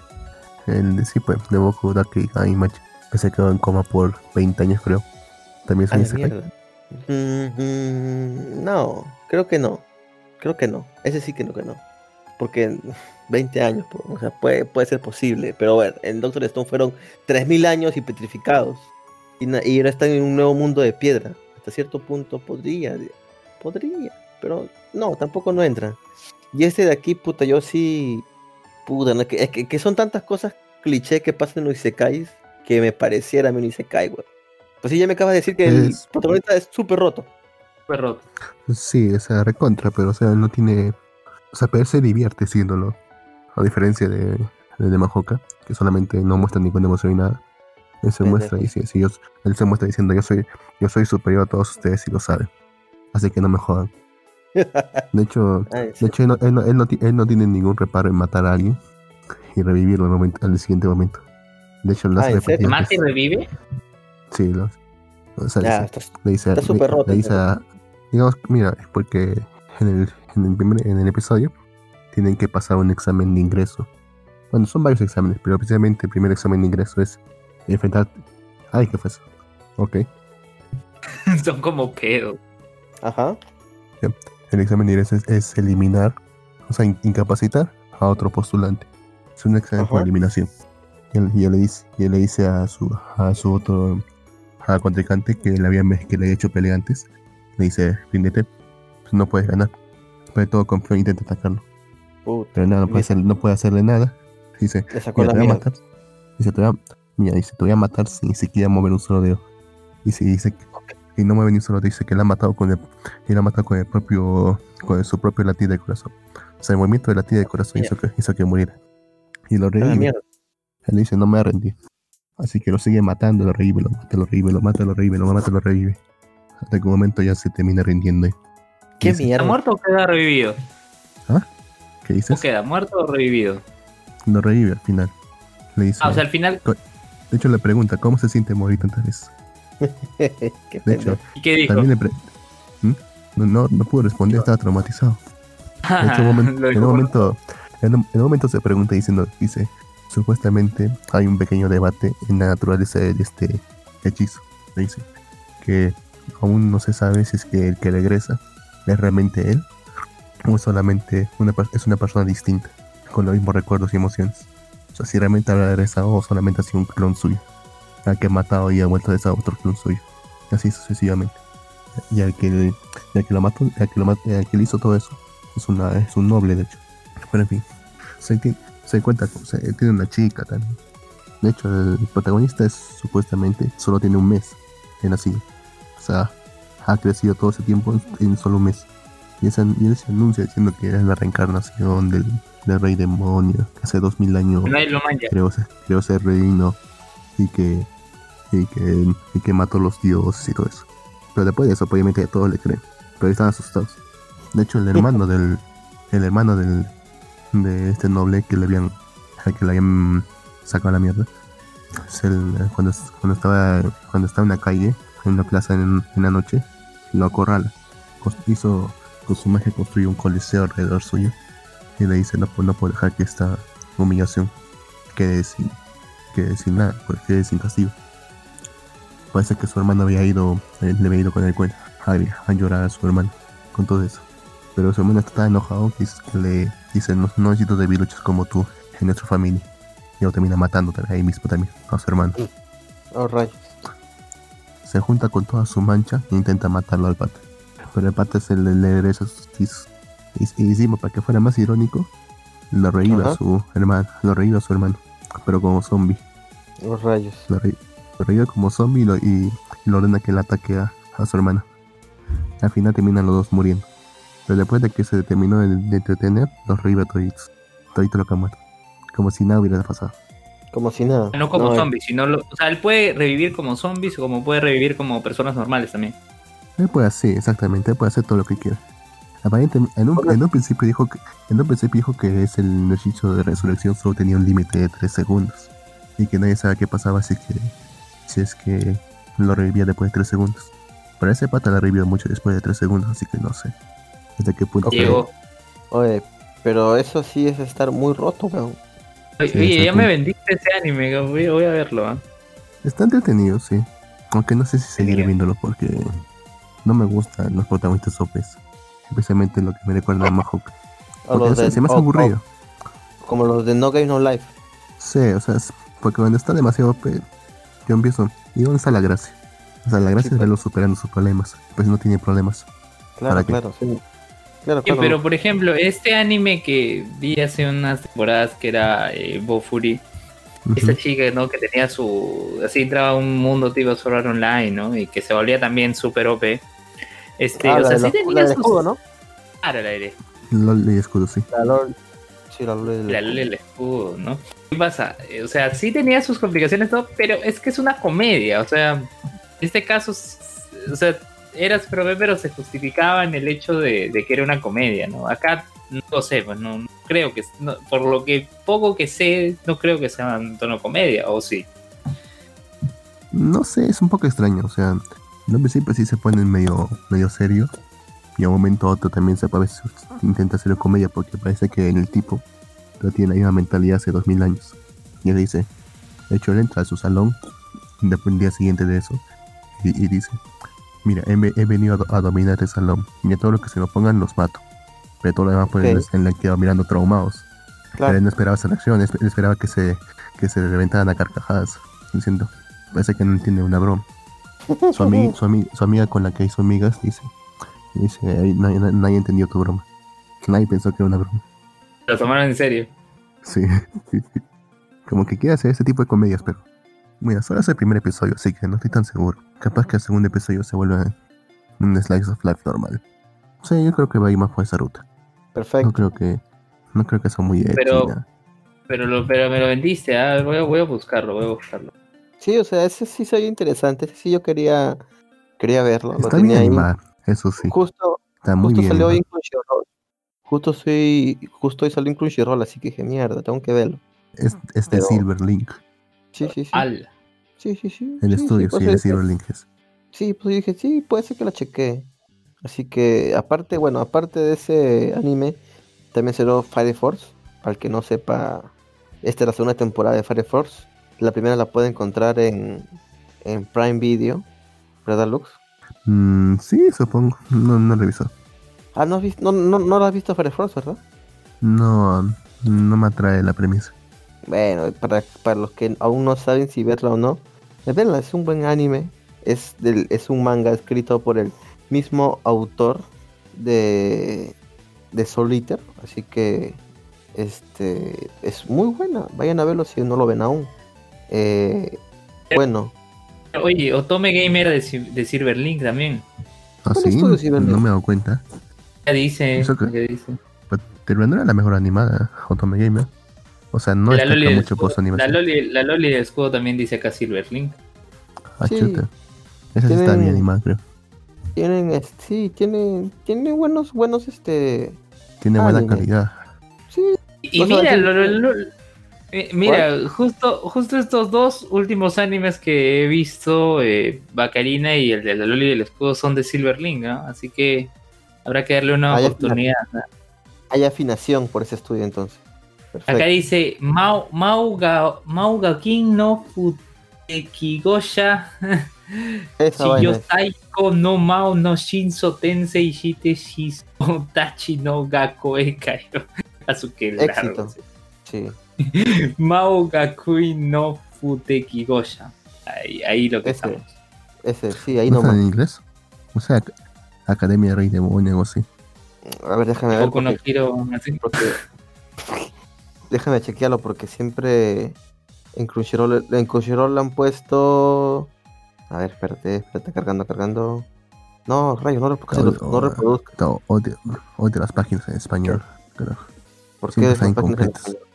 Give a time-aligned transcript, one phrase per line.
[0.67, 2.75] El de sí, pues, de Boku Daki Image.
[3.11, 5.03] Que se quedó en coma por 20 años, creo.
[5.67, 6.31] También es un Isekai.
[6.31, 6.51] mierda.
[7.07, 9.79] Mm, mm, no, creo que no.
[10.39, 10.85] Creo que no.
[11.03, 11.75] Ese sí que no que no.
[12.41, 12.75] Porque
[13.29, 15.53] 20 años, o sea, puede, puede ser posible.
[15.59, 16.91] Pero bueno, en Doctor Stone fueron
[17.27, 18.79] 3000 años y petrificados.
[19.39, 19.45] Y,
[19.77, 21.33] ahora están en un nuevo mundo de piedra.
[21.55, 22.97] Hasta cierto punto podría.
[23.61, 24.11] Podría.
[24.41, 25.95] Pero no, tampoco no entra.
[26.51, 28.23] Y este de aquí, puta, yo sí.
[28.87, 32.27] Puta, no, que, es que, que son tantas cosas cliché que pasan en los Isekais
[32.65, 34.25] que me pareciera a mí un Isekai, güey.
[34.81, 37.23] Pues sí, ya me acabas de decir que el Es- protagonista es súper roto.
[37.85, 38.21] Fue roto.
[38.73, 40.91] Sí, o sea, recontra, pero o sea, no tiene.
[41.53, 42.95] O sea, pero él se divierte siéndolo.
[43.55, 44.37] A diferencia de,
[44.77, 47.41] de, de Mahoka, que solamente no muestra ninguna emoción y nada.
[48.03, 49.09] Él se muestra y sí, sí, yo-
[49.43, 50.45] él se muestra diciendo yo soy,
[50.79, 52.49] yo soy superior a todos ustedes y lo saben.
[53.13, 53.91] Así que no me jodan.
[55.13, 57.45] De hecho, Ah, de hecho él, no, él no- él no ti- él no tiene
[57.47, 58.77] ningún reparo en matar a alguien
[59.55, 61.19] y revivirlo al, momento, al siguiente momento.
[61.83, 62.57] De hecho, lo Ah, hace ¿en serio?
[62.57, 63.05] repetidas ¿Mata y veces.
[63.05, 63.49] revive?
[64.31, 64.79] Sí, lo hace.
[65.37, 65.87] O sea, Ya,
[66.23, 67.61] le dice, Está le- súper roto, le dice a-
[68.11, 69.39] digamos, mira, es porque
[69.79, 71.51] en el, en, el primer, en el episodio
[72.13, 73.87] tienen que pasar un examen de ingreso.
[74.51, 77.19] Bueno, son varios exámenes, pero precisamente el primer examen de ingreso es
[77.67, 78.09] enfrentar...
[78.71, 79.21] Ay, ¿qué fue eso?
[79.77, 79.97] Ok.
[81.43, 82.37] Son como pedos.
[83.01, 83.35] Ajá.
[84.51, 86.13] El examen de ingreso es, es eliminar,
[86.69, 88.85] o sea, in- incapacitar a otro postulante.
[89.35, 90.03] Es un examen por Ajá.
[90.03, 90.49] eliminación.
[91.13, 94.01] Y él, y él le dice, y él le dice a su, a su otro
[94.67, 97.07] a contrincante que le había, que le había hecho pelea antes.
[97.57, 98.43] Le dice, ríndete,
[99.01, 99.69] pues no puedes ganar.
[100.35, 101.61] De todo, e intenta atacarlo.
[102.23, 104.13] Puta, Pero nada, no puede, hacer, no puede hacerle nada.
[104.59, 105.73] Dice, mira, la te voy a matar.
[106.37, 108.99] Dice, te voy a, mira, dice, te voy a matar sin ni siquiera mover un
[108.99, 109.41] solo dedo.
[110.05, 110.65] Y si dice que
[111.17, 112.79] y no mueve ni un solo dedo, dice que él ha matado con el,
[113.27, 116.11] él ha matado con el propio con su propio latido de corazón.
[116.59, 118.79] O sea, el movimiento de latido de corazón hizo que, hizo que muriera.
[119.49, 119.95] Y lo Ah, revive.
[119.95, 120.19] mierda.
[120.87, 121.75] Él dice, no me voy a rendir.
[122.37, 125.17] Así que lo sigue matando, lo revive, lo mata, lo revive, lo mata, lo revive,
[125.17, 125.97] lo mata, lo revive.
[126.59, 128.29] Hasta que un momento ya se termina rindiendo.
[129.01, 129.45] ¿Qué Dice, ¿Está mierda?
[129.47, 130.55] muerto o queda revivido?
[132.05, 132.39] ¿Qué ¿O dices?
[132.39, 133.61] queda muerto o revivido?
[134.27, 135.09] Lo revive al final.
[135.75, 136.61] Le dice, Ah, o sea, al final,
[137.31, 139.31] de hecho le pregunta, ¿cómo se siente morir tantas veces?
[140.69, 141.73] Qué De hecho, ¿y qué dijo?
[141.73, 142.09] también le pre-
[142.83, 142.91] ¿Mm?
[143.37, 145.17] no, no, no pudo responder, estaba traumatizado.
[145.89, 147.35] De hecho, un en un momento,
[147.81, 149.67] en un, en un momento se pregunta diciendo, dice,
[150.09, 153.59] supuestamente hay un pequeño debate en la naturaleza de este
[154.03, 154.41] hechizo.
[154.75, 155.01] Le dice
[155.65, 155.93] que
[156.41, 158.39] aún no se sabe si es que el que regresa
[158.87, 159.63] es realmente él
[160.45, 162.69] o solamente una, es una persona distinta,
[163.11, 164.45] con los mismos recuerdos y emociones.
[164.91, 167.37] O sea, si realmente habrá regresado o solamente ha sido un clon suyo,
[168.05, 169.99] al que ha matado y ha vuelto a ser otro clon suyo.
[170.51, 171.33] Así sucesivamente.
[172.09, 172.73] Y al que,
[173.15, 175.09] al que lo mató, al que, al que le hizo todo eso,
[175.55, 176.77] es, una, es un noble, de hecho.
[177.31, 177.63] Pero en fin,
[178.19, 178.39] se,
[178.85, 180.75] se cuenta, se, tiene una chica también.
[181.41, 184.51] De hecho, el protagonista es supuestamente, solo tiene un mes
[185.01, 185.41] de nacido.
[185.97, 186.31] O sea,
[186.91, 188.85] ha crecido todo ese tiempo en, solo un mes.
[189.41, 192.25] Y, ese, y él se anuncia diciendo que es la reencarnación del,
[192.65, 194.63] del rey demonio, que hace dos mil años
[195.51, 196.75] ser, creo ser reino
[197.37, 197.85] y que,
[198.51, 200.85] y que y que mató a los dioses y todo eso.
[201.33, 202.81] Pero después de eso, pues, obviamente, todos le creen.
[203.19, 203.95] Pero están asustados.
[204.53, 205.57] De hecho, el hermano del
[206.11, 206.85] el hermano del
[207.53, 208.91] de este noble que le habían
[209.43, 210.23] que le habían
[210.63, 211.25] sacado a la mierda
[212.07, 216.23] es el, cuando, cuando estaba cuando estaba en la calle en una plaza en, en
[216.23, 216.63] la noche
[217.13, 217.71] lo acorrala
[218.47, 218.91] hizo
[219.25, 221.31] con su magia construyó un coliseo alrededor suyo
[221.99, 223.57] y le dice no, no puedo dejar que esta
[223.97, 224.49] humillación
[225.15, 225.69] quede sin,
[226.35, 227.91] quede sin nada, pues quede sin castigo.
[229.31, 232.53] Parece que su hermano había ido, eh, le había ido con el cuento a, a
[232.53, 233.31] llorar a su hermano
[233.71, 234.19] con todo eso.
[234.75, 238.65] Pero su hermano está tan enojado que, le dice, no, no necesito debiluchos como tú
[238.99, 239.61] en nuestra familia.
[240.19, 242.33] Y lo termina matando ahí mismo también a su hermano.
[243.13, 243.70] Oh, rayos.
[244.91, 247.39] Se junta con toda su mancha e intenta matarlo al pata.
[247.93, 249.87] Pero el pata se le, le regresa sus hechizos.
[250.39, 252.07] Y, y encima, para que fuera más irónico,
[252.71, 253.35] lo revive a Ajá.
[253.35, 254.95] su hermano, lo revive a su hermano,
[255.45, 256.17] pero como zombie.
[256.85, 257.33] Oh, rayos.
[257.47, 257.75] Lo, re-
[258.17, 259.51] lo como zombie y lo, y,
[259.85, 261.63] y lo ordena que le ataque a, a su hermana.
[262.61, 263.85] Al final terminan los dos muriendo.
[264.47, 267.51] Pero después de que se terminó de, de entretener, los revive a toditos.
[267.95, 268.57] Todito lo que ha muerto.
[269.15, 270.11] Como si nada hubiera pasado.
[270.71, 271.29] Como si nada.
[271.37, 274.43] No como eh, zombies, sino lo- o sea, él puede revivir como zombies o como
[274.43, 276.15] puede revivir como personas normales también.
[276.77, 278.77] Él puede hacer, exactamente, él puede hacer todo lo que quiera.
[279.43, 282.89] Aparentemente, en un, en un principio dijo que, en un principio dijo que es el
[282.93, 285.69] hechizo de resurrección solo tenía un límite de 3 segundos.
[286.17, 287.53] Y que nadie sabe qué pasaba si es que,
[288.27, 288.95] si es que
[289.37, 290.65] lo revivía después de 3 segundos.
[291.19, 293.73] Pero ese pata lo revivió mucho después de 3 segundos, así que no sé.
[294.37, 294.89] ¿Hasta qué punto?
[294.91, 295.29] Llegó.
[295.89, 296.21] Oye,
[296.63, 298.75] pero eso sí es estar muy roto, weón.
[299.41, 302.07] Oye, Sí, ya me vendiste ese anime, voy, voy a verlo.
[302.07, 302.17] ¿ah?
[302.83, 303.81] Está entretenido, sí.
[304.31, 305.27] Aunque no sé si seguir Genial.
[305.27, 305.87] viéndolo porque
[306.85, 308.57] no me gustan los protagonistas OPs.
[309.09, 310.71] Especialmente lo que me recuerda a Mahawk.
[311.27, 312.41] O Porque los se, de- se me hace aburrido.
[313.27, 314.43] como los de No Game No Life.
[314.97, 317.05] Sí, o sea, es- porque cuando está demasiado OP,
[317.87, 318.29] yo empiezo.
[318.55, 319.33] ¿Y dónde está la gracia?
[319.85, 321.55] O sea, la gracia Sí, es verlo superando sus problemas.
[321.75, 322.65] Pues no tiene problemas.
[323.17, 323.99] Claro, claro, sí.
[324.63, 325.01] Claro, claro.
[325.01, 329.99] pero por ejemplo, este anime que vi hace unas temporadas que era eh, Bofuri,
[330.65, 330.75] Ujú.
[330.77, 331.49] esta chica, ¿no?
[331.49, 332.61] Que tenía su.
[332.63, 334.95] Así entraba a un mundo tipo Sword Art Online, ¿no?
[334.95, 336.59] Y que se volvía también súper OP.
[337.39, 338.51] Este, Ah, o sea, sí la- tenía la sus.
[338.57, 338.97] escudo, ¿no?
[339.63, 340.13] Ah, la de
[340.51, 341.41] LOL y escudo, sí.
[341.51, 341.95] La LOL.
[342.55, 343.35] Sí, la LOL del la escudo.
[343.35, 344.39] del escudo, ¿no?
[344.69, 345.15] ¿Qué pasa?
[345.29, 348.61] Eh, O sea, sí tenía sus complicaciones, todo, pero es que es una comedia.
[348.61, 351.17] O sea, en este caso, o sea,
[351.53, 355.27] era super OP, pero se justificaba en el hecho de, que era una comedia, ¿no?
[355.27, 359.07] Acá no lo sé, pues no, no creo que, no- por lo que poco que
[359.07, 361.65] sé, no creo que sea un tono comedia, o sí.
[363.31, 364.63] No sé, es un poco extraño.
[364.65, 364.95] O sea,
[365.47, 367.69] en un sí se ponen medio, medio serio.
[368.37, 369.49] Y a un momento otro también se a
[370.21, 372.41] intenta hacer comedia porque parece que el tipo
[373.01, 374.73] no tiene la misma mentalidad hace dos mil años.
[375.23, 375.65] Y él dice,
[376.29, 377.35] de hecho él entra a su salón
[378.01, 379.19] después el día siguiente de eso
[379.83, 380.29] y dice,
[381.03, 383.69] mira, he, he venido a, do- a dominar este salón y a todos los que
[383.69, 384.59] se me pongan los mato.
[385.21, 386.13] Pero todo lo demás pues Ok.
[386.15, 387.43] en la quedado mirando traumados.
[387.91, 388.17] Pero Claro.
[388.17, 389.97] él no esperaba esa reacción, él esperaba que se,
[390.39, 391.77] que se reventaran a carcajadas,
[392.13, 392.47] diciendo,
[392.93, 394.03] parece que no entiende una broma.
[394.67, 397.21] Su, ami- su, ami- su amiga con la que hizo amigas dice,
[397.95, 399.83] dice "Ay, nadie, nadie- nadie entendió tu broma.
[400.47, 401.41] Nadie pensó que era una broma.
[402.07, 402.87] Lo tomaron en serio.
[403.43, 403.61] Sí.
[405.09, 406.59] Como que quiere hacer ese tipo de comedias, pero...
[407.21, 409.37] Mira, solo es el primer episodio, así que no estoy tan seguro.
[409.59, 411.05] Capaz que el segundo episodio se vuelva
[411.79, 413.01] un slice of life normal.
[413.63, 415.03] Sí, yo creo que va a ir más por esa ruta.
[415.03, 415.91] No Perfecto.
[415.93, 416.39] creo que.
[416.93, 418.07] No creo que sea muy Pero-.
[418.87, 421.93] Pero, lo, pero me lo vendiste, ah, voy, a, voy a buscarlo, voy a buscarlo.
[422.39, 424.03] Sí, o sea, ese sí soy interesante.
[424.05, 424.97] Ese sí yo quería,
[425.57, 426.13] quería verlo.
[426.13, 426.67] Lo Está bien tenía ahí.
[426.67, 427.69] animado, eso sí.
[427.69, 428.91] Justo, Está muy justo bien.
[428.91, 429.27] salió hoy animado.
[429.27, 429.83] en Crunchyroll.
[430.43, 433.99] Justo, soy, justo hoy salió en Crunchyroll, así que dije, mierda, tengo que verlo.
[434.33, 435.71] Es, es de pero- Silver Link.
[436.31, 436.69] Sí, sí, sí.
[436.73, 437.07] Al.
[437.57, 438.17] Sí, sí, sí.
[438.21, 439.67] El sí, estudio, pues sí, de es- Silver Link es.
[440.11, 442.05] Sí, pues dije, sí, puede ser que la chequee.
[442.63, 445.55] Así que, aparte, bueno, aparte de ese anime,
[446.13, 447.27] también salió Fire Force.
[447.63, 448.61] Para el que no sepa,
[449.21, 450.83] esta es la segunda temporada de Fire Force.
[451.19, 452.83] La primera la puede encontrar en,
[453.45, 454.43] en Prime Video,
[455.05, 455.49] ¿verdad, Lux?
[456.05, 457.37] Mm, sí, supongo.
[457.49, 458.29] No, no revisó.
[458.95, 460.97] Ah, ¿no has, visto, no, no, no la has visto Fire Force, ¿verdad?
[461.61, 462.23] No,
[462.63, 463.93] no me atrae la premisa.
[464.47, 467.37] Bueno, para, para los que aún no saben si verla o no,
[467.85, 469.09] verla, es un buen anime.
[469.43, 471.51] Es, del, es un manga escrito por el
[471.89, 473.01] mismo autor
[473.57, 474.55] de,
[475.11, 475.79] de Soul Eater.
[476.03, 476.73] Así que
[477.35, 479.25] este es muy buena.
[479.35, 480.67] Vayan a verlo si no lo ven aún.
[481.29, 481.97] Eh,
[482.55, 482.91] bueno,
[483.61, 486.21] Oye, Otome Gamer de, de Silverlink también.
[486.85, 487.49] ¿Ah, ¿Cuál sí?
[487.49, 488.41] No me he dado cuenta.
[489.05, 489.85] Ya dice, ¿Eso qué?
[489.91, 490.33] ya dice.
[491.05, 493.05] Pero no era la mejor animada, Otome Gamer.
[493.71, 495.33] O sea, no la, Loli mucho por escudo, su la, animación.
[495.33, 497.71] Loli, la Loli del escudo también dice acá Silverlink.
[498.59, 498.79] Ah, Sí.
[498.79, 499.07] chuta.
[499.75, 500.77] Esa sí está bien animada, creo.
[501.53, 504.91] tienen, sí, tienen, tienen buenos, buenos, este,
[505.41, 505.95] Tiene buena Anime.
[505.95, 506.31] calidad.
[506.89, 507.01] sí,
[507.41, 508.65] Y mira, lo- lo- lo-
[509.53, 515.35] mira, justo, justo estos dos últimos animes que he visto, eh, Bacarina y el de
[515.35, 517.21] la Loli del Escudo, son de Silverlink, ¿no?
[517.25, 517.87] Así que
[518.43, 519.73] habrá que darle una oportunidad.
[519.93, 520.01] ¿no?
[520.69, 522.39] hay afinación por ese estudio entonces.
[522.91, 523.11] Perfecto.
[523.15, 526.45] Acá dice Mau, Mauga, Mauga King no
[528.59, 530.27] vaina es.
[530.27, 533.85] Chiyosaiko no Mao no Shinso Tensei Shite Shiso
[534.33, 536.25] Tachi no Gakoe Kairo.
[536.67, 537.67] Azuke Éxito.
[538.23, 538.47] Sí.
[539.37, 542.31] Mao Gakui no Futekigosha.
[542.65, 543.57] Ahí, ahí lo que Ese.
[543.67, 543.81] estamos.
[544.43, 545.35] Ese, sí, ahí ¿No nomás.
[545.35, 545.81] en inglés?
[546.33, 546.73] O sea, Ac-
[547.27, 548.61] Academia Rey Demonio, algo así.
[549.47, 550.05] A ver, déjame ver.
[550.05, 551.11] No Porque, Hero, así.
[551.13, 551.37] porque-
[553.11, 554.93] déjame chequearlo porque siempre
[555.55, 558.27] en Crunchyroll, en Crunchyroll han puesto.
[558.89, 560.83] A ver, espérate, espérate, cargando, cargando.
[561.47, 563.31] No, rayos, no, Oh, no oh, reproduzco.
[563.39, 563.97] No, odio,
[564.37, 565.61] odio las páginas en español.
[565.97, 566.15] Pero
[566.79, 567.87] ¿Por siempre qué están esas páginas en incompletas.
[567.87, 568.07] español?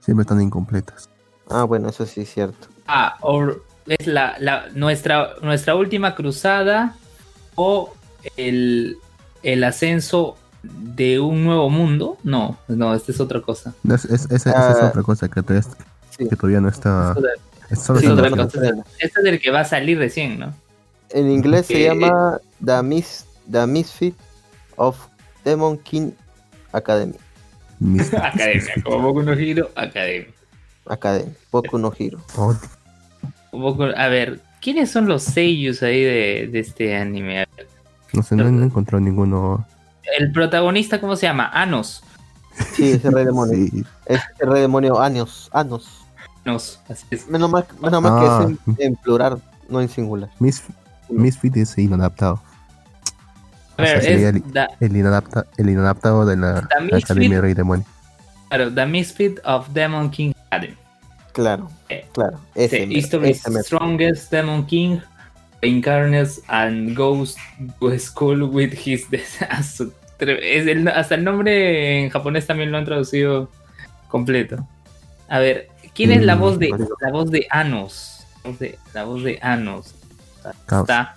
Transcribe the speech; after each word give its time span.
Siempre 0.00 0.22
están 0.22 0.40
incompletas. 0.42 1.08
Ah, 1.50 1.64
bueno, 1.64 1.88
eso 1.88 2.06
sí 2.06 2.22
es 2.22 2.32
cierto. 2.32 2.68
Ah, 2.86 3.16
o 3.20 3.48
es 3.86 4.06
la, 4.06 4.36
la- 4.38 4.66
nuestra, 4.74 5.30
nuestra 5.42 5.74
última 5.74 6.14
cruzada 6.14 6.96
o 7.54 7.92
el, 8.36 8.98
el 9.42 9.64
ascenso 9.64 10.36
de 10.76 11.20
un 11.20 11.44
nuevo 11.44 11.70
mundo. 11.70 12.18
No, 12.24 12.58
no, 12.68 12.94
esta 12.94 13.12
es 13.12 13.20
otra 13.20 13.40
cosa. 13.40 13.74
Es- 13.88 14.04
es- 14.04 14.30
esa, 14.30 14.50
esa 14.50 14.70
es 14.72 14.78
Ah. 14.82 14.88
otra 14.88 15.02
cosa 15.02 15.28
que, 15.28 15.42
todavía, 15.42 15.68
Sí. 16.16 16.28
que 16.28 16.36
todavía 16.36 16.60
no 16.60 16.68
está. 16.68 17.14
Es 17.70 17.80
Sí, 17.80 17.92
otra 18.06 18.30
cosa. 18.30 18.60
Este 18.98 19.20
es 19.20 19.26
el 19.26 19.40
que 19.40 19.50
va 19.50 19.60
a 19.60 19.64
salir 19.64 19.98
recién, 19.98 20.38
¿no? 20.38 20.54
En 21.10 21.30
inglés 21.30 21.66
se 21.66 21.84
llama 21.84 22.38
The, 22.64 22.82
Mis, 22.82 23.24
The 23.50 23.66
Misfit 23.66 24.14
of 24.76 24.96
Demon 25.44 25.78
King 25.78 26.10
Academy. 26.72 27.14
Mis- 27.80 28.12
Academia, 28.14 28.74
como 28.84 29.00
Boku 29.02 29.22
no 29.22 29.32
Hero, 29.32 29.70
Academia. 29.74 30.28
Academy, 30.86 31.32
Boku 31.52 31.78
no 31.78 31.92
Hero. 31.98 32.18
Oh, 32.36 32.54
Boku- 33.52 33.94
a 33.96 34.08
ver, 34.08 34.40
¿quiénes 34.60 34.90
son 34.90 35.06
los 35.08 35.22
seiyus 35.22 35.82
ahí 35.82 36.02
de, 36.02 36.48
de 36.52 36.58
este 36.58 36.96
anime? 36.96 37.46
No 38.12 38.22
sé, 38.22 38.36
no, 38.36 38.50
no 38.50 38.62
he 38.62 38.66
encontrado 38.66 39.00
ninguno. 39.02 39.66
El 40.18 40.32
protagonista, 40.32 41.00
¿cómo 41.00 41.16
se 41.16 41.26
llama? 41.26 41.48
Anos. 41.52 42.02
Sí, 42.74 42.92
ese 42.92 43.10
rey 43.10 43.24
demonio. 43.24 43.54
Sí. 43.54 43.84
Es 44.06 44.20
el 44.40 44.50
rey 44.50 44.60
demonio 44.62 45.00
Anos. 45.00 45.48
Anos. 45.52 46.04
Anos, 46.44 46.80
así 46.88 47.04
es. 47.10 47.28
Menos 47.28 47.50
mal, 47.50 47.66
menos 47.80 48.02
mal 48.02 48.12
Ah. 48.14 48.44
que 48.46 48.52
es 48.52 48.58
en, 48.78 48.86
en 48.86 48.96
plural, 48.96 49.42
no 49.68 49.80
en 49.80 49.88
singular. 49.88 50.30
Mis, 50.38 50.62
Misfit 51.08 51.56
es 51.58 51.76
inadaptado. 51.78 52.40
A 53.76 53.82
ver, 53.82 53.98
O 53.98 54.00
sea, 54.00 54.10
sería 54.10 54.28
es 54.30 54.34
el, 54.36 54.52
da- 54.52 54.68
el, 54.80 54.96
inadapta, 54.96 55.46
el 55.56 55.70
inadaptado 55.70 56.24
de 56.26 56.36
la 56.36 56.68
Misfit. 56.80 57.04
Academia 57.04 57.40
Rey 57.40 57.54
Demonio. 57.54 57.84
claro, 58.48 58.72
The 58.74 58.86
Misfit 58.86 59.38
of 59.44 59.68
Demon 59.72 60.10
King 60.10 60.32
Academy. 60.50 60.74
Claro, 61.32 61.70
Eh, 61.88 62.08
claro. 62.12 62.40
Ese, 62.56 62.86
mero. 62.86 63.62
strongest 63.62 64.32
Demon 64.32 64.66
King 64.66 64.98
reincarnates 65.62 66.40
and 66.48 66.96
goes 66.96 67.36
to 67.80 67.96
school 67.98 68.42
with 68.42 68.72
his 68.72 69.04
su- 69.62 69.92
tre- 69.92 69.92
es 70.20 70.66
el- 70.66 70.88
hasta 70.88 71.14
el 71.14 71.24
nombre 71.24 72.02
en 72.04 72.10
japonés 72.10 72.46
también 72.46 72.70
lo 72.72 72.78
han 72.78 72.84
traducido 72.84 73.50
completo. 74.08 74.66
A 75.28 75.38
ver, 75.38 75.68
¿quién 75.94 76.10
es 76.12 76.24
la 76.24 76.36
Mm, 76.36 76.40
voz 76.40 76.58
de 76.58 76.70
la 77.00 77.10
voz 77.10 77.30
de 77.30 77.46
Anos? 77.50 78.14
La 78.94 79.04
voz 79.04 79.22
de, 79.24 79.38
Anos. 79.42 79.94
Está 80.70 81.16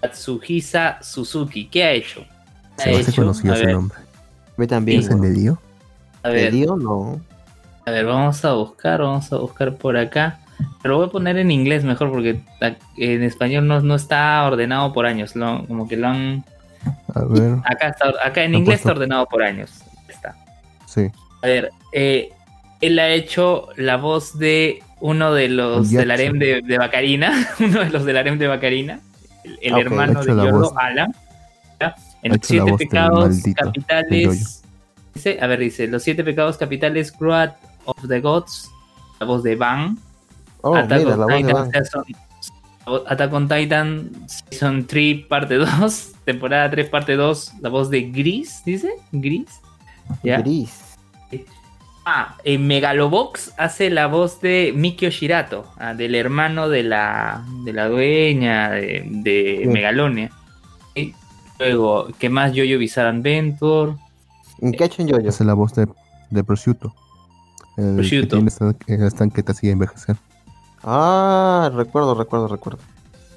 Tatsuhisa 0.00 0.98
Suzuki. 1.02 1.66
¿Qué 1.66 1.84
ha 1.84 1.92
hecho? 1.92 2.24
¿Qué 2.76 2.82
Se 2.84 2.90
ha 2.90 3.00
hecho? 3.00 3.22
conocido 3.22 3.52
A 3.54 3.56
ese 3.56 3.66
ver, 3.66 3.74
nombre. 3.74 3.98
Mí 4.56 4.66
también. 4.66 5.00
¿Es 5.00 5.08
el 5.10 5.20
de 5.20 5.32
Dio? 5.32 5.58
a 6.22 6.28
ver, 6.28 6.52
¿Medio? 6.52 6.76
No. 6.76 7.20
A 7.86 7.90
ver, 7.90 8.04
vamos 8.04 8.44
a 8.44 8.52
buscar, 8.54 9.00
vamos 9.00 9.32
a 9.32 9.36
buscar 9.36 9.76
por 9.76 9.96
acá. 9.96 10.40
Pero 10.82 10.96
voy 10.96 11.06
a 11.06 11.10
poner 11.10 11.36
en 11.38 11.50
inglés 11.50 11.84
mejor 11.84 12.10
porque 12.10 12.40
en 12.96 13.22
español 13.22 13.66
no, 13.66 13.80
no 13.80 13.94
está 13.94 14.42
ordenado 14.44 14.92
por 14.92 15.06
años. 15.06 15.36
Lo- 15.36 15.64
como 15.66 15.86
que 15.88 15.96
lo 15.96 16.08
han. 16.08 16.44
A 17.14 17.24
ver, 17.24 17.56
Acá, 17.64 17.88
está, 17.88 18.12
acá 18.24 18.44
en 18.44 18.54
inglés 18.54 18.80
está 18.80 18.92
ordenado 18.92 19.26
por 19.26 19.42
años. 19.42 19.70
Está. 20.08 20.34
sí. 20.86 21.10
A 21.42 21.46
ver, 21.46 21.70
eh, 21.92 22.30
él 22.80 22.98
ha 22.98 23.08
hecho 23.08 23.68
la 23.76 23.96
voz 23.96 24.38
de 24.38 24.82
uno 25.00 25.32
de 25.34 25.48
los 25.48 25.90
del 25.90 26.10
harem 26.10 26.38
de, 26.38 26.62
de 26.62 26.78
Bacarina. 26.78 27.46
Uno 27.60 27.80
de 27.80 27.90
los 27.90 28.04
del 28.04 28.16
harem 28.16 28.38
de 28.38 28.46
Bacarina. 28.48 29.00
El, 29.44 29.58
el 29.62 29.72
Ok, 29.74 29.80
hermano 29.80 30.24
de 30.24 30.32
voz- 30.52 30.72
Alan. 30.76 31.14
En 32.22 32.32
los 32.32 32.40
siete 32.42 32.72
pecados 32.76 33.36
capitales. 33.54 34.62
Dice, 35.14 35.38
a 35.40 35.46
ver, 35.46 35.58
dice: 35.60 35.86
Los 35.86 36.02
siete 36.02 36.24
pecados 36.24 36.56
capitales, 36.56 37.12
Cruad 37.12 37.52
of 37.84 37.96
the 38.08 38.20
Gods. 38.20 38.70
La 39.20 39.26
voz 39.26 39.42
de 39.42 39.54
Van. 39.54 39.96
Oh, 40.62 40.74
Attack 40.74 40.98
mira, 40.98 41.12
on 41.14 41.20
la 41.20 41.26
voz 41.26 41.34
de 41.34 41.38
Titan 41.42 41.54
Van. 41.54 41.70
Season- 41.72 42.04
Attack 42.86 43.32
on 43.32 43.48
Titan 43.48 44.10
Season 44.28 44.86
3 44.86 45.26
parte 45.28 45.54
2, 45.56 46.12
temporada 46.24 46.70
3 46.70 46.88
parte 46.88 47.16
2, 47.16 47.54
la 47.60 47.68
voz 47.68 47.90
de 47.90 48.02
Gris, 48.10 48.62
dice, 48.64 48.90
Gris. 49.12 49.46
¿Ya? 50.22 50.40
Gris. 50.40 50.82
Ah, 52.08 52.36
en 52.44 52.64
Megalobox 52.68 53.54
hace 53.58 53.90
la 53.90 54.06
voz 54.06 54.40
de 54.40 54.72
Mikio 54.76 55.10
Shirato, 55.10 55.64
ah, 55.78 55.92
del 55.94 56.14
hermano 56.14 56.68
de 56.68 56.84
la, 56.84 57.44
de 57.64 57.72
la 57.72 57.88
dueña 57.88 58.70
de, 58.70 59.02
de 59.10 59.60
Sí. 59.64 59.68
Megalonia. 59.68 60.30
Y 60.94 61.12
Luego, 61.58 62.06
¿qué 62.20 62.28
más? 62.28 62.50
Jojo 62.52 62.78
Bizarre 62.78 63.08
Adventure. 63.08 63.94
¿En 64.60 64.70
qué 64.72 64.84
ha 64.84 64.86
hecho 64.86 65.02
en 65.02 65.08
Yoyo? 65.08 65.28
Es 65.28 65.40
la 65.40 65.54
voz 65.54 65.74
de, 65.74 65.88
de 66.30 66.44
Prosciutto. 66.44 66.94
El 67.76 67.96
Prosciutto. 67.96 68.36
que 68.36 68.44
tiene 68.44 68.48
esta- 68.50 68.76
el 68.86 69.02
estanque 69.06 69.42
te 69.42 69.50
hacía 69.52 69.72
envejecer. 69.72 70.16
Ah, 70.82 71.70
recuerdo, 71.74 72.14
recuerdo, 72.14 72.48
recuerdo. 72.48 72.78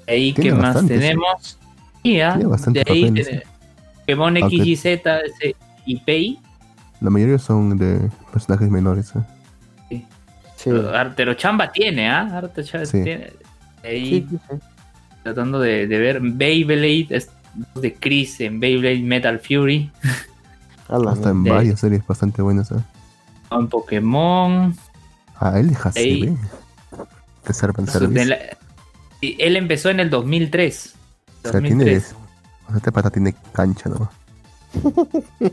Ahí, 0.06 0.32
¿qué 0.32 0.52
más 0.52 0.74
bastantes, 0.74 1.00
tenemos? 1.00 1.58
Y, 2.02 2.20
ah, 2.20 2.32
Tiene 2.34 2.48
bastantes 2.48 2.84
de 2.84 2.92
ahí 2.92 3.02
papeles, 3.04 3.26
tenemos 3.26 3.48
Pokémon 3.98 4.36
XYZ 4.50 4.84
ese, 4.86 5.56
y 5.86 5.96
PEI. 6.00 6.38
La 7.00 7.10
mayoría 7.10 7.38
son 7.38 7.76
de 7.78 8.10
personajes 8.32 8.70
menores. 8.70 9.12
¿eh? 9.16 10.04
Sí, 10.56 10.70
Pero 11.16 11.34
Chamba 11.34 11.72
tiene, 11.72 12.10
¿ah? 12.10 12.28
Arte 12.36 12.62
Chamba 12.64 12.86
Sí. 12.86 13.02
tiene. 13.02 13.32
Ahí, 13.82 14.10
sí, 14.10 14.26
sí, 14.30 14.38
sí. 14.50 14.56
tratando 15.22 15.58
de, 15.58 15.86
de 15.86 15.98
ver 15.98 16.20
Beyblade, 16.20 17.06
es 17.10 17.30
de 17.76 17.94
Chris 17.94 18.40
en 18.40 18.60
Beyblade 18.60 19.00
Metal 19.00 19.40
Fury. 19.40 19.90
Hasta 20.88 21.30
en 21.30 21.44
varias 21.44 21.80
series 21.80 22.06
bastante 22.06 22.42
buenas. 22.42 22.70
¿eh? 22.72 22.76
En 23.50 23.68
Pokémon. 23.68 24.76
Ah, 25.36 25.58
él 25.58 25.70
es 25.70 25.96
Ey. 25.96 26.36
De 27.46 27.54
service. 27.54 28.24
la- 28.26 28.38
y 29.20 29.36
él 29.42 29.56
empezó 29.56 29.90
en 29.90 30.00
el 30.00 30.10
2003. 30.10 30.94
O 31.44 31.48
sea, 31.50 31.60
tiene, 31.60 31.70
2003. 31.70 32.14
o 32.14 32.68
sea, 32.68 32.76
este 32.76 32.92
pata 32.92 33.10
tiene 33.10 33.34
cancha, 33.52 33.88
¿no? 33.90 34.10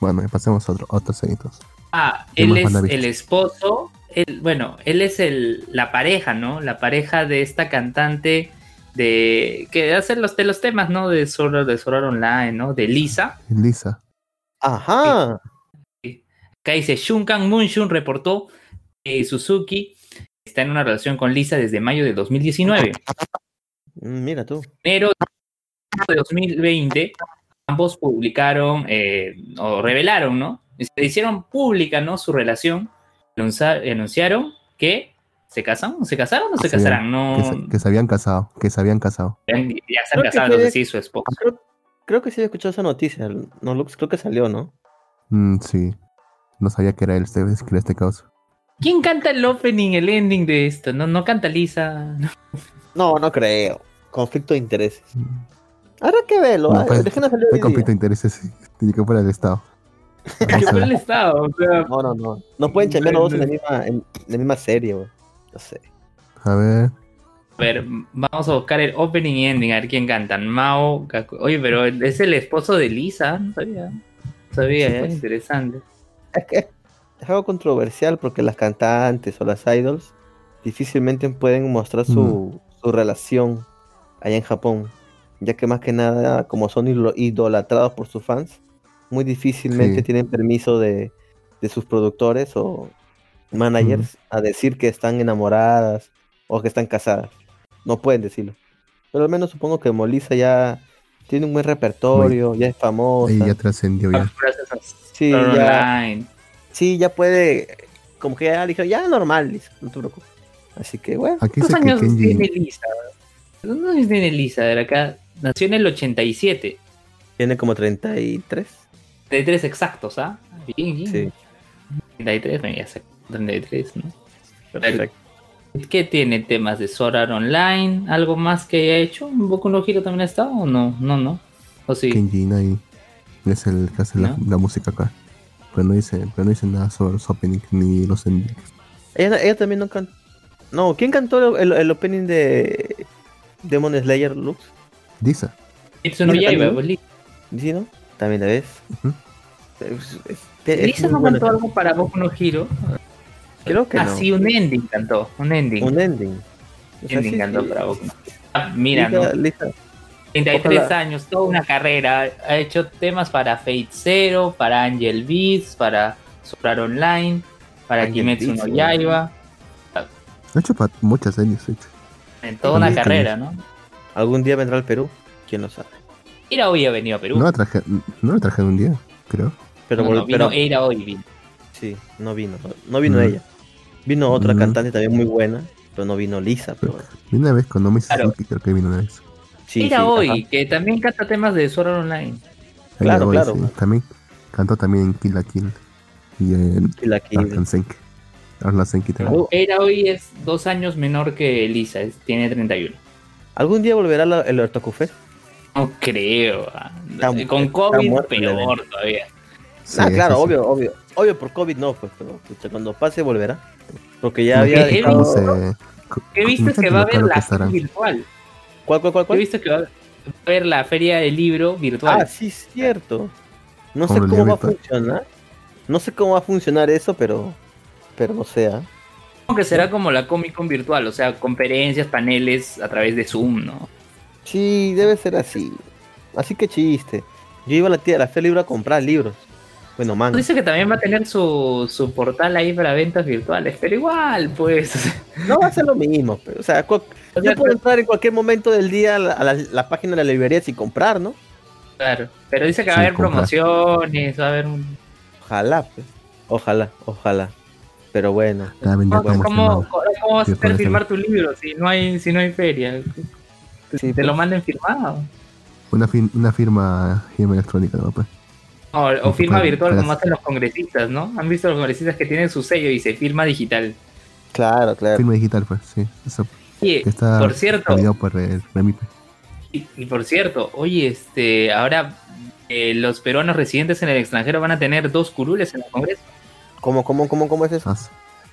bueno, 0.00 0.22
y 0.24 0.28
pasemos 0.28 0.68
a 0.68 0.72
otro, 0.72 0.86
a 0.90 0.96
otros 0.96 1.16
seguidos. 1.16 1.58
Ah, 1.92 2.26
¿Qué 2.34 2.44
él 2.44 2.56
es 2.56 2.74
el 2.74 3.04
esposo. 3.04 3.90
él- 4.14 4.40
bueno, 4.42 4.76
él 4.84 5.02
es 5.02 5.20
el, 5.20 5.64
la 5.72 5.90
pareja, 5.92 6.34
¿no? 6.34 6.60
La 6.60 6.78
pareja 6.78 7.24
de 7.24 7.42
esta 7.42 7.68
cantante 7.68 8.52
de 8.94 9.68
que 9.70 9.94
hace 9.94 10.16
los 10.16 10.36
de 10.36 10.44
los 10.44 10.60
temas, 10.60 10.90
¿no? 10.90 11.08
De 11.08 11.26
Sword, 11.26 11.66
de 11.66 11.80
Online, 11.84 12.52
¿no? 12.52 12.74
De 12.74 12.86
Lisa. 12.88 13.40
Lisa. 13.48 14.02
Ajá. 14.60 15.40
Acá 16.60 16.72
dice 16.72 16.96
Shunkan 16.96 17.48
Moonshun 17.48 17.88
reportó 17.88 18.48
que 19.02 19.24
Suzuki 19.24 19.96
está 20.50 20.62
en 20.62 20.70
una 20.70 20.84
relación 20.84 21.16
con 21.16 21.32
Lisa 21.32 21.56
desde 21.56 21.80
mayo 21.80 22.04
de 22.04 22.12
2019. 22.12 22.92
Mm, 23.94 24.24
Mira 24.24 24.44
tú. 24.44 24.60
enero 24.82 25.12
de 26.08 26.14
2020, 26.14 27.12
ambos 27.66 27.96
publicaron 27.96 28.84
eh, 28.88 29.34
o 29.58 29.82
revelaron, 29.82 30.38
¿no? 30.38 30.62
Se 30.78 31.04
hicieron 31.04 31.44
pública, 31.44 32.00
¿no? 32.00 32.16
Su 32.18 32.32
relación. 32.32 32.90
Anunciaron 33.36 34.52
que 34.76 35.14
se 35.48 35.62
casan, 35.62 36.04
se 36.04 36.16
casaron 36.16 36.52
o 36.52 36.56
se 36.58 36.68
Sí, 36.68 36.76
casarán, 36.76 37.04
Que, 37.04 37.08
no. 37.10 37.44
se, 37.64 37.68
que 37.70 37.78
se 37.78 37.88
habían 37.88 38.06
casado. 38.06 38.50
Que 38.60 38.70
se 38.70 38.80
habían 38.80 38.98
casado. 38.98 39.38
Ya, 39.46 39.54
que 39.56 40.22
casados, 40.22 40.56
fue- 40.56 40.70
sí, 40.70 40.84
su 40.84 40.98
esposo. 40.98 41.24
Creo, 41.38 41.60
creo 42.06 42.22
que 42.22 42.30
sí 42.30 42.40
he 42.40 42.44
escuchado 42.44 42.70
esa 42.70 42.82
noticia. 42.82 43.28
No, 43.62 43.74
Lux, 43.74 43.96
creo 43.96 44.08
que 44.08 44.18
salió, 44.18 44.48
¿no? 44.48 44.72
Mm, 45.30 45.58
sí. 45.60 45.94
No 46.60 46.68
sabía 46.70 46.92
que 46.94 47.04
era 47.04 47.16
él 47.16 47.22
este, 47.22 47.40
que 47.40 47.66
era 47.70 47.78
este 47.78 47.94
caso. 47.94 48.29
¿Quién 48.80 49.02
canta 49.02 49.30
el 49.30 49.44
opening, 49.44 49.92
el 49.92 50.08
ending 50.08 50.46
de 50.46 50.66
esto? 50.66 50.92
No, 50.92 51.06
no 51.06 51.24
canta 51.24 51.48
Lisa. 51.48 52.16
No. 52.18 52.30
No, 52.94 53.18
no 53.18 53.30
creo. 53.30 53.80
Conflicto 54.10 54.54
de 54.54 54.58
intereses. 54.58 55.02
Mm. 55.14 55.50
Habrá 56.00 56.18
que 56.26 56.40
verlo. 56.40 56.72
No, 56.72 56.80
ah, 56.80 56.84
pues, 56.86 57.04
déjenlo 57.04 57.28
salir 57.28 57.46
hay 57.52 57.60
conflicto 57.60 57.88
de 57.88 57.92
intereses. 57.92 58.32
sí. 58.32 58.50
Tiene 58.78 58.94
que 58.94 59.04
fuera 59.04 59.20
del 59.20 59.30
Estado. 59.30 59.62
Que 60.38 60.54
a 60.54 60.58
fue 60.70 60.82
el 60.82 60.92
estado, 60.92 61.44
o 61.44 61.48
sea, 61.56 61.86
No, 61.88 62.02
no, 62.02 62.14
no. 62.14 62.42
No 62.58 62.72
pueden 62.72 62.90
chambear 62.90 63.14
los 63.14 63.24
dos 63.24 63.32
en 63.34 63.40
la 63.40 63.46
misma, 63.46 63.86
en, 63.86 64.04
la 64.28 64.38
misma 64.38 64.56
serie, 64.56 64.94
güey. 64.94 65.06
No 65.52 65.58
sé. 65.58 65.80
A 66.44 66.54
ver. 66.54 66.90
A 67.56 67.62
ver, 67.62 67.84
vamos 68.12 68.48
a 68.48 68.54
buscar 68.54 68.80
el 68.80 68.94
opening 68.96 69.34
y 69.34 69.46
ending, 69.46 69.72
a 69.72 69.76
ver 69.76 69.88
quién 69.88 70.06
cantan. 70.06 70.46
Mao, 70.46 71.06
Oye, 71.40 71.58
pero 71.58 71.86
es 71.86 72.20
el 72.20 72.34
esposo 72.34 72.74
de 72.76 72.88
Lisa, 72.88 73.38
no 73.38 73.54
sabía. 73.54 73.90
No 73.90 74.54
sabía, 74.54 74.88
Sí, 74.88 74.94
eh, 74.94 75.00
pues. 75.00 75.12
interesante. 75.12 75.80
Es 77.20 77.28
algo 77.28 77.44
controversial 77.44 78.18
porque 78.18 78.42
las 78.42 78.56
cantantes 78.56 79.40
o 79.40 79.44
las 79.44 79.64
idols 79.66 80.12
difícilmente 80.64 81.28
pueden 81.30 81.70
mostrar 81.70 82.04
su, 82.06 82.60
su 82.82 82.92
relación 82.92 83.64
allá 84.20 84.36
en 84.36 84.42
Japón, 84.42 84.90
ya 85.40 85.54
que 85.54 85.66
más 85.66 85.80
que 85.80 85.92
nada, 85.92 86.46
como 86.48 86.68
son 86.68 86.86
idol- 86.88 87.14
idolatrados 87.16 87.92
por 87.92 88.06
sus 88.06 88.24
fans, 88.24 88.60
muy 89.10 89.24
difícilmente 89.24 89.96
Sí. 89.96 90.02
tienen 90.02 90.26
permiso 90.28 90.78
de, 90.78 91.12
de 91.60 91.68
sus 91.68 91.84
productores 91.84 92.56
o 92.56 92.88
managers 93.50 94.16
a 94.30 94.40
decir 94.40 94.78
que 94.78 94.88
están 94.88 95.20
enamoradas 95.20 96.10
o 96.46 96.60
que 96.62 96.68
están 96.68 96.86
casadas. 96.86 97.28
No 97.84 98.00
pueden 98.00 98.22
decirlo. 98.22 98.54
Pero 99.12 99.24
al 99.24 99.30
menos 99.30 99.50
supongo 99.50 99.80
que 99.80 99.90
Molisa 99.90 100.34
ya 100.34 100.80
tiene 101.26 101.46
un 101.46 101.52
buen 101.52 101.64
repertorio, 101.64 102.54
ya 102.54 102.68
es 102.68 102.76
famosa. 102.76 103.32
Ahí 103.32 103.38
ya 103.40 103.54
trascendió 103.54 104.10
ya. 104.12 104.30
Sí, 105.12 105.30
ya, 105.30 105.38
Online. 105.40 106.26
Sí, 106.72 106.98
ya 106.98 107.08
puede, 107.10 107.76
como 108.18 108.36
que 108.36 108.46
ya 108.46 108.66
dijo, 108.66 108.84
ya 108.84 109.06
normal, 109.08 109.52
Lisa, 109.52 109.70
no 109.80 109.90
te 109.90 109.98
preocupes. 109.98 110.28
Así 110.76 110.98
que 110.98 111.16
bueno, 111.16 111.36
Aquí 111.40 111.60
¿Cuántos 111.60 111.80
años 111.80 112.00
Kenji. 112.00 112.26
tiene 112.26 112.48
Lisa? 112.54 112.86
¿Cuántos 113.60 113.90
años 113.90 114.08
tiene 114.08 114.30
Lisa? 114.30 114.62
De 114.62 114.80
acá. 114.80 115.16
Nació 115.42 115.66
en 115.66 115.74
el 115.74 115.86
87. 115.86 116.76
tiene 117.36 117.56
como 117.56 117.74
33. 117.74 118.66
33 119.28 119.64
exactos, 119.64 120.18
¿ah? 120.18 120.38
Bien, 120.76 120.96
bien. 120.96 121.12
Sí, 121.12 121.32
33, 122.18 122.60
bueno, 122.60 122.76
ya 122.76 122.86
sé. 122.86 123.02
33, 123.30 123.96
¿no? 123.96 124.02
perfecto. 124.72 125.16
¿Qué 125.88 126.04
tiene 126.04 126.40
temas 126.40 126.78
de 126.80 126.88
Sword 126.88 127.14
Art 127.16 127.30
Online? 127.30 128.10
¿Algo 128.10 128.36
más 128.36 128.64
que 128.64 128.82
haya 128.82 128.96
hecho? 128.96 129.26
¿Un 129.26 129.48
Boku 129.48 129.68
no 129.68 129.84
Hero 129.86 130.02
también 130.02 130.22
ha 130.22 130.24
estado 130.24 130.50
o 130.50 130.66
no? 130.66 130.96
No, 131.00 131.16
no. 131.16 131.38
¿O 131.86 131.94
sí? 131.94 132.10
Kenji 132.10 132.42
Inai 132.42 132.76
es 133.46 133.66
el 133.66 133.88
que 133.94 134.02
hace 134.02 134.18
la, 134.18 134.30
¿No? 134.30 134.38
la 134.48 134.56
música 134.56 134.90
acá. 134.90 135.12
Pero 135.74 135.84
no 135.88 135.94
dice, 135.94 136.18
pero 136.34 136.44
no 136.44 136.50
dice 136.50 136.66
nada 136.66 136.90
sobre 136.90 137.12
los 137.14 137.28
openings 137.30 137.64
ni 137.72 138.06
los 138.06 138.26
endings. 138.26 138.52
Ella, 139.14 139.40
ella 139.42 139.54
también 139.56 139.78
no 139.80 139.88
cantó. 139.88 140.12
No, 140.72 140.94
¿quién 140.96 141.10
cantó 141.10 141.56
el, 141.58 141.72
el 141.72 141.90
opening 141.90 142.26
de 142.26 143.06
Demon 143.62 143.94
Slayer 144.00 144.36
Lux? 144.36 144.58
Dice. 145.20 145.48
Kimetsu 146.02 146.26
no 146.26 146.32
Mira, 146.32 146.50
Yaiba, 146.52 146.82
Lisa. 146.82 147.02
¿Sí, 147.58 147.72
no? 147.72 147.86
También 148.16 148.40
la 148.40 148.46
ves. 148.48 148.64
Ujú. 149.02 149.12
Es- 149.80 150.18
es- 150.28 150.38
es 150.68 150.86
Lisa 150.86 151.08
no 151.08 151.22
cantó 151.22 151.46
algo 151.48 151.72
para 151.72 151.92
Boku 151.94 152.18
no 152.18 152.30
Hero. 152.38 152.68
Creo 153.64 153.88
que 153.88 153.98
Ah, 153.98 154.04
no. 154.04 154.16
sí, 154.16 154.30
un 154.32 154.48
ending 154.48 154.82
cantó. 154.90 155.28
Un 155.38 155.52
ending. 155.52 155.84
Un 155.84 156.00
ending. 156.00 156.40
O 157.04 157.08
sea, 157.08 157.18
ending 157.18 157.32
sí, 157.32 157.38
cantó 157.38 157.62
sí. 157.62 157.68
para 157.68 157.84
Boku 157.86 158.04
no 158.06 158.12
Hero. 158.12 158.36
Ah, 158.54 158.72
mira, 158.76 159.08
Lisa- 159.08 159.32
¿no? 159.34 159.42
Lisa- 159.42 159.70
33 160.32 160.78
Ojalá. 160.78 160.98
años, 160.98 161.26
toda 161.26 161.44
una 161.44 161.64
carrera. 161.64 162.30
Ha 162.48 162.56
hecho 162.56 162.86
temas 162.86 163.30
para 163.30 163.56
Fate 163.56 163.88
Zero, 163.90 164.54
para 164.56 164.84
Angel 164.84 165.24
Beats, 165.24 165.74
para 165.76 166.16
Sword 166.42 166.66
Art 166.66 166.78
Online, 166.80 167.42
para 167.88 168.02
Angel 168.02 168.14
Kimetsu 168.14 168.46
Beats, 168.52 168.66
no. 168.68 168.74
Yaiba. 168.74 169.32
Ha 169.94 170.58
hecho 170.58 170.74
pa- 170.74 170.90
muchas 171.00 171.38
ha 171.38 171.42
hecho. 171.42 171.58
En 172.42 172.56
toda 172.58 172.76
una 172.78 172.94
carrera, 172.94 173.36
¿no? 173.36 173.52
¿Algún 174.14 174.42
día 174.42 174.56
vendrá 174.56 174.76
al 174.76 174.84
Perú? 174.84 175.08
¿Quién 175.48 175.62
lo 175.62 175.70
sabe? 175.70 175.88
Era 176.48 176.70
hoy 176.70 176.86
ha 176.86 176.90
venido 176.90 177.16
a 177.16 177.20
Perú. 177.20 177.38
No 177.38 177.44
la 177.44 177.52
traje, 177.52 177.82
no 178.22 178.32
la 178.34 178.40
traje 178.40 178.62
un 178.62 178.76
día, 178.76 178.94
creo. 179.28 179.52
Pero, 179.88 180.02
No, 180.04 180.10
no, 180.14 180.26
vino, 180.26 180.38
pero- 180.48 180.50
era 180.52 180.82
hoy 180.82 180.96
vino. 181.04 181.22
sí, 181.72 181.96
no 182.18 182.34
vino. 182.34 182.56
No, 182.62 182.70
no 182.88 183.00
vino 183.00 183.18
Mm. 183.18 183.22
ella. 183.22 183.42
Vino 184.06 184.30
otra 184.32 184.54
Mm. 184.54 184.58
cantante 184.58 184.90
también 184.92 185.14
muy 185.14 185.24
buena, 185.26 185.62
pero 185.94 186.04
no 186.06 186.16
vino 186.16 186.40
Lisa. 186.40 186.74
Pero, 186.80 186.96
Vino 187.30 187.44
una 187.46 187.52
vez 187.52 187.66
con 187.66 187.82
Nomi 187.82 188.00
Claro. 188.00 188.24
Suzuki, 188.24 188.44
creo 188.44 188.60
que 188.60 188.72
vino 188.72 188.88
una 188.88 188.98
vez. 188.98 189.22
Sí, 189.72 189.86
era 189.86 189.98
sí, 189.98 190.02
hoy, 190.06 190.28
ajá. 190.28 190.50
que 190.50 190.66
también 190.66 191.00
canta 191.00 191.26
temas 191.26 191.54
de 191.54 191.68
Sword 191.68 191.88
Art 191.88 191.98
Online. 192.04 192.34
Claro, 192.98 193.26
voy, 193.26 193.36
claro. 193.36 193.54
sí. 193.54 193.60
También 193.78 194.02
cantó 194.50 194.76
también 194.76 195.04
en 195.06 195.14
Kill 195.14 195.34
la 195.34 195.42
Kill. 195.42 195.70
Y 196.38 196.54
en 196.54 196.90
la. 197.02 197.20
Arlan 198.62 198.86
Senki 198.86 199.12
también. 199.12 199.40
Oh. 199.40 199.48
Era 199.50 199.78
hoy 199.78 200.08
es 200.08 200.30
dos 200.44 200.66
años 200.66 200.96
menor 200.96 201.34
que 201.34 201.64
Elisa, 201.64 202.00
es- 202.00 202.16
tiene 202.26 202.48
31. 202.50 202.94
¿Algún 203.54 203.82
día 203.82 203.94
volverá 203.94 204.26
la- 204.26 204.42
el 204.42 204.68
Fest? 204.92 205.12
No 205.74 205.90
creo. 206.00 206.66
Está 207.10 207.28
Con 207.28 207.38
está 207.38 207.72
COVID 207.72 208.08
muerto 208.10 208.28
peor 208.28 208.84
todavía. 208.90 209.26
Sí, 209.84 209.98
ah, 210.00 210.10
claro, 210.10 210.36
sí. 210.36 210.42
obvio, 210.42 210.66
obvio. 210.66 210.92
Obvio, 211.14 211.38
por 211.38 211.52
COVID 211.52 211.76
no, 211.76 211.94
pues, 211.94 212.12
pero 212.18 212.38
pucha, 212.46 212.68
cuando 212.68 212.92
pase 212.92 213.22
volverá. 213.22 213.58
Porque 214.20 214.44
ya 214.44 214.60
había 214.60 214.84
dejado... 214.84 215.22
¿Cómo 215.22 215.32
se- 215.32 215.76
co- 216.08 216.22
He 216.34 216.44
visto 216.44 216.72
que 216.80 216.90
va 216.90 217.00
a 217.00 217.02
haber 217.02 217.22
la 217.22 217.66
virtual. 217.70 218.24
¿Cuál, 218.90 219.00
cuál, 219.00 219.12
cuál, 219.12 219.22
He 219.22 219.26
cuál? 219.26 219.38
visto 219.38 219.60
que 219.60 219.70
va 219.70 219.76
a 219.76 219.88
haber 220.46 220.66
la 220.66 220.82
feria 220.82 221.18
del 221.18 221.36
libro 221.36 221.76
virtual. 221.76 222.22
Ah, 222.22 222.26
sí, 222.26 222.48
es 222.48 222.66
cierto. 222.72 223.30
No 223.94 224.08
sé 224.08 224.18
¿Cómo 224.18 224.46
va 224.46 224.54
a 224.54 224.56
funcionar. 224.56 225.26
No 225.86 226.00
sé 226.00 226.12
cómo 226.12 226.32
va 226.32 226.38
a 226.38 226.42
funcionar 226.42 226.90
eso, 226.90 227.14
pero... 227.14 227.54
Pero 228.16 228.34
no 228.34 228.42
sé, 228.42 228.66
¿ah? 228.66 228.82
Supongo 229.42 229.58
que 229.58 229.64
será 229.64 229.90
como 229.90 230.10
la 230.10 230.26
Comic 230.26 230.52
Con 230.54 230.66
virtual, 230.66 231.06
o 231.06 231.12
sea, 231.12 231.38
conferencias, 231.38 232.08
paneles 232.08 232.80
a 232.80 232.88
través 232.88 233.14
de 233.14 233.22
Zoom, 233.24 233.64
¿no? 233.64 233.88
Sí, 234.42 234.92
debe 234.94 235.16
ser 235.16 235.36
así. 235.36 235.72
Así 236.34 236.56
que 236.56 236.66
chiste. 236.66 237.22
Yo 237.66 237.76
iba 237.76 237.86
a 237.86 237.90
la 237.90 237.98
tía 237.98 238.14
de 238.14 238.18
la 238.18 238.26
Fe 238.26 238.42
Libre 238.42 238.58
a 238.58 238.64
comprar 238.64 239.04
libros. 239.04 239.36
Bueno, 240.00 240.16
manga. 240.16 240.38
Dice 240.38 240.54
que 240.54 240.62
también 240.62 240.90
va 240.90 240.94
a 240.94 240.98
tener 240.98 241.26
su, 241.26 241.86
su 241.90 242.14
portal 242.14 242.56
ahí 242.56 242.72
para 242.72 242.94
ventas 242.94 243.26
virtuales, 243.26 243.76
pero 243.78 243.96
igual, 243.96 244.48
pues. 244.56 244.94
No 245.46 245.58
va 245.60 245.66
a 245.66 245.72
ser 245.72 245.84
lo 245.84 245.94
mismo, 245.94 246.40
pero, 246.42 246.60
o 246.60 246.62
sea, 246.62 246.86
O 246.88 247.02
yo 247.36 247.42
sea, 247.42 247.54
puedo 247.54 247.70
entrar 247.72 247.98
en 247.98 248.06
cualquier 248.06 248.32
momento 248.32 248.70
del 248.70 248.90
día 248.90 249.16
a 249.16 249.18
la, 249.18 249.32
a 249.34 249.44
la- 249.44 249.54
la 249.54 249.88
página 249.90 250.16
de 250.16 250.24
la 250.24 250.32
librería 250.32 250.62
sin 250.62 250.74
comprar, 250.74 251.20
¿no? 251.20 251.34
Claro. 251.98 252.28
Pero 252.48 252.64
dice 252.66 252.82
que 252.82 252.88
va 252.90 252.96
a 252.96 253.00
haber 253.00 253.12
comprar. 253.12 253.46
promociones, 253.46 254.40
va 254.40 254.46
a 254.46 254.48
haber 254.48 254.66
un... 254.66 254.96
Ojalá, 255.44 255.82
pues. 255.82 256.06
Ojalá, 256.48 256.88
ojalá. 257.04 257.50
Pero 258.10 258.32
bueno. 258.32 258.70
¿Cómo, 258.82 259.22
cómo, 259.42 259.86
cómo 259.88 260.34
vas 260.36 260.48
a 260.48 260.52
hacer 260.52 260.76
firmar 260.76 261.06
tu 261.06 261.16
libro 261.18 261.54
si 261.60 261.74
no 261.74 261.86
hay, 261.86 262.18
si 262.18 262.32
no 262.32 262.40
hay 262.40 262.52
feria? 262.52 263.02
Sí, 263.98 264.14
Te 264.14 264.22
lo 264.22 264.28
pues. 264.28 264.36
manden 264.38 264.62
firmado. 264.62 265.22
Una, 265.90 266.08
fin- 266.08 266.30
una 266.34 266.52
firma, 266.52 267.22
firma 267.36 267.52
electrónica, 267.54 267.98
¿no? 267.98 268.10
Pues. 268.12 268.26
O, 268.92 269.32
firma 269.32 269.58
para- 269.58 269.64
virtual 269.64 269.90
para- 269.90 270.00
como 270.02 270.12
hacen 270.12 270.30
los 270.30 270.40
congresistas, 270.40 271.08
¿no? 271.10 271.32
Han 271.36 271.48
visto 271.48 271.68
los 271.68 271.76
congresistas 271.76 272.16
que 272.16 272.26
tienen 272.26 272.50
su 272.50 272.62
sello 272.62 272.90
y 272.90 272.98
se 272.98 273.14
firma 273.14 273.44
digital. 273.44 273.94
Claro, 274.52 274.96
claro. 274.96 275.16
Firma 275.16 275.34
digital, 275.34 275.64
pues, 275.66 275.80
sí. 275.94 276.06
Eso 276.26 276.46
Oye, 276.80 277.02
está 277.06 277.38
por 277.38 277.54
cierto, 277.54 277.96
por 278.18 278.36
el 278.36 278.62
y, 279.72 279.86
y 279.96 280.06
por 280.06 280.24
cierto, 280.24 280.70
oye, 280.74 281.06
este, 281.06 281.72
ahora 281.72 282.16
eh, 282.68 282.94
los 282.94 283.20
peruanos 283.20 283.54
residentes 283.54 284.02
en 284.02 284.08
el 284.08 284.16
extranjero 284.16 284.60
van 284.60 284.72
a 284.72 284.78
tener 284.78 285.12
dos 285.12 285.30
curules 285.30 285.74
en 285.74 285.82
el 285.82 285.90
Congreso. 285.90 286.22
¿Cómo, 286.80 287.04
cómo, 287.04 287.28
cómo, 287.28 287.48
cómo 287.48 287.64
es 287.66 287.72
eso? 287.72 287.90
¿Ah, 287.90 287.96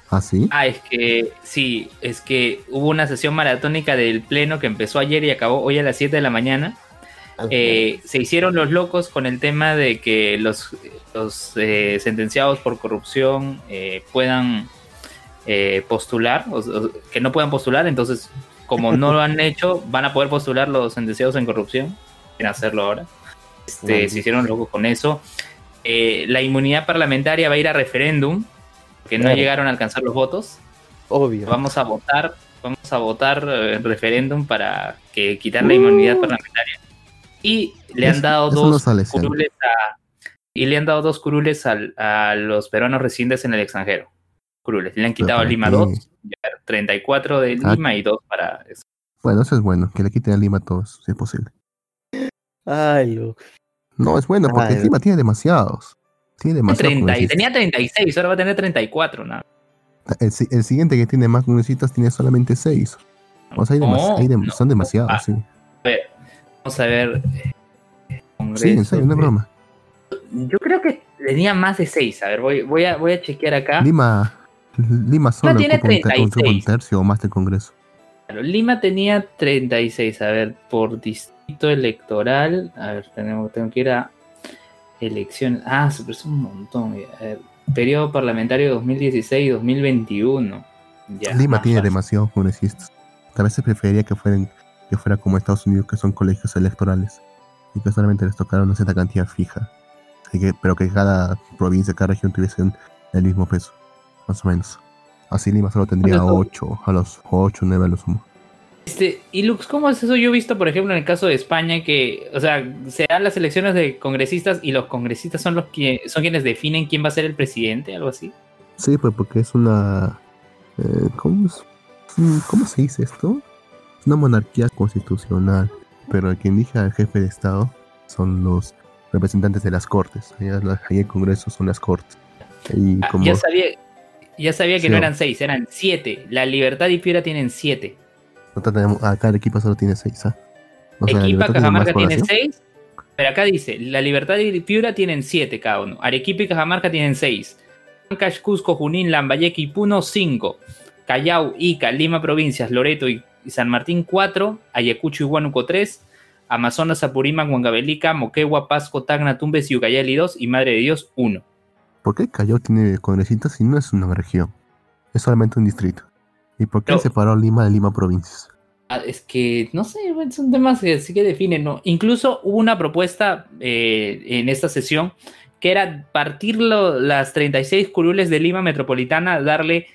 ¿Ah, 0.09 0.21
sí? 0.21 0.47
Ah, 0.51 0.67
es 0.67 0.79
que 0.89 1.31
sí, 1.43 1.89
es 2.01 2.21
que 2.21 2.61
hubo 2.69 2.89
una 2.89 3.07
sesión 3.07 3.33
maratónica 3.33 3.95
del 3.95 4.21
Pleno 4.21 4.59
que 4.59 4.67
empezó 4.67 4.99
ayer 4.99 5.23
y 5.23 5.31
acabó 5.31 5.61
hoy 5.61 5.79
a 5.79 5.83
las 5.83 5.97
7 5.97 6.15
de 6.15 6.21
la 6.21 6.29
mañana. 6.29 6.77
Eh, 7.51 7.99
se 8.03 8.19
hicieron 8.21 8.55
los 8.55 8.71
locos 8.71 9.09
con 9.09 9.25
el 9.25 9.39
tema 9.39 9.75
de 9.75 9.99
que 9.99 10.37
los, 10.39 10.69
los 11.13 11.53
eh, 11.55 11.99
sentenciados 12.01 12.59
por 12.59 12.79
corrupción 12.79 13.61
eh, 13.69 14.03
puedan 14.11 14.67
eh, 15.45 15.83
postular, 15.87 16.45
o- 16.51 16.59
o 16.59 16.89
que 17.11 17.21
no 17.21 17.31
puedan 17.31 17.49
postular, 17.49 17.87
entonces 17.87 18.29
como 18.65 18.95
no 18.97 19.13
lo 19.13 19.21
han 19.27 19.39
hecho, 19.39 19.83
van 19.87 20.05
a 20.05 20.13
poder 20.13 20.29
postular 20.29 20.67
los 20.67 20.93
sentenciados 20.93 21.35
en 21.35 21.45
corrupción, 21.45 21.95
quieren 22.37 22.51
hacerlo 22.51 22.83
ahora. 22.83 23.05
Este, 23.67 24.09
se 24.09 24.19
hicieron 24.19 24.45
locos 24.47 24.69
con 24.69 24.85
eso. 24.85 25.21
Eh, 25.83 26.25
la 26.27 26.41
inmunidad 26.41 26.85
parlamentaria 26.85 27.49
va 27.49 27.55
a 27.55 27.57
ir 27.57 27.67
a 27.67 27.73
referéndum, 27.73 28.43
porque 29.03 29.17
no 29.19 29.29
llegaron 29.35 29.67
a 29.67 29.69
alcanzar 29.69 30.03
los 30.03 30.13
votos. 30.13 30.57
Obvio. 31.09 31.47
Vamos 31.47 31.77
a 31.77 31.83
votar, 31.83 32.33
vamos 32.63 32.91
a 32.91 32.97
votar 32.97 33.45
eh, 33.47 33.73
en 33.75 33.83
referéndum 33.83 34.45
para 34.45 34.97
que 35.13 35.37
quitar 35.37 35.63
la 35.63 35.73
inmunidad 35.75 36.17
parlamentaria. 36.17 36.79
Y 37.43 37.73
le 37.93 38.07
han 38.07 38.13
Eso- 38.13 38.21
dado 38.21 38.47
eso 38.49 38.55
no 38.65 38.71
dos 38.71 38.83
curules 39.11 39.49
a 39.63 39.97
y 40.53 40.65
le 40.65 40.75
han 40.77 40.85
dado 40.85 41.01
dos 41.03 41.19
curules 41.19 41.65
al- 41.67 41.93
a 41.97 42.33
los 42.35 42.69
peruanos 42.69 43.01
residentes 43.01 43.45
en 43.45 43.53
el 43.53 43.59
extranjero. 43.59 44.09
Curules. 44.63 44.95
Le 44.97 45.05
han 45.05 45.13
quitado 45.13 45.35
a 45.39 45.41
para 45.41 45.49
Lima 45.49 45.67
qué? 45.67 45.71
2, 45.73 46.09
34 46.65 47.39
de 47.39 47.59
Ah. 47.63 47.73
Lima 47.75 47.93
y 47.95 48.01
2 48.01 48.17
para 48.27 48.65
Bueno, 49.23 49.41
eso 49.43 49.55
es 49.55 49.61
bueno, 49.61 49.91
que 49.95 50.03
le 50.03 50.09
quiten 50.11 50.33
a 50.33 50.37
Lima 50.37 50.57
a 50.57 50.61
todos, 50.61 50.99
si 51.05 51.11
es 51.11 51.17
posible. 51.17 51.51
Ay, 52.65 53.15
Lux. 53.15 53.41
No, 53.97 54.17
es 54.17 54.27
bueno, 54.27 54.49
porque 54.49 54.73
Ay, 54.75 54.83
Lima 54.83 54.99
tiene 54.99 55.15
demasiados. 55.17 55.95
Tiene 56.39 56.57
demasiados. 56.57 56.79
30, 56.79 56.97
y 56.97 57.01
congresistas. 57.01 57.29
tenía 57.37 57.51
36, 57.51 58.17
ahora 58.17 58.27
va 58.29 58.33
a 58.33 58.37
tener 58.37 58.55
34, 58.55 59.25
¿no? 59.25 59.41
El, 60.19 60.31
si- 60.31 60.47
el 60.51 60.63
siguiente 60.63 60.95
que 60.97 61.05
tiene 61.07 61.27
más 61.27 61.45
congresistas 61.45 61.91
tiene 61.93 62.11
solamente 62.11 62.55
6. 62.55 62.97
O 63.55 63.65
sea, 63.65 63.73
hay 63.75 63.79
demas- 63.79 64.01
No, 64.01 64.17
hay 64.17 64.27
dem- 64.27 64.45
no. 64.45 64.51
son 64.53 64.69
demasiados, 64.69 65.09
Ah, 65.13 65.19
sí. 65.19 65.31
A 65.31 65.81
ver, 65.83 65.99
vamos 66.67 66.79
a 66.79 66.85
ver. 66.85 67.21
eh, 68.09 68.21
Sí, 68.55 68.69
en 68.69 68.85
serio, 68.85 69.05
Congreso, 69.07 69.15
broma. 69.15 69.47
Yo 70.31 70.57
creo 70.59 70.81
que 70.81 71.01
tenía 71.17 71.53
más 71.53 71.77
de 71.77 71.85
6. 71.85 72.23
A 72.23 72.27
ver, 72.27 72.41
voy, 72.41 72.61
voy, 72.63 72.85
a, 72.85 72.97
voy 72.97 73.13
a 73.13 73.21
chequear 73.21 73.53
acá. 73.53 73.81
Lima, 73.81 74.33
Lima 74.77 75.31
solo 75.31 75.55
tiene 75.55 75.75
ocupa 75.75 76.13
un, 76.17 76.29
36. 76.29 76.65
tercio 76.65 76.99
o 76.99 77.03
más 77.03 77.19
del 77.21 77.29
Congreso. 77.29 77.73
Claro, 78.25 78.41
Lima 78.41 78.79
tenía 78.79 79.25
36, 79.37 80.21
a 80.21 80.31
ver, 80.31 80.55
por 80.69 80.99
distrito 80.99 81.69
electoral, 81.69 82.73
a 82.75 82.93
ver, 82.93 83.09
tenemos, 83.15 83.51
tengo 83.53 83.69
que 83.69 83.79
ir 83.81 83.89
a 83.89 84.11
elecciones, 84.99 85.61
ah, 85.65 85.89
se 85.89 86.09
es 86.11 86.25
un 86.25 86.41
montón, 86.41 86.97
a 87.19 87.23
ver, 87.23 87.39
periodo 87.73 88.11
parlamentario 88.11 88.81
2016-2021. 88.81 90.65
Ya, 91.21 91.33
Lima 91.35 91.61
tiene 91.61 91.81
demasiados 91.81 92.31
congresistas. 92.31 92.91
A 93.35 93.43
veces 93.43 93.63
preferiría 93.63 94.03
que 94.03 94.15
fueran 94.15 94.49
que 94.89 94.97
fuera 94.97 95.17
como 95.17 95.37
Estados 95.37 95.65
Unidos, 95.67 95.85
que 95.87 95.97
son 95.97 96.11
colegios 96.11 96.55
electorales 96.55 97.21
y 97.75 97.81
que 97.81 97.91
solamente 97.91 98.25
les 98.25 98.35
tocara 98.35 98.63
una 98.63 98.75
cierta 98.75 98.93
cantidad 98.93 99.27
fija. 99.27 99.69
Así 100.27 100.39
que, 100.39 100.53
pero 100.61 100.75
que 100.75 100.89
cada 100.89 101.37
provincia, 101.57 101.93
cada 101.93 102.07
región 102.07 102.31
tuviesen 102.31 102.73
el 103.13 103.23
mismo 103.23 103.45
peso, 103.45 103.71
más 104.27 104.43
o 104.43 104.47
menos. 104.49 104.79
Así 105.29 105.51
Lima 105.51 105.71
solo 105.71 105.85
tendría 105.85 106.21
Bueno, 106.21 106.37
8 106.37 106.79
a 106.85 106.91
los 106.91 107.19
8, 107.29 107.65
9 107.65 107.85
a 107.85 107.87
lo 107.87 107.97
sumo. 107.97 108.23
Este, 108.85 109.21
y 109.33 109.43
Lux, 109.43 109.67
¿cómo 109.67 109.89
es 109.89 110.01
eso? 110.01 110.15
Yo 110.15 110.29
he 110.29 110.31
visto, 110.31 110.57
por 110.57 110.69
ejemplo, 110.69 110.93
en 110.93 110.99
el 110.99 111.05
caso 111.05 111.27
de 111.27 111.33
España, 111.33 111.83
que, 111.83 112.31
o 112.33 112.39
sea, 112.39 112.65
se 112.87 113.05
dan 113.07 113.23
las 113.25 113.35
elecciones 113.35 113.73
de 113.73 113.99
congresistas 113.99 114.59
y 114.61 114.71
los 114.71 114.85
congresistas 114.85 115.41
son 115.41 115.55
los 115.55 115.65
que 115.65 116.03
son 116.07 116.21
quienes 116.21 116.45
definen 116.45 116.85
quién 116.85 117.03
va 117.03 117.09
a 117.09 117.11
ser 117.11 117.25
el 117.25 117.35
presidente, 117.35 117.93
algo 117.93 118.07
así. 118.07 118.31
Sí, 118.77 118.97
pues 118.97 119.13
porque 119.13 119.41
es 119.41 119.53
una. 119.53 120.17
eh, 120.77 121.09
¿cómo, 121.17 121.47
es? 121.47 121.65
¿Cómo 122.47 122.65
se 122.65 122.83
dice 122.83 123.03
esto? 123.03 123.41
Una 124.07 124.15
monarquía 124.15 124.69
constitucional. 124.69 125.69
Pero 126.09 126.35
quien 126.37 126.55
elige 126.55 126.79
al 126.79 126.93
jefe 126.93 127.19
de 127.19 127.27
Estado 127.27 127.69
son 128.07 128.43
los 128.43 128.73
representantes 129.11 129.61
de 129.63 129.71
las 129.71 129.85
cortes. 129.85 130.33
Allá, 130.39 130.57
allá 130.57 130.79
el 131.01 131.05
Congreso 131.07 131.49
son 131.49 131.67
las 131.67 131.79
cortes. 131.79 132.17
Y 132.73 132.97
Ah, 133.01 133.09
como. 133.11 133.25
ya 133.25 133.35
sabía, 133.35 133.65
ya 134.37 134.53
sabía 134.53 134.75
que 134.77 134.83
Sí, 134.83 134.89
no 134.89 134.97
eran 134.97 135.15
seis, 135.15 135.41
eran 135.41 135.67
siete. 135.69 136.25
La 136.29 136.45
Libertad 136.45 136.87
y 136.87 136.97
Piura 136.99 137.21
tienen 137.21 137.49
siete. 137.49 137.97
acá 139.01 139.29
el 139.29 139.35
equipo 139.35 139.59
solo 139.59 139.75
tiene 139.75 139.95
6. 139.95 140.25
¿ah? 140.25 140.35
O 140.99 141.07
sea, 141.07 141.19
Equipa, 141.23 141.45
tiene 141.45 141.59
Cajamarca 141.59 141.93
población. 141.93 142.25
seis. 142.25 142.61
Pero 143.17 143.29
acá 143.29 143.43
dice, 143.43 143.77
La 143.79 143.99
Libertad 144.01 144.37
y 144.37 144.59
Piura 144.61 144.95
tienen 144.95 145.23
siete 145.23 145.59
cada 145.59 145.81
uno. 145.81 145.97
Arequipa 146.01 146.43
y 146.43 146.47
Cajamarca 146.47 146.89
tienen 146.89 147.15
seis. 147.15 147.59
Ancash, 148.09 148.39
Cusco, 148.41 148.75
Junín, 148.75 149.11
Lambayeque 149.11 149.61
y 149.61 149.67
Puno, 149.67 150.01
cinco. 150.01 150.59
Callao, 151.05 151.53
Ica, 151.57 151.91
Lima 151.91 152.21
Provincias, 152.21 152.71
Loreto 152.71 153.07
y 153.09 153.21
y 153.47 153.51
San 153.51 153.69
Martín, 153.69 154.03
cuatro. 154.03 154.59
Ayacucho 154.73 155.23
y 155.23 155.27
Huánuco, 155.27 155.65
tres. 155.65 156.03
Amazonas, 156.49 157.03
Apurímac, 157.03 157.49
Huancavelica, 157.49 158.13
Moquegua, 158.13 158.67
Pasco, 158.67 159.03
Tacna, 159.03 159.37
Tumbes 159.37 159.71
y 159.71 159.75
Ucayali, 159.75 160.15
dos. 160.15 160.35
Y 160.39 160.47
Madre 160.47 160.71
de 160.71 160.77
Dios, 160.77 161.11
uno. 161.15 161.41
¿Por 162.03 162.15
qué 162.15 162.29
Callao 162.29 162.59
tiene 162.59 162.97
congresistas 162.99 163.53
si 163.53 163.63
no 163.63 163.77
es 163.77 163.91
una 163.91 164.13
región? 164.13 164.53
Es 165.13 165.23
solamente 165.23 165.59
un 165.59 165.65
distrito. 165.65 166.03
¿Y 166.59 166.65
por 166.67 166.81
qué 166.83 166.87
Pero- 166.93 166.99
separó 166.99 167.35
Lima 167.35 167.63
de 167.65 167.71
Lima 167.71 167.91
provincias? 167.91 168.49
Ah, 168.89 169.01
Es 169.05 169.19
que, 169.19 169.69
no 169.73 169.83
sé, 169.83 169.99
son 170.31 170.49
temas 170.51 170.79
que 170.79 170.99
sí 170.99 171.13
que 171.13 171.23
definen, 171.23 171.63
¿no? 171.65 171.81
Incluso 171.83 172.39
hubo 172.43 172.57
una 172.57 172.77
propuesta 172.77 173.47
eh, 173.59 174.23
en 174.27 174.47
esta 174.47 174.69
sesión 174.69 175.11
que 175.59 175.71
era 175.71 176.05
partir 176.13 176.55
lo- 176.61 176.97
las 176.99 177.33
36 177.33 177.89
curules 177.89 178.29
de 178.29 178.39
Lima 178.39 178.61
Metropolitana, 178.61 179.41
darle 179.41 179.87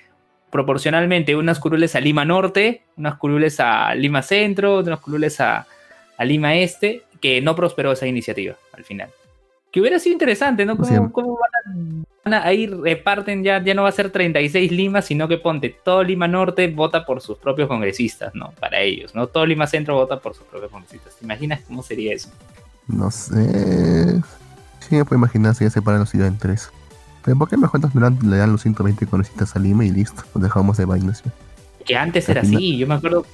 proporcionalmente 0.53 1.35
unas 1.35 1.59
curules 1.59 1.97
a 1.97 2.01
Lima 2.01 2.25
Norte, 2.25 2.83
unas 2.97 3.17
curules 3.17 3.59
a 3.59 3.95
Lima 3.97 4.23
Centro, 4.23 4.79
unas 4.81 5.01
curules 5.01 5.41
a, 5.41 5.67
a 6.19 6.25
Lima 6.25 6.55
Este, 6.57 7.03
que 7.21 7.41
no 7.41 7.57
prosperó 7.57 7.91
esa 7.93 8.07
iniciativa 8.07 8.55
al 8.75 8.85
final. 8.85 9.09
Que 9.73 9.81
hubiera 9.81 9.99
sido 9.99 10.13
interesante, 10.13 10.67
¿no? 10.67 10.77
¿Cómo 10.77 11.11
cómo 11.13 11.39
van, 11.39 12.05
a, 12.05 12.05
van 12.25 12.35
a- 12.35 12.45
ahí 12.47 12.67
reparten 12.67 13.43
ya, 13.43 13.63
ya 13.65 13.73
no 13.73 13.85
va 13.85 13.89
a 13.89 13.93
ser 13.93 14.11
36 14.11 14.71
Lima, 14.71 15.01
sino 15.01 15.27
que 15.27 15.39
ponte 15.39 15.75
todo 15.83 16.05
Lima 16.05 16.29
Norte 16.29 16.69
vota 16.69 17.07
por 17.07 17.23
sus 17.23 17.39
propios 17.39 17.69
congresistas, 17.69 18.35
¿no? 18.35 18.53
Para 18.61 18.81
ellos, 18.83 19.15
¿no? 19.15 19.29
Todo 19.29 19.47
Lima 19.47 19.67
Centro 19.67 19.95
vota 19.95 20.21
por 20.21 20.35
sus 20.35 20.45
propios 20.45 20.71
congresistas. 20.71 21.17
¿Te 21.17 21.25
imaginas 21.25 21.61
cómo 21.67 21.83
sería 21.83 22.13
eso? 22.13 22.29
No 22.87 23.11
sé. 23.11 24.21
Sí, 24.81 24.97
me 24.97 25.05
puedo 25.07 25.17
imaginar 25.19 25.55
si 25.55 25.65
ya 25.65 25.71
separan 25.71 26.01
la 26.01 26.07
ciudad 26.07 26.29
en 26.29 26.37
tres. 26.37 26.71
Pero 27.25 27.37
¿por 27.39 27.49
qué 27.49 27.57
mejor 27.57 27.79
entonces 27.79 28.23
le 28.25 28.37
dan, 28.37 28.53
los 28.53 28.63
120 28.63 29.07
congresistas 29.07 29.55
a 29.55 29.59
Lima 29.59 29.85
y 29.85 29.91
listo? 29.91 30.23
Nos 30.35 30.43
dejamos 30.43 30.77
de 30.77 30.85
vainas. 30.85 31.23
Que 31.85 31.97
antes 31.97 32.29
Al 32.29 32.33
era 32.33 32.43
final- 32.43 32.57
así. 32.57 32.77
Yo 32.79 32.87
me 32.87 32.95
acuerdo 32.95 33.27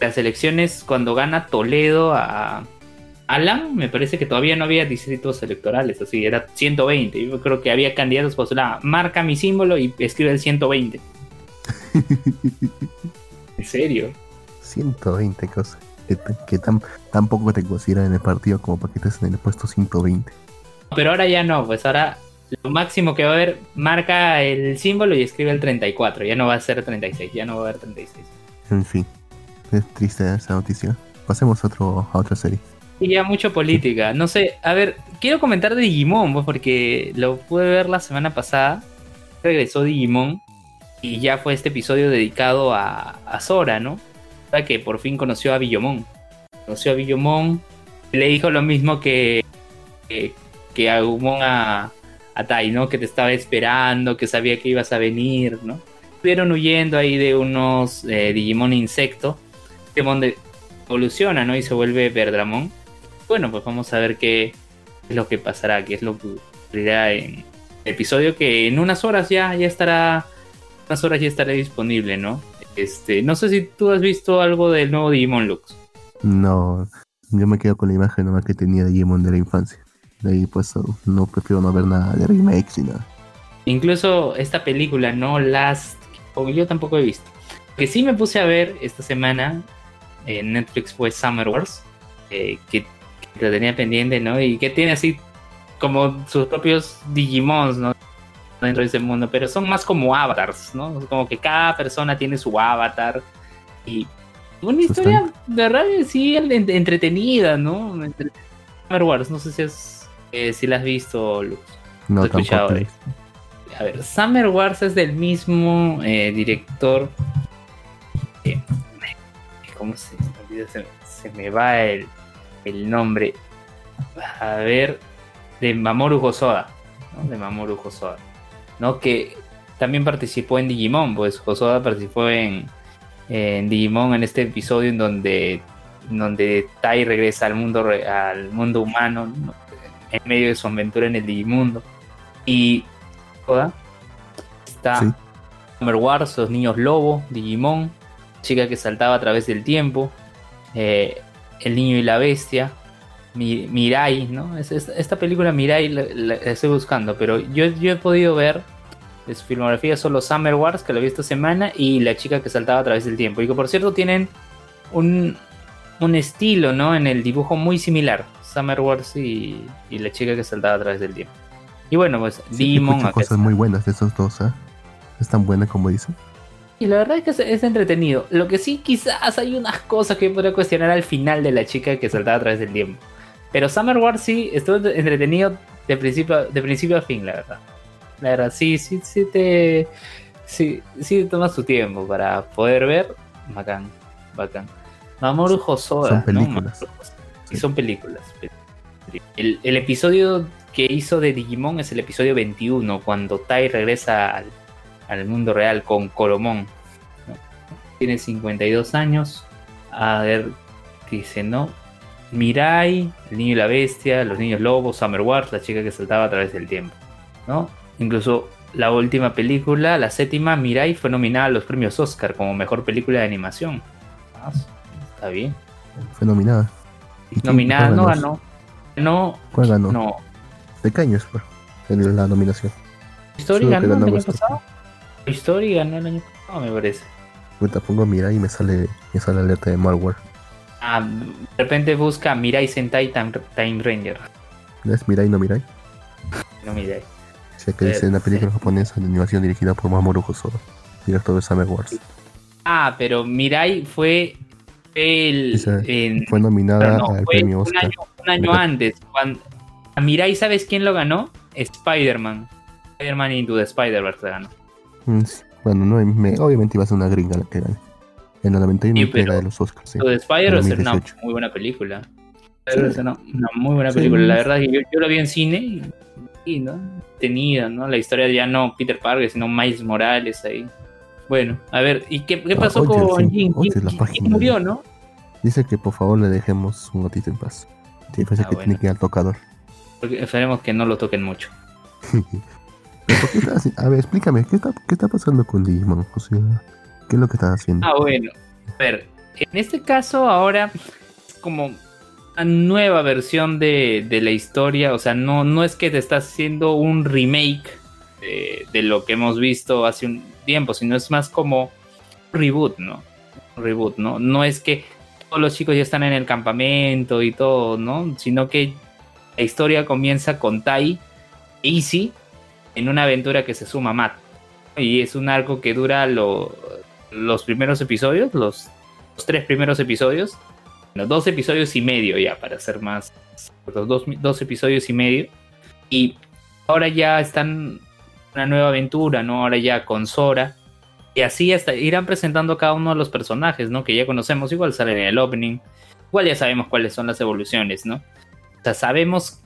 las 0.00 0.18
elecciones 0.18 0.82
cuando 0.86 1.14
gana 1.14 1.46
Toledo 1.46 2.14
a 2.14 2.64
Alan, 3.28 3.74
me 3.74 3.88
parece 3.88 4.18
que 4.18 4.26
todavía 4.26 4.54
no 4.56 4.64
había 4.64 4.84
distritos 4.84 5.42
electorales, 5.42 6.00
así, 6.00 6.24
era 6.24 6.46
120. 6.54 7.26
Yo 7.26 7.40
creo 7.40 7.60
que 7.60 7.70
había 7.70 7.94
candidatos 7.94 8.34
postulados. 8.36 8.84
Marca 8.84 9.22
mi 9.22 9.36
símbolo 9.36 9.78
y 9.78 9.92
escribe 9.98 10.30
el 10.32 10.38
120. 10.40 11.00
¿En 13.58 13.64
serio? 13.64 14.12
120 14.62 15.48
cosas. 15.48 15.78
Que, 16.08 16.16
que 16.46 16.58
tan, 16.58 16.80
tan 17.12 17.26
poco 17.26 17.52
te 17.52 17.64
consideran 17.64 18.06
en 18.06 18.12
el 18.14 18.20
partido 18.20 18.60
como 18.60 18.76
para 18.78 18.92
que 18.92 19.00
estés 19.00 19.20
en 19.22 19.32
el 19.32 19.38
puesto 19.38 19.66
120. 19.66 20.30
Pero 20.94 21.10
ahora 21.10 21.26
ya 21.26 21.42
no, 21.42 21.66
pues 21.66 21.84
ahora 21.84 22.18
lo 22.62 22.70
máximo 22.70 23.14
que 23.14 23.24
va 23.24 23.30
a 23.30 23.34
haber, 23.34 23.58
marca 23.74 24.42
el 24.42 24.78
símbolo 24.78 25.14
y 25.14 25.22
escribe 25.22 25.50
el 25.50 25.60
34. 25.60 26.24
Ya 26.24 26.36
no 26.36 26.46
va 26.46 26.54
a 26.54 26.60
ser 26.60 26.84
36, 26.84 27.32
ya 27.32 27.44
no 27.44 27.56
va 27.56 27.60
a 27.60 27.68
haber 27.68 27.78
36. 27.78 28.24
En 28.70 28.84
fin. 28.84 29.06
Es 29.72 29.86
triste 29.94 30.34
esa 30.34 30.54
noticia. 30.54 30.96
Pasemos 31.26 31.62
a, 31.64 31.66
otro, 31.66 32.08
a 32.12 32.18
otra 32.18 32.36
serie. 32.36 32.58
Y 33.00 33.08
ya 33.08 33.24
mucho 33.24 33.52
política. 33.52 34.12
No 34.12 34.28
sé, 34.28 34.54
a 34.62 34.74
ver, 34.74 34.96
quiero 35.20 35.40
comentar 35.40 35.74
de 35.74 35.82
Digimon, 35.82 36.32
pues, 36.32 36.44
porque 36.44 37.12
lo 37.16 37.36
pude 37.36 37.68
ver 37.68 37.88
la 37.88 38.00
semana 38.00 38.32
pasada. 38.32 38.82
Regresó 39.42 39.82
Digimon 39.82 40.40
y 41.02 41.20
ya 41.20 41.38
fue 41.38 41.52
este 41.52 41.68
episodio 41.68 42.10
dedicado 42.10 42.74
a, 42.74 43.18
a 43.26 43.40
Sora, 43.40 43.80
¿no? 43.80 43.94
O 43.94 44.50
sea, 44.50 44.64
que 44.64 44.78
por 44.78 44.98
fin 44.98 45.16
conoció 45.16 45.52
a 45.52 45.58
Billomon. 45.58 46.06
Conoció 46.64 46.92
a 46.92 46.94
Billomon 46.94 47.60
le 48.12 48.26
dijo 48.28 48.50
lo 48.50 48.62
mismo 48.62 49.00
que 49.00 49.44
que, 50.08 50.32
que 50.74 50.90
Agumon 50.90 51.42
a, 51.42 51.90
a 52.36 52.44
Tai, 52.44 52.70
¿no? 52.70 52.88
Que 52.88 52.98
te 52.98 53.06
estaba 53.06 53.32
esperando, 53.32 54.16
que 54.16 54.26
sabía 54.26 54.60
que 54.60 54.68
ibas 54.68 54.92
a 54.92 54.98
venir, 54.98 55.58
¿no? 55.64 55.80
Estuvieron 56.16 56.52
huyendo 56.52 56.98
ahí 56.98 57.16
de 57.16 57.34
unos 57.34 58.04
eh, 58.04 58.32
Digimon 58.34 58.74
insecto, 58.74 59.38
Digimon 59.94 60.20
de, 60.20 60.36
evoluciona, 60.86 61.46
¿no? 61.46 61.56
Y 61.56 61.62
se 61.62 61.72
vuelve 61.72 62.10
Verdramon. 62.10 62.70
Bueno, 63.26 63.50
pues 63.50 63.64
vamos 63.64 63.92
a 63.94 63.98
ver 63.98 64.18
qué 64.18 64.52
es 65.08 65.16
lo 65.16 65.28
que 65.28 65.38
pasará, 65.38 65.84
qué 65.84 65.94
es 65.94 66.02
lo 66.02 66.18
que 66.18 66.28
ocurrirá 66.64 67.12
en 67.12 67.36
el 67.36 67.44
episodio 67.86 68.36
que 68.36 68.68
en 68.68 68.78
unas 68.78 69.04
horas 69.04 69.30
ya, 69.30 69.54
ya 69.54 69.66
estará, 69.66 70.26
unas 70.88 71.02
horas 71.04 71.20
ya 71.20 71.28
estará 71.28 71.52
disponible, 71.52 72.18
¿no? 72.18 72.42
Este, 72.76 73.22
no 73.22 73.34
sé 73.34 73.48
si 73.48 73.62
tú 73.62 73.90
has 73.90 74.02
visto 74.02 74.42
algo 74.42 74.70
del 74.70 74.90
nuevo 74.90 75.10
Digimon 75.10 75.48
Lux. 75.48 75.74
No, 76.22 76.86
yo 77.30 77.46
me 77.46 77.58
quedo 77.58 77.76
con 77.76 77.88
la 77.88 77.94
imagen 77.94 78.26
nomás 78.26 78.44
que 78.44 78.52
tenía 78.52 78.84
Digimon 78.84 79.22
de 79.22 79.30
la 79.30 79.38
infancia. 79.38 79.85
De 80.22 80.32
ahí 80.32 80.46
pues 80.46 80.74
no 81.04 81.26
prefiero 81.26 81.60
no 81.60 81.72
ver 81.72 81.84
nada 81.84 82.14
de 82.14 82.26
remakes 82.26 82.78
ni 82.78 82.84
nada. 82.84 83.06
Incluso 83.64 84.34
esta 84.36 84.64
película, 84.64 85.12
¿no? 85.12 85.38
Last, 85.38 85.98
yo 86.54 86.66
tampoco 86.66 86.98
he 86.98 87.02
visto. 87.02 87.30
Que 87.76 87.86
sí 87.86 88.02
me 88.02 88.14
puse 88.14 88.40
a 88.40 88.44
ver 88.44 88.76
esta 88.80 89.02
semana 89.02 89.62
en 90.26 90.52
Netflix 90.52 90.94
fue 90.94 91.10
Summer 91.10 91.48
Wars, 91.48 91.82
eh, 92.30 92.58
que, 92.70 92.82
que 92.82 93.44
lo 93.44 93.50
tenía 93.50 93.74
pendiente, 93.76 94.18
¿no? 94.20 94.40
Y 94.40 94.56
que 94.58 94.70
tiene 94.70 94.92
así 94.92 95.18
como 95.78 96.24
sus 96.28 96.46
propios 96.46 96.98
Digimons, 97.12 97.76
¿no? 97.76 97.94
Dentro 98.60 98.80
de 98.82 98.86
ese 98.86 98.98
mundo, 98.98 99.28
pero 99.30 99.46
son 99.46 99.68
más 99.68 99.84
como 99.84 100.14
avatars, 100.14 100.74
¿no? 100.74 101.00
Como 101.08 101.28
que 101.28 101.36
cada 101.36 101.76
persona 101.76 102.16
tiene 102.16 102.38
su 102.38 102.58
avatar 102.58 103.22
y 103.84 104.06
una 104.62 104.80
historia 104.80 105.30
de 105.46 105.62
verdad 105.62 105.84
sí 106.06 106.36
en- 106.36 106.70
entretenida, 106.70 107.58
¿no? 107.58 107.92
Summer 108.88 109.02
Wars, 109.02 109.30
no 109.30 109.38
sé 109.38 109.52
si, 109.52 109.62
has, 109.62 109.95
eh, 110.36 110.52
si 110.52 110.66
la 110.66 110.76
has 110.76 110.82
visto, 110.84 111.42
Lux. 111.42 111.60
No, 112.08 112.22
he 112.22 112.26
escuchado. 112.26 112.68
A 113.78 113.82
ver, 113.82 114.02
Summer 114.02 114.48
Wars 114.48 114.82
es 114.82 114.94
del 114.94 115.12
mismo 115.12 116.00
eh, 116.02 116.32
director. 116.32 117.08
eh, 118.44 118.60
¿Cómo 119.76 119.96
se? 119.96 120.16
Se, 120.72 120.86
se 121.04 121.30
me 121.32 121.50
va 121.50 121.80
el, 121.82 122.06
el 122.64 122.88
nombre? 122.88 123.34
A 124.40 124.56
ver, 124.56 124.98
de 125.60 125.74
Mamoru 125.74 126.24
Hosoda. 126.24 126.68
¿no? 127.14 127.28
De 127.28 127.36
Mamoru 127.36 127.78
Hosoda. 127.82 128.16
¿no? 128.78 128.98
Que 129.00 129.36
también 129.78 130.04
participó 130.04 130.58
en 130.58 130.68
Digimon, 130.68 131.14
pues 131.14 131.42
Hosoda 131.44 131.82
participó 131.82 132.28
en, 132.30 132.66
en 133.28 133.68
Digimon 133.68 134.14
en 134.14 134.22
este 134.22 134.42
episodio 134.42 134.88
en 134.88 134.96
donde, 134.98 135.60
en 136.10 136.18
donde 136.18 136.66
Tai 136.80 137.04
regresa 137.04 137.46
al 137.46 137.54
mundo, 137.54 137.86
al 138.08 138.50
mundo 138.50 138.80
humano, 138.80 139.26
¿no? 139.26 139.54
En 140.16 140.28
medio 140.28 140.48
de 140.48 140.54
su 140.54 140.66
aventura 140.66 141.06
en 141.06 141.16
el 141.16 141.26
Digimundo. 141.26 141.82
Y 142.44 142.84
está 144.66 145.00
Sí. 145.00 145.06
Summer 145.78 145.94
Wars, 145.96 146.36
Los 146.38 146.50
Niños 146.50 146.76
Lobo, 146.76 147.22
Digimon, 147.30 147.90
Chica 148.42 148.68
que 148.68 148.76
saltaba 148.76 149.14
a 149.14 149.20
través 149.20 149.46
del 149.46 149.64
tiempo, 149.64 150.10
eh, 150.74 151.20
El 151.60 151.74
Niño 151.74 151.96
y 151.96 152.02
la 152.02 152.18
Bestia, 152.18 152.70
Mi- 153.34 153.66
Mirai, 153.66 154.26
¿no? 154.28 154.56
Es- 154.56 154.72
es- 154.72 154.88
esta 154.88 155.16
película 155.16 155.52
Mirai 155.52 155.88
la, 155.88 156.04
la 156.14 156.34
estoy 156.36 156.70
buscando, 156.70 157.16
pero 157.16 157.38
yo, 157.38 157.66
yo 157.66 157.92
he 157.92 157.96
podido 157.96 158.34
ver 158.34 158.62
de 159.26 159.34
su 159.34 159.44
filmografía 159.44 159.96
solo 159.96 160.20
Summer 160.22 160.54
Wars, 160.54 160.82
que 160.82 160.92
lo 160.92 161.00
vi 161.00 161.06
esta 161.08 161.22
semana, 161.22 161.72
y 161.76 162.00
La 162.00 162.16
Chica 162.16 162.40
que 162.40 162.48
saltaba 162.48 162.78
a 162.80 162.84
través 162.84 163.04
del 163.04 163.16
tiempo, 163.16 163.42
y 163.42 163.46
que 163.46 163.54
por 163.54 163.68
cierto 163.68 163.92
tienen 163.92 164.28
un, 164.92 165.36
un 166.00 166.14
estilo, 166.14 166.72
¿no? 166.72 166.94
En 166.94 167.06
el 167.06 167.22
dibujo 167.22 167.56
muy 167.56 167.78
similar, 167.78 168.24
Summer 168.56 168.80
Wars 168.80 169.14
y, 169.16 169.66
y 169.90 169.98
La 169.98 170.10
Chica 170.10 170.34
que 170.34 170.42
saltaba 170.42 170.74
a 170.76 170.78
través 170.78 170.98
del 171.00 171.12
tiempo. 171.12 171.32
Y 171.90 171.96
bueno, 171.96 172.18
pues 172.18 172.42
Sí, 172.50 172.78
acá 172.78 173.12
cosas 173.12 173.32
está. 173.32 173.36
muy 173.36 173.52
buenas 173.52 173.84
de 173.84 173.92
esos 173.92 174.16
dos, 174.16 174.40
¿ah? 174.40 174.54
Es 175.20 175.28
tan 175.28 175.44
buena 175.44 175.66
como 175.66 175.90
dicen. 175.90 176.14
Y 176.78 176.86
la 176.86 176.96
verdad 176.96 177.18
es 177.18 177.24
que 177.24 177.30
es, 177.30 177.38
es 177.40 177.62
entretenido. 177.62 178.26
Lo 178.30 178.48
que 178.48 178.56
sí, 178.56 178.78
quizás 178.82 179.38
hay 179.38 179.54
unas 179.54 179.78
cosas 179.80 180.16
que 180.16 180.28
yo 180.28 180.34
podría 180.34 180.54
cuestionar 180.54 180.90
al 180.90 181.02
final 181.02 181.42
de 181.42 181.52
la 181.52 181.66
chica 181.66 181.98
que 181.98 182.08
saltaba 182.08 182.38
a 182.38 182.40
través 182.40 182.58
del 182.60 182.72
tiempo. 182.72 182.98
Pero 183.52 183.68
Summer 183.68 183.98
Wars 183.98 184.22
sí 184.22 184.50
estuvo 184.54 184.76
entretenido 184.76 185.56
de 185.86 185.96
principio, 185.98 186.46
de 186.46 186.62
principio 186.62 186.96
a 186.96 187.02
fin, 187.02 187.24
la 187.26 187.32
verdad. 187.34 187.58
La 188.22 188.30
verdad, 188.30 188.52
sí, 188.54 188.78
sí, 188.78 189.00
sí 189.04 189.26
te. 189.30 189.86
Sí, 190.46 190.82
sí 191.00 191.24
te 191.24 191.28
tomas 191.30 191.54
tu 191.54 191.62
tiempo 191.62 192.06
para 192.06 192.42
poder 192.42 192.86
ver. 192.86 193.14
Bacán, 193.54 193.90
bacán. 194.34 194.66
Mamoru 195.20 195.62
Hosoda. 195.66 196.08
Son 196.08 196.22
películas. 196.24 196.84
Sí, 197.48 197.56
son 197.56 197.74
películas. 197.74 198.22
El, 199.36 199.76
episodio 199.76 200.46
que 200.72 200.84
hizo 200.84 201.20
de 201.20 201.32
Digimon 201.32 201.80
es 201.80 201.92
el 201.92 202.00
episodio 202.00 202.34
21, 202.34 203.00
cuando 203.00 203.38
Tai 203.38 203.68
regresa 203.68 204.42
al, 205.08 205.24
mundo 205.26 205.54
real 205.54 205.82
con 205.82 206.08
Coromon. 206.08 206.66
¿no? 207.28 207.34
Tiene 207.98 208.18
52 208.18 208.94
años. 208.94 209.44
A 209.92 210.20
ver, 210.22 210.50
¿qué 211.08 211.16
dice, 211.16 211.42
¿no? 211.42 211.70
Mirai, 212.32 213.12
el 213.30 213.38
niño 213.38 213.52
y 213.52 213.54
la 213.54 213.66
bestia, 213.66 214.24
los 214.24 214.38
niños 214.38 214.60
lobos, 214.60 214.96
Summer 214.96 215.20
Wars, 215.20 215.52
la 215.52 215.60
chica 215.60 215.82
que 215.82 215.92
saltaba 215.92 216.24
a 216.24 216.30
través 216.30 216.52
del 216.52 216.66
tiempo. 216.66 216.94
¿no? 217.46 217.70
Incluso 217.98 218.48
la 218.74 218.90
última 218.90 219.32
película, 219.32 219.96
la 219.98 220.10
séptima, 220.10 220.56
Mirai, 220.56 220.94
fue 220.94 221.08
nominada 221.08 221.46
a 221.46 221.50
los 221.50 221.64
premios 221.64 221.98
Oscar 222.00 222.34
como 222.34 222.52
mejor 222.54 222.84
película 222.84 223.20
de 223.20 223.26
animación. 223.26 223.82
Ah, 224.34 224.52
está 225.14 225.28
bien. 225.28 225.54
Fue 226.12 226.26
nominada. 226.26 226.70
¿Y 227.36 227.40
quién- 227.40 227.52
Nominada, 227.52 227.90
no 227.90 228.06
ganó? 228.06 228.40
No, 228.96 229.38
¿Cuál 229.52 229.68
ganó? 229.68 229.92
no. 229.92 230.16
De 230.82 230.90
caños 230.90 231.24
fue 231.24 231.40
en 231.88 232.16
la 232.16 232.26
nominación. 232.26 232.72
Story 233.38 233.68
ganó 233.68 233.94
el 233.94 234.02
año 234.04 234.22
pasado. 234.24 234.62
Story 235.26 235.74
ganó 235.74 235.98
el 235.98 236.06
año 236.06 236.22
pasado, 236.46 236.60
me 236.64 236.72
parece. 236.72 237.04
Ahorita 237.60 237.80
pongo 237.80 238.06
mira 238.06 238.32
y 238.32 238.38
me 238.38 238.48
sale, 238.48 238.88
me 239.12 239.20
sale 239.20 239.40
alerta 239.40 239.70
de 239.70 239.76
malware. 239.76 240.16
Ah, 240.80 241.00
de 241.00 241.62
repente 241.64 241.94
busca 241.94 242.34
Mirai 242.34 242.68
Sentai 242.68 243.12
Time, 243.12 243.32
Time 243.54 243.82
Ranger. 243.82 244.18
¿No 244.84 244.94
es 244.94 245.06
Mirai 245.08 245.28
no 245.28 245.38
Mirai? 245.38 245.62
No 246.64 246.72
Mirai. 246.72 247.00
O 247.00 247.58
sea 247.58 247.74
que 247.74 247.86
dice 247.86 248.06
una 248.06 248.20
película 248.20 248.50
japonesa 248.52 248.94
de 249.00 249.06
animación 249.06 249.42
dirigida 249.42 249.74
por 249.74 249.90
Mamoru 249.90 250.22
Hosoda, 250.26 250.58
director 251.06 251.34
de 251.34 251.42
Summer 251.42 251.66
Wars. 251.66 251.98
Ah, 252.64 252.94
pero 252.96 253.24
Mirai 253.24 253.84
fue 253.84 254.36
el. 254.96 255.54
Esa 255.54 255.80
en- 255.86 256.26
Fue 256.26 256.40
nominada 256.40 256.98
no, 256.98 257.10
al 257.10 257.24
fue 257.24 257.36
premio 257.38 257.58
un 257.58 257.62
Oscar. 257.62 257.84
año, 257.84 257.92
un 258.22 258.30
año 258.30 258.52
antes. 258.52 258.94
Cuando, 259.12 259.38
a 259.94 260.00
Mirai, 260.00 260.34
¿sabes 260.34 260.64
quién 260.64 260.84
lo 260.84 260.92
ganó? 260.92 261.30
Spider-Man. 261.54 262.48
Spider-Man 262.92 263.32
Into 263.32 263.56
the 263.56 263.62
Spider-Verse 263.62 264.28
ganó. 264.28 264.48
Mm. 265.06 265.22
Bueno, 265.64 265.84
no, 265.84 266.04
me- 266.04 266.38
obviamente 266.38 266.76
iba 266.76 266.84
a 266.84 266.86
ser 266.86 266.96
una 266.96 267.08
gringa 267.08 267.36
la 267.38 267.44
que 267.44 267.60
gane. 267.60 267.76
En 268.42 268.52
la 268.52 268.60
91 268.60 269.00
Sí, 269.00 269.06
pero- 269.12 269.34
de 269.34 269.42
los 269.42 269.60
Oscars. 269.60 269.90
Sí. 269.90 269.98
De 269.98 270.14
Spider-Verse 270.14 270.72
era 270.72 270.80
una 270.80 270.90
2018. 270.92 271.16
muy 271.22 271.32
buena 271.32 271.52
película. 271.52 272.02
Sí. 272.68 272.80
Una 273.00 273.16
muy 273.54 273.74
buena 273.74 273.90
Sí. 273.90 273.98
película. 273.98 274.22
La 274.22 274.34
verdad 274.36 274.58
que 274.58 274.66
yo, 274.72 274.80
yo 274.92 275.00
la 275.00 275.06
vi 275.08 275.18
en 275.18 275.26
cine 275.26 275.58
y, 275.58 275.82
y, 276.44 276.60
¿no? 276.60 276.80
Tenida, 277.20 277.68
¿no? 277.68 277.86
La 277.88 277.96
historia 277.96 278.28
ya 278.28 278.46
no 278.46 278.74
Peter 278.76 278.98
Parker, 278.98 279.28
sino 279.30 279.48
Miles 279.48 279.82
Morales 279.82 280.44
ahí. 280.44 280.66
Bueno, 281.28 281.58
a 281.72 281.80
ver, 281.80 282.04
¿y 282.08 282.20
qué, 282.20 282.42
qué 282.42 282.54
Ah, 282.54 282.60
pasó 282.60 282.80
oye, 282.82 282.88
con 282.88 283.30
Jin? 283.30 283.52
Jin- 283.54 283.82
la 283.82 283.90
Jin 283.90 283.98
página. 283.98 284.30
murió, 284.30 284.60
¿no? 284.60 284.82
Dice 285.42 285.64
que 285.64 285.76
por 285.78 285.92
favor 285.92 286.18
le 286.18 286.28
dejemos 286.28 286.90
un 286.94 287.02
gatito 287.04 287.30
en 287.30 287.36
paz. 287.36 287.66
Sí, 288.14 288.24
parece 288.24 288.42
Ah, 288.42 288.48
que 288.48 288.54
bueno. 288.56 288.64
tiene 288.64 288.78
que 288.80 288.86
ir 288.86 288.90
al 288.90 288.98
tocador. 288.98 289.36
Porque 290.00 290.22
esperemos 290.22 290.60
que 290.60 290.72
no 290.72 290.86
lo 290.86 290.96
toquen 290.98 291.22
mucho. 291.22 291.48
Pero 293.06 293.20
¿por 293.20 293.30
qué 293.30 293.38
estás 293.38 293.66
haci- 293.66 293.72
A 293.76 293.88
ver, 293.88 294.00
explícame, 294.00 294.44
¿qué 294.44 294.56
está, 294.56 294.72
¿qué 294.88 294.94
está 294.94 295.08
pasando 295.08 295.44
con 295.44 295.62
Digimon? 295.64 296.06
O 296.14 296.20
sea, 296.20 296.38
¿qué 297.08 297.16
es 297.16 297.20
lo 297.20 297.28
que 297.28 297.34
estás 297.36 297.60
haciendo? 297.60 297.86
Ah, 297.86 297.94
bueno. 297.98 298.30
A 298.68 298.76
ver, 298.78 299.06
en 299.38 299.48
este 299.58 299.82
caso 299.82 300.28
ahora 300.28 300.70
es 301.28 301.34
como 301.40 301.66
una 301.66 302.44
nueva 302.44 303.02
versión 303.02 303.58
de, 303.58 304.04
de 304.08 304.20
la 304.20 304.30
historia. 304.30 304.92
O 304.94 304.98
sea, 304.98 305.14
no, 305.14 305.44
no 305.44 305.62
es 305.64 305.76
que 305.76 305.90
te 305.90 305.98
estás 305.98 306.26
haciendo 306.26 306.74
un 306.74 307.04
remake 307.04 307.68
de, 308.20 308.66
de 308.72 308.82
lo 308.82 309.04
que 309.04 309.12
hemos 309.14 309.38
visto 309.38 309.86
hace 309.86 310.06
un 310.06 310.22
tiempo, 310.46 310.72
sino 310.72 310.96
es 310.96 311.10
más 311.10 311.28
como 311.28 311.70
reboot, 312.32 312.78
¿no? 312.78 313.02
Reboot, 313.56 313.98
¿no? 313.98 314.18
No 314.18 314.44
es 314.44 314.60
que 314.60 314.84
todos 315.28 315.42
los 315.42 315.54
chicos 315.54 315.76
ya 315.76 315.82
están 315.82 316.02
en 316.02 316.14
el 316.14 316.24
campamento 316.24 317.20
y 317.22 317.32
todo, 317.32 317.76
¿no? 317.76 318.16
Sino 318.18 318.48
que 318.48 318.72
la 319.36 319.42
historia 319.42 319.84
comienza 319.84 320.38
con 320.38 320.62
Tai 320.62 320.98
e 321.62 321.68
Easy 321.68 322.12
en 322.74 322.88
una 322.88 323.02
aventura 323.02 323.44
que 323.44 323.52
se 323.52 323.66
suma 323.66 323.90
a 323.90 323.92
Matt. 323.92 324.14
Y 324.76 325.00
es 325.00 325.14
un 325.14 325.28
arco 325.28 325.60
que 325.60 325.74
dura 325.74 326.06
lo- 326.06 326.54
los 327.10 327.44
primeros 327.44 327.80
episodios, 327.80 328.32
los, 328.34 328.68
los 329.16 329.26
tres 329.26 329.44
primeros 329.44 329.80
episodios, 329.80 330.36
dos 330.94 331.26
episodios 331.26 331.74
y 331.76 331.80
medio 331.80 332.18
ya, 332.18 332.38
para 332.38 332.58
ser 332.58 332.80
más, 332.80 333.12
dos, 333.66 334.04
dos 334.20 334.42
episodios 334.42 334.88
y 334.88 334.92
medio. 334.92 335.26
Y 335.90 336.16
ahora 336.66 336.88
ya 336.88 337.20
están 337.20 337.80
una 338.36 338.46
nueva 338.46 338.68
aventura, 338.68 339.22
¿no? 339.22 339.42
Ahora 339.42 339.56
ya 339.56 339.84
con 339.84 340.06
Sora. 340.06 340.56
Y 341.14 341.22
así 341.22 341.52
hasta 341.52 341.74
irán 341.74 342.04
presentando 342.04 342.58
cada 342.58 342.74
uno 342.74 342.90
de 342.90 342.96
los 342.96 343.08
personajes, 343.08 343.70
¿no? 343.70 343.82
Que 343.84 343.94
ya 343.94 344.04
conocemos, 344.04 344.52
igual 344.52 344.74
salen 344.74 344.98
en 344.98 345.06
el 345.06 345.18
opening. 345.18 345.58
Igual 346.08 346.26
ya 346.26 346.34
sabemos 346.36 346.68
cuáles 346.68 346.92
son 346.92 347.06
las 347.06 347.20
evoluciones, 347.20 347.86
¿no? 347.86 347.96
O 347.96 348.62
sea, 348.62 348.74
sabemos 348.74 349.42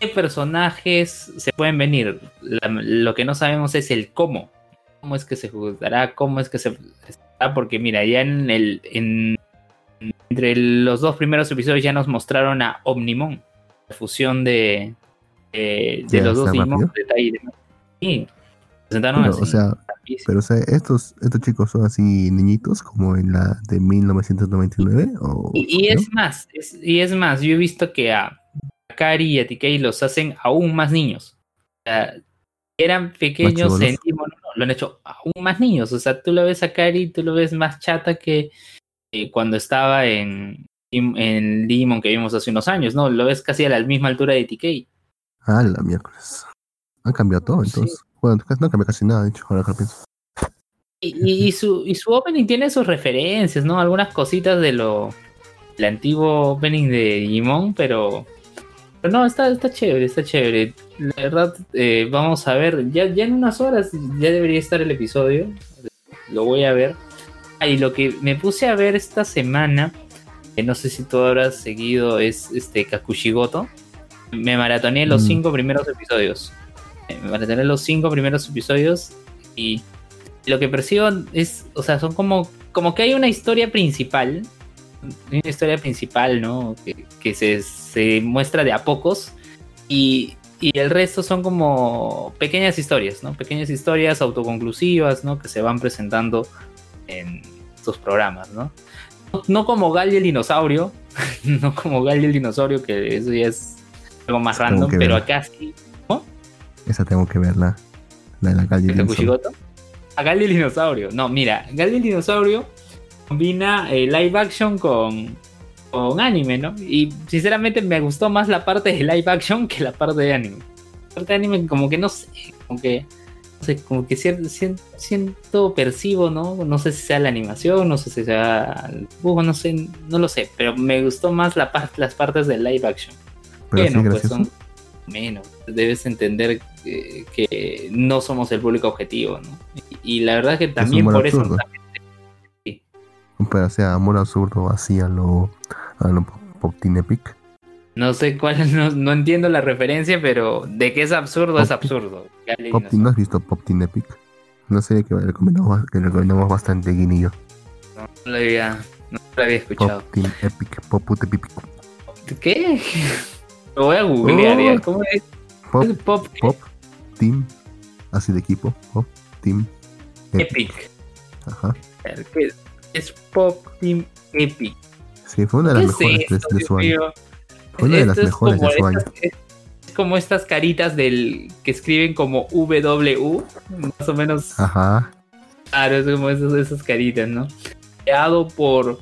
qué 0.00 0.08
personajes 0.08 1.32
se 1.36 1.52
pueden 1.52 1.76
venir. 1.76 2.20
La- 2.40 2.68
lo 2.70 3.14
que 3.14 3.26
no 3.26 3.34
sabemos 3.34 3.74
es 3.74 3.90
el 3.90 4.08
cómo. 4.12 4.50
Cómo 5.02 5.14
es 5.14 5.26
que 5.26 5.36
se 5.36 5.50
jugará, 5.50 6.14
cómo 6.14 6.40
es 6.40 6.48
que 6.48 6.58
se 6.58 6.76
porque 7.54 7.78
mira, 7.78 8.04
ya 8.04 8.20
en 8.20 8.50
el 8.50 8.80
en 8.84 9.36
entre 10.28 10.54
los 10.56 11.00
dos 11.00 11.16
primeros 11.16 11.50
episodios 11.50 11.82
ya 11.82 11.92
nos 11.92 12.06
mostraron 12.06 12.60
a 12.62 12.80
Omnimon, 12.84 13.42
la 13.88 13.96
fusión 13.96 14.44
de 14.44 14.94
de, 15.52 16.06
los 16.22 16.36
dos 16.36 16.52
Digimon 16.52 16.90
de. 16.94 17.40
Sí, 18.00 18.26
presentaron 18.88 19.22
Pero, 19.22 19.34
así. 19.34 19.42
o 19.42 19.46
sea, 19.46 19.74
pero 20.26 20.38
o 20.38 20.42
sea, 20.42 20.56
estos, 20.66 21.14
estos 21.20 21.40
chicos 21.40 21.70
son 21.70 21.84
así 21.84 22.02
niñitos 22.02 22.82
como 22.82 23.16
en 23.16 23.32
la 23.32 23.60
de 23.68 23.78
1999 23.78 25.12
o 25.20 25.50
Y, 25.54 25.86
y 25.86 25.88
¿no? 25.94 26.00
es 26.00 26.12
más, 26.12 26.48
es- 26.52 26.78
y 26.82 27.00
es 27.00 27.14
más, 27.14 27.40
yo 27.42 27.54
he 27.54 27.58
visto 27.58 27.92
que 27.92 28.12
a 28.12 28.36
Kari 28.96 29.24
y 29.36 29.40
a 29.40 29.46
TK 29.46 29.78
los 29.80 30.02
hacen 30.02 30.34
aún 30.42 30.74
más 30.74 30.90
niños. 30.92 31.38
O 31.86 31.90
sea, 31.90 32.14
eran 32.78 33.12
pequeños 33.12 33.80
en 33.80 33.90
Digimon, 34.02 34.30
no, 34.30 34.48
lo 34.56 34.64
han 34.64 34.70
hecho 34.70 35.00
aún 35.04 35.32
más 35.42 35.60
niños. 35.60 35.92
O 35.92 35.98
sea, 36.00 36.22
tú 36.22 36.32
lo 36.32 36.44
ves 36.44 36.62
a 36.62 36.72
Kari, 36.72 37.10
tú 37.10 37.22
lo 37.22 37.34
ves 37.34 37.52
más 37.52 37.78
chata 37.78 38.14
que 38.16 38.50
eh, 39.12 39.30
cuando 39.30 39.56
estaba 39.56 40.06
en, 40.06 40.66
en 40.90 41.68
Digimon 41.68 42.00
que 42.00 42.08
vimos 42.08 42.32
hace 42.34 42.50
unos 42.50 42.68
años, 42.68 42.94
¿no? 42.94 43.10
Lo 43.10 43.26
ves 43.26 43.42
casi 43.42 43.64
a 43.64 43.68
la 43.68 43.80
misma 43.82 44.08
altura 44.08 44.34
de 44.34 44.44
TK. 44.44 44.88
Ah, 45.42 45.62
la 45.62 45.82
miércoles. 45.82 46.44
Han 47.04 47.12
cambiado 47.12 47.44
todo 47.44 47.64
Sí. 47.64 47.70
entonces. 47.74 48.00
Bueno, 48.20 48.42
no 48.60 48.70
cambió 48.70 48.86
casi 48.86 49.04
nada, 49.04 49.22
de 49.24 49.30
hecho, 49.30 49.44
ahora 49.48 49.62
que 49.64 49.70
lo 49.70 49.76
pienso. 49.78 50.04
Y, 51.00 51.16
y- 51.30 51.46
y 51.48 51.52
su, 51.52 51.84
y 51.86 51.94
su 51.94 52.12
opening 52.12 52.46
tiene 52.46 52.68
sus 52.68 52.86
referencias, 52.86 53.64
¿no? 53.64 53.80
Algunas 53.80 54.12
cositas 54.12 54.60
de 54.60 54.72
lo 54.72 55.08
el 55.78 55.84
antiguo 55.86 56.48
opening 56.50 56.88
de 56.90 57.20
Digimon, 57.20 57.72
pero, 57.72 58.26
pero 59.00 59.10
no, 59.10 59.24
está, 59.24 59.48
está 59.48 59.70
chévere, 59.72 60.04
está 60.04 60.22
chévere. 60.22 60.74
La 60.98 61.14
verdad, 61.22 61.54
eh, 61.72 62.06
vamos 62.10 62.46
a 62.46 62.54
ver, 62.54 62.90
ya, 62.92 63.06
ya 63.06 63.24
en 63.24 63.32
unas 63.32 63.62
horas 63.62 63.90
ya 63.92 64.30
debería 64.30 64.58
estar 64.58 64.82
el 64.82 64.90
episodio. 64.90 65.46
Lo 66.30 66.44
voy 66.44 66.64
a 66.64 66.74
ver. 66.74 66.96
Ah, 67.60 67.66
y 67.66 67.78
lo 67.78 67.94
que 67.94 68.14
me 68.20 68.36
puse 68.36 68.68
a 68.68 68.74
ver 68.76 68.94
esta 68.94 69.24
semana, 69.24 69.94
que 70.54 70.62
no 70.62 70.74
sé 70.74 70.90
si 70.90 71.02
tú 71.04 71.16
habrás 71.18 71.56
seguido, 71.56 72.18
es 72.18 72.50
este 72.52 72.84
Kakushigoto. 72.84 73.66
Me 74.32 74.58
maratoneé 74.58 75.06
los 75.06 75.22
Mm. 75.22 75.26
cinco 75.26 75.50
primeros 75.52 75.88
episodios. 75.88 76.52
Eh, 77.10 77.18
Me 77.22 77.30
maratoneé 77.30 77.64
los 77.64 77.80
cinco 77.82 78.08
primeros 78.10 78.48
episodios 78.48 79.10
y 79.56 79.82
lo 80.46 80.58
que 80.58 80.68
percibo 80.68 81.08
es, 81.32 81.66
o 81.74 81.82
sea, 81.82 81.98
son 81.98 82.14
como, 82.14 82.48
como 82.72 82.94
que 82.94 83.02
hay 83.02 83.14
una 83.14 83.28
historia 83.28 83.70
principal, 83.70 84.42
una 85.30 85.40
historia 85.44 85.76
principal, 85.76 86.40
¿no? 86.40 86.76
Que, 86.84 87.04
que 87.20 87.34
se, 87.34 87.62
se 87.62 88.20
muestra 88.20 88.64
de 88.64 88.72
a 88.72 88.84
pocos 88.84 89.32
y, 89.88 90.36
y 90.60 90.78
el 90.78 90.90
resto 90.90 91.22
son 91.22 91.42
como 91.42 92.32
pequeñas 92.38 92.78
historias, 92.78 93.22
¿no? 93.22 93.34
Pequeñas 93.34 93.70
historias 93.70 94.22
autoconclusivas, 94.22 95.24
¿no? 95.24 95.38
Que 95.38 95.48
se 95.48 95.62
van 95.62 95.78
presentando 95.78 96.46
en 97.06 97.42
estos 97.74 97.98
programas, 97.98 98.50
¿no? 98.52 98.70
No, 99.32 99.42
no 99.48 99.64
como 99.64 99.90
Gal 99.90 100.12
y 100.12 100.16
el 100.16 100.22
dinosaurio, 100.22 100.92
no 101.44 101.74
como 101.74 102.02
Gal 102.02 102.22
y 102.22 102.26
el 102.26 102.32
dinosaurio, 102.32 102.82
que 102.82 103.16
eso 103.16 103.32
ya 103.32 103.48
es 103.48 103.76
algo 104.26 104.40
más 104.40 104.58
random, 104.58 104.90
pero 104.98 105.16
acá 105.16 105.42
sí. 105.42 105.74
Esa 106.90 107.04
tengo 107.04 107.26
que 107.26 107.38
verla. 107.38 107.76
La 108.40 108.50
de 108.50 108.56
la 108.56 108.66
calle. 108.66 108.90
¿El 108.90 108.96
Kakushigoto? 108.98 109.50
A 110.16 110.22
Gal 110.22 110.38
dinosaurio. 110.40 111.08
No, 111.12 111.28
mira, 111.28 111.66
Gal 111.72 111.90
dinosaurio 112.02 112.66
combina 113.28 113.90
eh, 113.92 114.06
live 114.06 114.38
action 114.38 114.76
con, 114.76 115.36
con 115.90 116.20
anime, 116.20 116.58
¿no? 116.58 116.74
Y 116.78 117.12
sinceramente 117.28 117.80
me 117.80 118.00
gustó 118.00 118.28
más 118.28 118.48
la 118.48 118.64
parte 118.64 118.92
de 118.92 119.04
live 119.04 119.24
action 119.30 119.68
que 119.68 119.84
la 119.84 119.92
parte 119.92 120.20
de 120.22 120.32
anime. 120.34 120.56
La 121.10 121.14
parte 121.14 121.32
de 121.32 121.34
anime 121.36 121.66
como 121.66 121.88
que 121.88 121.96
no 121.98 122.08
sé, 122.08 122.26
como 122.66 122.80
que 122.80 123.06
no 123.60 123.66
sé, 123.66 123.76
como 123.76 124.06
que 124.06 124.16
cien- 124.16 124.78
siento, 124.96 125.74
percibo, 125.74 126.30
¿no? 126.30 126.56
No 126.64 126.78
sé 126.78 126.92
si 126.92 127.02
sea 127.06 127.18
la 127.20 127.28
animación, 127.28 127.88
no 127.88 127.98
sé 127.98 128.10
si 128.10 128.24
sea 128.24 128.88
el 128.92 129.06
dibujo, 129.06 129.42
no 129.42 129.52
sé, 129.54 129.88
no 130.08 130.18
lo 130.18 130.28
sé, 130.28 130.50
pero 130.56 130.74
me 130.76 131.02
gustó 131.04 131.30
más 131.30 131.56
la 131.56 131.70
parte, 131.70 132.00
las 132.00 132.14
partes 132.14 132.46
de 132.46 132.58
live 132.58 132.86
action. 132.88 133.14
Pero 133.70 133.86
sí, 133.86 133.94
Bueno, 133.94 134.10
pues 134.10 134.22
son 134.22 134.48
menos. 135.06 135.46
Debes 135.74 136.06
entender 136.06 136.60
que, 136.82 137.24
que 137.34 137.88
no 137.92 138.20
somos 138.20 138.50
el 138.52 138.60
público 138.60 138.88
objetivo, 138.88 139.38
¿no? 139.40 139.58
Y, 140.02 140.18
y 140.18 140.20
la 140.20 140.34
verdad 140.34 140.58
que 140.58 140.68
también 140.68 141.04
por 141.04 141.26
eso 141.26 141.40
absurdo. 141.40 141.58
Pero, 143.50 143.66
o 143.66 143.70
sea, 143.70 143.94
amor 143.94 144.18
absurdo 144.18 144.70
así 144.70 145.00
a 145.00 145.08
lo, 145.08 145.50
a 145.98 146.08
lo 146.08 146.26
Pop 146.60 146.74
Epic. 146.84 147.36
no 147.94 148.12
sé 148.12 148.36
cuál, 148.36 148.72
no, 148.76 148.90
no 148.90 149.12
entiendo 149.12 149.48
la 149.48 149.60
referencia, 149.60 150.20
pero 150.20 150.64
de 150.68 150.92
que 150.92 151.02
es 151.02 151.12
absurdo 151.12 151.58
es 151.60 151.70
absurdo. 151.70 152.26
Pop. 152.70 152.84
¿no 152.92 153.08
has 153.08 153.16
visto 153.16 153.40
Pop 153.40 153.62
Teen 153.64 153.82
Epic? 153.82 154.04
Una 154.68 154.82
serie 154.82 155.04
que 155.04 155.14
recomendamos, 155.14 155.84
que 155.86 155.98
recomendamos 155.98 156.48
bastante, 156.48 156.92
Guin 156.92 157.12
y 157.12 157.20
yo. 157.22 157.30
No, 157.96 158.30
lo 158.30 158.36
había, 158.36 158.78
no 159.10 159.18
lo 159.36 159.42
había 159.42 159.56
escuchado. 159.56 160.00
Pop 160.00 160.10
Teen 160.12 160.32
Epic, 160.42 160.80
Pop 160.88 161.10
Epic. 161.22 161.48
¿Qué? 162.40 162.80
Lo 163.76 163.86
voy 163.86 163.96
a 163.96 164.02
googlear 164.02 164.58
Oh. 164.58 164.82
¿Cómo 164.82 165.02
es? 165.12 165.22
Pop, 165.70 165.84
¿Es 165.84 166.40
Pop 166.40 166.56
Team, 167.18 167.46
así 168.12 168.32
de 168.32 168.38
equipo. 168.40 168.74
Pop 168.92 169.06
Team 169.40 169.66
Epic. 170.32 170.50
Epic. 170.70 170.90
Ajá. 171.46 171.68
A 172.04 172.08
ver, 172.08 172.26
¿qué 172.32 172.48
es? 172.94 173.12
Pop 173.32 173.66
Team 173.80 174.04
Epic. 174.32 174.74
Sí, 175.26 175.46
fue 175.46 175.60
una 175.60 175.74
de 175.74 175.80
¿Qué 175.80 175.86
las 175.86 175.94
es 175.94 176.00
mejores 176.00 176.28
de, 176.28 176.36
esto, 176.36 176.54
de 176.56 176.64
su 176.64 176.78
año. 176.78 177.00
Fue 177.78 177.88
una 177.88 177.96
de 177.98 178.06
las 178.06 178.16
mejores 178.16 178.60
de 178.60 178.70
su 178.76 178.86
año. 178.86 178.98
estas- 178.98 179.14
Es, 179.22 179.32
es 179.86 179.92
como 179.94 180.16
estas 180.16 180.44
caritas 180.44 180.96
del 180.96 181.52
que 181.62 181.70
escriben 181.70 182.14
como 182.14 182.46
WU, 182.50 183.44
más 183.78 184.08
o 184.08 184.14
menos. 184.14 184.58
Ajá. 184.58 185.10
Claro, 185.70 185.96
es 185.98 186.04
como 186.06 186.30
esas, 186.30 186.52
esas 186.54 186.82
caritas, 186.82 187.28
¿no? 187.28 187.46
Creado 188.04 188.48
por 188.48 188.98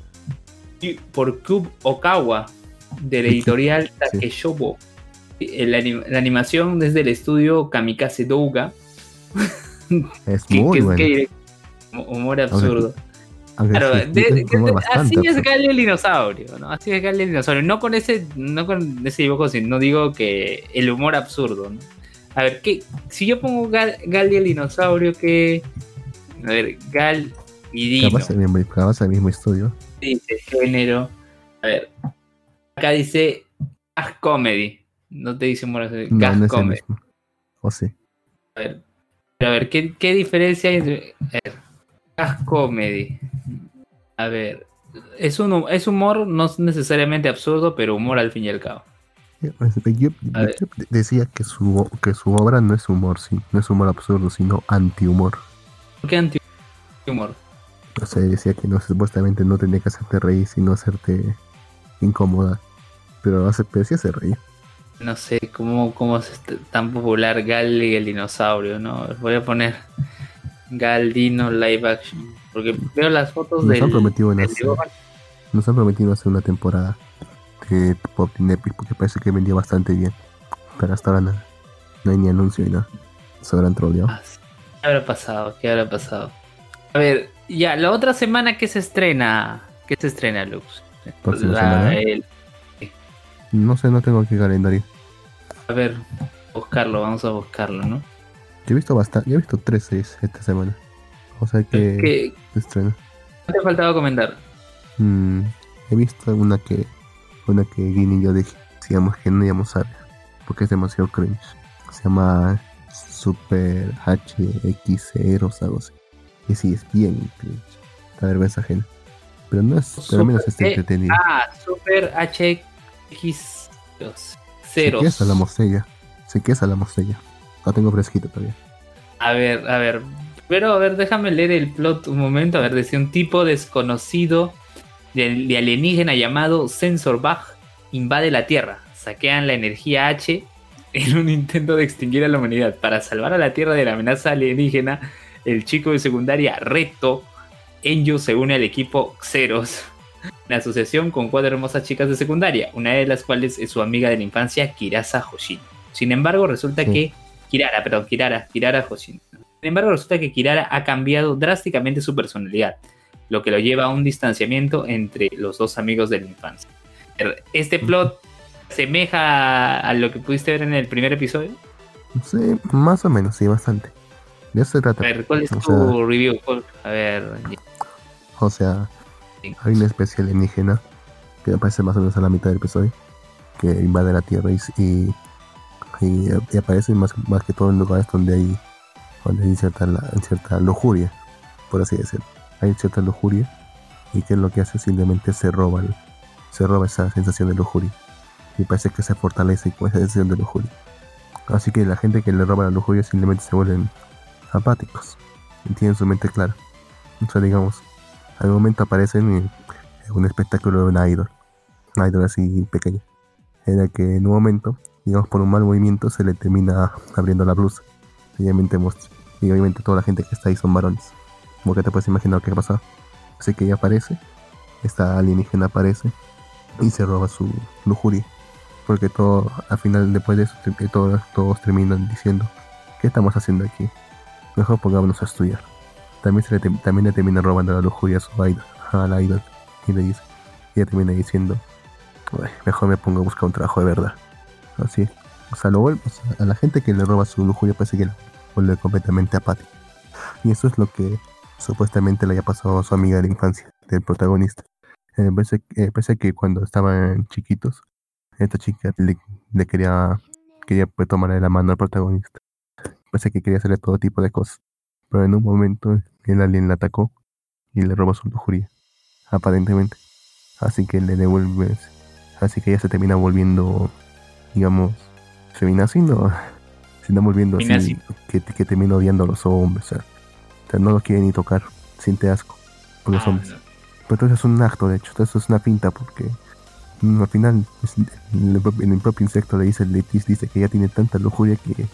por 1.12 1.43
Cube 1.43 1.69
Okawa 1.83 2.47
del 3.01 3.25
Sí, 3.27 3.31
editorial 3.33 3.89
sí. 3.89 3.93
Takeshobo. 3.99 4.79
La, 5.41 5.78
anim- 5.78 6.05
la 6.09 6.18
animación 6.18 6.78
desde 6.78 7.01
el 7.01 7.09
estudio 7.09 7.70
Kamikaze 7.70 8.24
Douga. 8.24 8.72
Es 10.26 10.45
que, 10.49 10.61
muy 10.61 10.78
que 10.78 10.84
bueno. 10.84 10.97
que- 10.97 11.28
humor 12.07 12.41
absurdo. 12.41 12.95
Aunque 13.57 13.76
Claro, 13.78 13.95
de- 13.97 14.07
de- 14.07 14.45
bastante 14.72 15.01
así 15.01 15.14
es 15.26 15.36
absurdo. 15.36 15.43
Gali 15.51 15.66
el 15.66 15.76
dinosaurio, 15.76 16.59
¿no? 16.59 16.70
Así 16.70 16.93
es 16.93 17.03
Gali 17.03 17.22
el 17.22 17.28
dinosaurio. 17.30 17.62
No 17.62 17.78
con 17.80 17.95
ese, 17.95 18.24
no 18.36 18.66
con 18.66 19.05
ese 19.07 19.22
dibujo, 19.22 19.49
sino 19.49 19.78
digo 19.78 20.12
que 20.12 20.64
el 20.74 20.91
humor 20.91 21.16
absurdo, 21.16 21.70
¿no? 21.70 21.78
A 22.34 22.43
ver, 22.45 22.61
¿qué? 22.62 22.82
si 23.09 23.26
yo 23.26 23.41
pongo 23.41 23.68
Gal, 23.68 23.97
Gali 24.07 24.36
el 24.36 24.45
dinosaurio, 24.45 25.12
¿qué? 25.12 25.62
A 26.45 26.49
ver, 26.51 26.76
Gal 26.93 27.32
y 27.72 27.89
Dino. 27.91 28.11
Capaz 28.12 28.30
el 28.30 28.36
mismo, 28.39 28.64
capaz 28.72 29.01
el 29.01 29.09
mismo 29.09 29.28
estudio. 29.28 29.72
Dice 30.01 30.36
género. 30.47 31.11
A 31.62 31.66
ver, 31.66 31.89
acá 32.76 32.91
dice 32.91 33.45
comedy. 34.20 34.78
No 35.11 35.37
te 35.37 35.47
dice 35.47 35.67
humor 35.67 35.83
absurdo, 35.83 36.07
No, 36.11 36.19
gas 36.19 36.37
no 36.39 36.45
es 36.45 36.51
comedy. 36.51 36.81
mismo. 36.81 36.99
O 37.61 37.71
sí. 37.71 37.87
A 38.55 38.61
ver, 38.61 38.83
pero 39.37 39.51
a 39.51 39.55
ver, 39.55 39.69
¿qué, 39.69 39.95
qué 39.97 40.15
diferencia 40.15 40.71
hay 40.71 40.77
entre. 40.77 41.15
A 41.21 41.39
ver, 41.45 41.55
gas 42.17 42.43
comedy. 42.45 43.19
A 44.17 44.29
ver, 44.29 44.67
es, 45.19 45.39
un, 45.39 45.65
es 45.71 45.87
humor 45.87 46.27
no 46.27 46.45
es 46.47 46.59
necesariamente 46.59 47.29
absurdo, 47.29 47.75
pero 47.75 47.95
humor 47.97 48.19
al 48.19 48.33
fin 48.33 48.45
y 48.45 48.49
al 48.49 48.61
cabo. 48.61 48.83
Ver. 49.41 49.55
yo 49.97 50.11
decía 50.91 51.27
que 51.27 51.45
su, 51.45 51.89
que 52.03 52.13
su 52.13 52.35
obra 52.35 52.61
no 52.61 52.75
es 52.75 52.89
humor, 52.89 53.21
sí. 53.21 53.39
No 53.53 53.61
es 53.61 53.71
humor 53.71 53.87
absurdo, 53.89 54.31
sino 54.31 54.65
anti-humor. 54.67 55.39
¿Por 56.01 56.11
qué 56.11 56.17
anti-humor? 56.17 57.35
O 58.03 58.07
sea, 58.07 58.23
decía 58.23 58.55
que 58.55 58.67
no, 58.67 58.81
supuestamente 58.81 59.45
no 59.45 59.57
tenía 59.59 59.79
que 59.81 59.89
hacerte 59.89 60.19
reír, 60.19 60.47
sino 60.47 60.73
hacerte 60.73 61.37
incómoda. 62.01 62.61
Pero 63.23 63.47
hace, 63.47 63.65
pero 63.65 63.85
sí 63.85 63.95
hace 63.95 64.11
reír. 64.11 64.37
No 65.01 65.14
sé 65.16 65.38
cómo, 65.53 65.94
cómo 65.94 66.16
es 66.18 66.30
este- 66.30 66.57
tan 66.70 66.92
popular 66.92 67.42
Gal 67.44 67.82
y 67.82 67.94
el 67.94 68.05
dinosaurio, 68.05 68.78
¿no? 68.78 69.07
Voy 69.20 69.34
a 69.34 69.44
poner 69.44 69.76
Gal 70.70 71.12
Dino 71.12 71.51
live 71.51 71.88
action. 71.88 72.20
Porque 72.53 72.76
veo 72.94 73.09
las 73.09 73.32
fotos 73.32 73.64
Nos 73.64 73.70
hacer, 73.76 73.84
dibujo. 74.64 74.82
nos 75.53 75.68
han 75.68 75.74
prometido 75.76 76.12
hacer 76.12 76.28
una 76.28 76.40
temporada 76.40 76.96
de 77.70 77.94
Pop 78.16 78.30
Teen 78.36 78.51
Epic 78.51 78.74
porque 78.74 78.94
parece 78.94 79.20
que 79.20 79.30
vendió 79.30 79.55
bastante 79.55 79.92
bien. 79.92 80.12
Pero 80.80 80.94
hasta 80.94 81.11
ahora 81.11 81.20
nada. 81.20 81.44
No 82.05 82.12
hay 82.12 82.16
ni 82.18 82.28
anuncio 82.28 82.64
ni 82.64 82.70
nada. 82.70 82.88
Se 83.42 83.55
habrán 83.55 83.74
troleado. 83.74 84.09
Ah, 84.11 84.20
sí. 84.24 84.38
¿Qué 84.80 84.86
habrá 84.88 85.05
pasado? 85.05 85.57
¿Qué 85.61 85.70
habrá 85.70 85.90
pasado? 85.90 86.30
A 86.94 86.99
ver, 86.99 87.30
ya, 87.49 87.76
la 87.76 87.90
otra 87.90 88.14
semana 88.14 88.57
que 88.57 88.66
se 88.68 88.78
estrena. 88.78 89.61
¿Qué 89.86 89.96
se 89.99 90.07
estrena, 90.09 90.44
Lux? 90.44 90.82
Próxima 91.22 91.53
La- 91.53 91.61
semana. 91.61 91.94
el- 91.99 92.24
No 93.53 93.76
sé, 93.76 93.88
no 93.90 94.01
tengo 94.03 94.20
aquí 94.20 94.36
calendario. 94.36 94.82
a 95.68 95.72
ver, 95.72 95.96
buscarlo, 96.55 97.01
vamos 97.03 97.24
a 97.24 97.30
buscarlo, 97.30 97.82
¿no? 97.84 97.96
Yo 98.66 98.72
he 98.72 98.74
visto 98.74 98.94
bastante, 98.94 99.30
yo 99.30 99.36
he 99.36 99.38
visto 99.38 99.57
tres 99.57 99.84
series 99.84 100.18
esta 100.22 100.42
semana. 100.42 100.76
O 101.40 101.46
sea 101.46 101.62
que 101.62 101.96
¿Qué 102.01 102.34
se 102.53 102.59
estrena. 102.59 102.94
qué 103.46 103.53
te 103.55 103.61
faltaba 103.62 103.94
comentar? 103.94 104.36
Mm, 104.99 105.42
he 105.90 105.94
visto 105.96 106.34
una 106.34 106.59
que 106.59 106.84
una 107.46 107.64
que 107.64 107.82
Guin 107.82 108.20
y 108.20 108.24
yo 108.24 108.32
dije, 108.34 108.55
digamos 108.88 109.16
que 109.18 109.30
no 109.30 109.44
íbamos 109.44 109.74
a 109.76 109.80
ver. 109.80 109.88
porque 110.46 110.64
es 110.64 110.70
demasiado 110.70 111.09
cringe. 111.11 111.38
Se 111.92 112.05
llama 112.05 112.61
Super 112.92 113.90
HX0 114.05 115.62
algo 115.62 115.78
así. 115.78 115.92
Y 116.49 116.55
sí, 116.55 116.74
es 116.74 116.84
bien 116.92 117.30
cringe. 117.38 117.62
La 118.20 118.28
vergüenza 118.28 118.61
ajena. 118.61 118.84
Pero 119.51 119.62
no 119.62 119.78
es, 119.78 120.07
pero 120.11 120.20
al 120.22 120.26
menos 120.26 120.46
está 120.46 120.66
entretenido. 120.66 121.14
Ah, 121.24 121.44
Super 121.64 122.12
HX 122.14 122.61
Si 123.11 123.35
ceros. 124.63 125.01
quieres 125.01 125.21
la 125.21 125.35
mostella. 125.35 125.87
Quieres 126.33 126.63
la 126.63 126.77
mostella. 126.77 127.19
La 127.65 127.73
tengo 127.73 127.91
fresquita 127.91 128.29
todavía. 128.29 128.55
A 129.19 129.33
ver, 129.33 129.69
a 129.69 129.79
ver. 129.79 130.03
Pero 130.49 130.73
a 130.73 130.79
ver, 130.79 130.97
déjame 130.97 131.31
leer 131.31 131.51
el 131.51 131.71
plot 131.71 132.07
un 132.09 132.19
momento. 132.19 132.59
A 132.59 132.63
ver, 132.63 132.75
decía 132.75 132.99
un 132.99 133.11
tipo 133.11 133.45
desconocido 133.45 134.53
de, 135.15 135.35
de 135.47 135.59
alienígena 135.59 136.15
llamado 136.15 136.69
Sensor 136.69 137.21
Bug 137.21 137.39
invade 137.93 138.31
la 138.31 138.47
Tierra. 138.47 138.81
Saquean 138.95 139.47
la 139.47 139.55
energía 139.55 140.09
H 140.09 140.45
en 140.93 141.17
un 141.17 141.29
intento 141.29 141.77
de 141.77 141.85
extinguir 141.85 142.25
a 142.25 142.29
la 142.29 142.39
humanidad. 142.39 142.77
Para 142.77 143.01
salvar 143.01 143.33
a 143.33 143.39
la 143.39 143.53
Tierra 143.53 143.75
de 143.75 143.85
la 143.85 143.95
amenaza 143.95 144.31
alienígena, 144.31 145.01
el 145.45 145.65
chico 145.65 145.93
de 145.93 145.99
secundaria 145.99 146.57
Reto 146.57 147.25
Enyo 147.83 148.19
se 148.19 148.35
une 148.35 148.55
al 148.55 148.63
equipo 148.63 149.17
Xeros. 149.21 149.85
La 150.49 150.57
asociación 150.57 151.11
con 151.11 151.29
cuatro 151.29 151.49
hermosas 151.55 151.83
chicas 151.85 152.09
de 152.09 152.16
secundaria, 152.16 152.71
una 152.73 152.93
de 152.95 153.07
las 153.07 153.23
cuales 153.23 153.59
es 153.59 153.71
su 153.71 153.83
amiga 153.83 154.09
de 154.11 154.16
la 154.16 154.23
infancia, 154.23 154.73
Kirasa 154.73 155.25
Hoshin. 155.33 155.61
Sin 155.93 156.12
embargo, 156.12 156.47
resulta 156.47 156.85
Sí. 156.85 156.93
que 156.93 157.12
Kirara, 157.51 157.83
perdón, 157.83 158.07
Kirara, 158.07 158.47
Kirara 158.53 158.85
Hoshin. 158.89 159.21
Sin 159.31 159.41
embargo, 159.69 159.91
resulta 159.91 160.19
que 160.19 160.33
Kirara 160.33 160.69
ha 160.71 160.85
cambiado 160.85 161.35
drásticamente 161.37 162.01
su 162.01 162.14
personalidad, 162.14 162.77
lo 163.29 163.43
que 163.43 163.51
lo 163.51 163.59
lleva 163.59 163.85
a 163.85 163.89
un 163.89 164.05
distanciamiento 164.05 164.87
entre 164.87 165.29
los 165.37 165.59
dos 165.59 165.79
amigos 165.79 166.11
de 166.11 166.21
la 166.21 166.27
infancia. 166.27 166.71
Este 167.53 167.79
plot 167.79 168.21
asemeja 168.71 169.81
a 169.81 169.95
lo 169.95 170.11
que 170.12 170.19
pudiste 170.21 170.53
ver 170.53 170.62
en 170.62 170.75
el 170.75 170.87
primer 170.87 171.12
episodio. 171.12 171.51
Sí, 172.25 172.39
más 172.71 173.05
o 173.05 173.09
menos, 173.11 173.37
sí, 173.37 173.47
bastante. 173.47 173.91
De 174.53 174.62
eso 174.62 174.73
se 174.73 174.79
A 174.79 174.83
trata. 174.83 175.03
ver, 175.03 175.25
¿cuál 175.27 175.43
es 175.43 175.53
O 175.53 175.57
tu 175.57 175.61
sea- 175.62 176.07
review? 176.07 176.39
¿Cuál- 176.45 176.64
A 176.85 176.91
ver, 176.91 177.25
O 178.41 178.49
sea. 178.51 178.89
Hay 179.43 179.74
una 179.74 179.86
especie 179.86 180.22
alienígena 180.22 180.80
que 181.45 181.55
aparece 181.55 181.82
más 181.82 181.97
o 181.97 182.01
menos 182.01 182.16
a 182.16 182.20
la 182.20 182.28
mitad 182.28 182.51
del 182.51 182.59
episodio 182.59 182.93
que 183.61 183.68
invade 183.68 184.12
la 184.12 184.22
Tierra 184.22 184.51
y, 184.51 184.59
y, 184.76 185.14
y- 186.01 186.57
aparece 186.57 186.95
más, 186.95 187.12
más 187.28 187.43
que 187.43 187.53
todo 187.53 187.70
en 187.70 187.78
lugares 187.78 188.07
donde 188.12 188.34
hay, 188.34 188.59
donde 189.24 189.45
hay 189.45 189.57
cierta, 189.57 189.86
cierta 190.26 190.61
lujuria, 190.61 191.12
por 191.70 191.82
así 191.82 191.97
decirlo. 191.97 192.24
Hay 192.61 192.74
cierta 192.74 193.01
lujuria 193.01 193.51
y 194.14 194.22
que 194.22 194.36
lo 194.36 194.51
que 194.51 194.61
hace 194.61 194.78
simplemente 194.78 195.32
se 195.32 195.51
roba, 195.51 195.82
se 196.51 196.66
roba 196.66 196.86
esa 196.86 197.11
sensación 197.11 197.49
de 197.49 197.55
lujuria 197.55 197.91
y 198.59 198.64
parece 198.64 198.91
que 198.91 199.03
se 199.03 199.14
fortalece 199.14 199.70
con 199.72 199.89
esa 199.89 199.99
sensación 199.99 200.28
de 200.28 200.36
lujuria. 200.36 200.70
Así 201.49 201.70
que 201.72 201.84
la 201.84 201.97
gente 201.97 202.22
que 202.22 202.32
le 202.32 202.45
roba 202.45 202.64
la 202.64 202.70
lujuria 202.70 203.03
simplemente 203.03 203.43
se 203.45 203.57
vuelven 203.57 203.89
apáticos 204.53 205.16
y 205.68 205.74
tienen 205.74 205.95
su 205.97 206.05
mente 206.07 206.28
clara. 206.28 206.55
O 207.26 207.30
sea, 207.30 207.41
digamos, 207.41 207.82
al 208.39 208.51
momento 208.51 208.84
aparecen 208.84 209.30
en 209.30 209.51
un 210.11 210.24
espectáculo 210.24 210.80
de 210.80 210.86
una 210.86 211.09
idol, 211.09 211.30
una 211.97 212.09
idol 212.09 212.24
así 212.24 212.66
pequeña, 212.70 213.03
en 213.66 213.78
la 213.78 213.89
que 213.89 214.16
en 214.16 214.26
un 214.26 214.32
momento, 214.32 214.78
digamos 215.05 215.28
por 215.28 215.41
un 215.41 215.51
mal 215.51 215.64
movimiento, 215.64 216.11
se 216.11 216.24
le 216.24 216.34
termina 216.34 216.93
abriendo 217.16 217.45
la 217.45 217.55
blusa. 217.55 217.82
Obviamente, 218.39 218.78
y 219.41 219.51
obviamente 219.51 219.82
toda 219.82 219.97
la 219.97 220.03
gente 220.03 220.22
que 220.22 220.34
está 220.34 220.49
ahí 220.49 220.57
son 220.57 220.72
varones. 220.72 221.12
Como 221.62 221.74
que 221.74 221.82
te 221.82 221.91
puedes 221.91 222.07
imaginar 222.09 222.41
qué 222.41 222.55
pasa. 222.55 222.80
Así 223.39 223.55
que 223.55 223.64
ella 223.64 223.74
aparece, 223.74 224.18
esta 224.82 225.18
alienígena 225.18 225.66
aparece 225.66 226.11
y 226.80 226.91
se 226.91 227.05
roba 227.05 227.28
su 227.28 227.51
lujuria. 227.84 228.24
Porque 228.86 229.09
todo, 229.09 229.51
al 229.68 229.78
final, 229.78 230.12
después 230.12 230.39
de 230.39 230.45
eso, 230.45 230.55
todos 231.34 231.61
terminan 231.62 232.09
diciendo, 232.09 232.49
¿qué 233.01 233.09
estamos 233.09 233.36
haciendo 233.36 233.64
aquí? 233.64 233.91
Mejor 234.57 234.80
pongámonos 234.80 235.20
a 235.20 235.24
estudiar. 235.24 235.61
También, 236.23 236.45
se 236.45 236.59
le, 236.59 236.61
también 236.79 237.05
le 237.05 237.12
termina 237.12 237.41
robando 237.41 237.73
la 237.73 237.81
lujuria 237.81 238.19
a 238.19 238.21
su 238.21 238.31
idol, 238.45 238.62
a 238.93 239.07
la 239.07 239.23
idol. 239.23 239.43
Y 239.87 239.93
le 239.93 240.03
dice, 240.03 240.21
ella 240.75 240.87
termina 240.87 241.12
diciendo, 241.12 241.57
"Uy, 242.33 242.49
mejor 242.66 242.89
me 242.89 242.97
pongo 242.97 243.21
a 243.21 243.25
buscar 243.25 243.45
un 243.45 243.53
trabajo 243.53 243.81
de 243.81 243.87
verdad. 243.87 244.14
Así. 244.79 245.09
O 245.51 245.57
sea, 245.57 245.71
lo 245.71 245.81
vuelve, 245.81 246.01
a 246.39 246.45
la 246.45 246.55
gente 246.55 246.83
que 246.83 246.93
le 246.93 247.05
roba 247.05 247.25
su 247.25 247.45
lujuria 247.45 247.75
parece 247.75 247.97
que 247.97 248.07
la 248.07 248.16
vuelve 248.55 248.77
completamente 248.77 249.37
apática. 249.37 249.71
Y 250.45 250.51
eso 250.51 250.66
es 250.69 250.77
lo 250.79 250.87
que 250.91 251.19
supuestamente 251.59 252.27
le 252.27 252.35
haya 252.35 252.43
pasado 252.43 252.79
a 252.79 252.85
su 252.85 252.95
amiga 252.95 253.16
de 253.16 253.23
la 253.23 253.29
infancia, 253.29 253.73
del 253.89 254.03
protagonista. 254.03 254.62
Eh, 255.16 255.31
parece, 255.35 255.62
eh, 255.75 255.91
parece 255.91 256.16
que 256.16 256.33
cuando 256.33 256.62
estaban 256.62 257.27
chiquitos, 257.29 257.83
esta 258.39 258.59
chica 258.59 258.95
le, 258.97 259.16
quería, 259.66 260.19
quería 260.66 260.87
pues, 260.87 261.09
tomar 261.09 261.31
de 261.33 261.41
la 261.41 261.49
mano 261.49 261.73
al 261.73 261.77
protagonista. 261.77 262.41
Parece 263.11 263.31
que 263.31 263.43
quería 263.43 263.59
hacerle 263.59 263.79
todo 263.79 263.99
tipo 263.99 264.23
de 264.23 264.31
cosas. 264.31 264.61
Pero 265.11 265.25
en 265.25 265.35
un 265.35 265.43
momento 265.43 266.01
el 266.25 266.41
alien 266.43 266.69
la 266.69 266.75
atacó 266.75 267.11
y 267.75 267.83
le 267.83 267.95
robó 267.95 268.15
su 268.15 268.29
lujuria, 268.29 268.69
aparentemente. 269.31 269.97
Así 270.61 270.87
que 270.87 271.01
le 271.01 271.17
devuelve, 271.17 271.77
así 272.41 272.61
que 272.61 272.71
ella 272.71 272.81
se 272.81 272.89
termina 272.89 273.15
volviendo, 273.15 273.91
digamos, 274.55 274.93
se 275.59 275.67
viene 275.67 275.83
haciendo, 275.83 276.31
se 277.01 277.07
termina 277.07 277.21
volviendo 277.27 277.59
así, 277.59 277.67
Feminazi. 277.67 277.97
que, 278.29 278.41
que 278.41 278.65
termina 278.65 278.97
odiando 278.97 279.25
a 279.25 279.27
los 279.27 279.47
hombres, 279.47 279.87
o 279.87 279.89
sea, 279.91 279.99
o 280.67 280.71
sea, 280.71 280.81
no 280.81 280.91
los 280.91 281.03
quiere 281.03 281.23
ni 281.23 281.33
tocar, 281.33 281.63
siente 281.99 282.29
asco 282.29 282.57
por 283.05 283.15
los 283.15 283.23
Ah, 283.27 283.31
hombres. 283.31 283.51
no. 283.51 283.57
Pero 284.09 284.15
entonces 284.27 284.39
es 284.41 284.45
un 284.45 284.61
acto, 284.63 284.89
de 284.89 284.97
hecho, 284.97 285.13
esto 285.23 285.39
es 285.39 285.49
una 285.49 285.59
finta 285.61 285.91
porque 285.91 286.29
al 287.03 287.29
final 287.29 287.65
el, 288.33 288.61
propio- 288.61 289.25
insecto 289.25 289.57
le 289.59 289.67
dice, 289.67 289.85
le 289.87 290.03
dice 290.13 290.49
que 290.49 290.59
ella 290.59 290.69
tiene 290.69 290.89
tanta 290.89 291.19
lujuria 291.19 291.57
que 291.57 291.87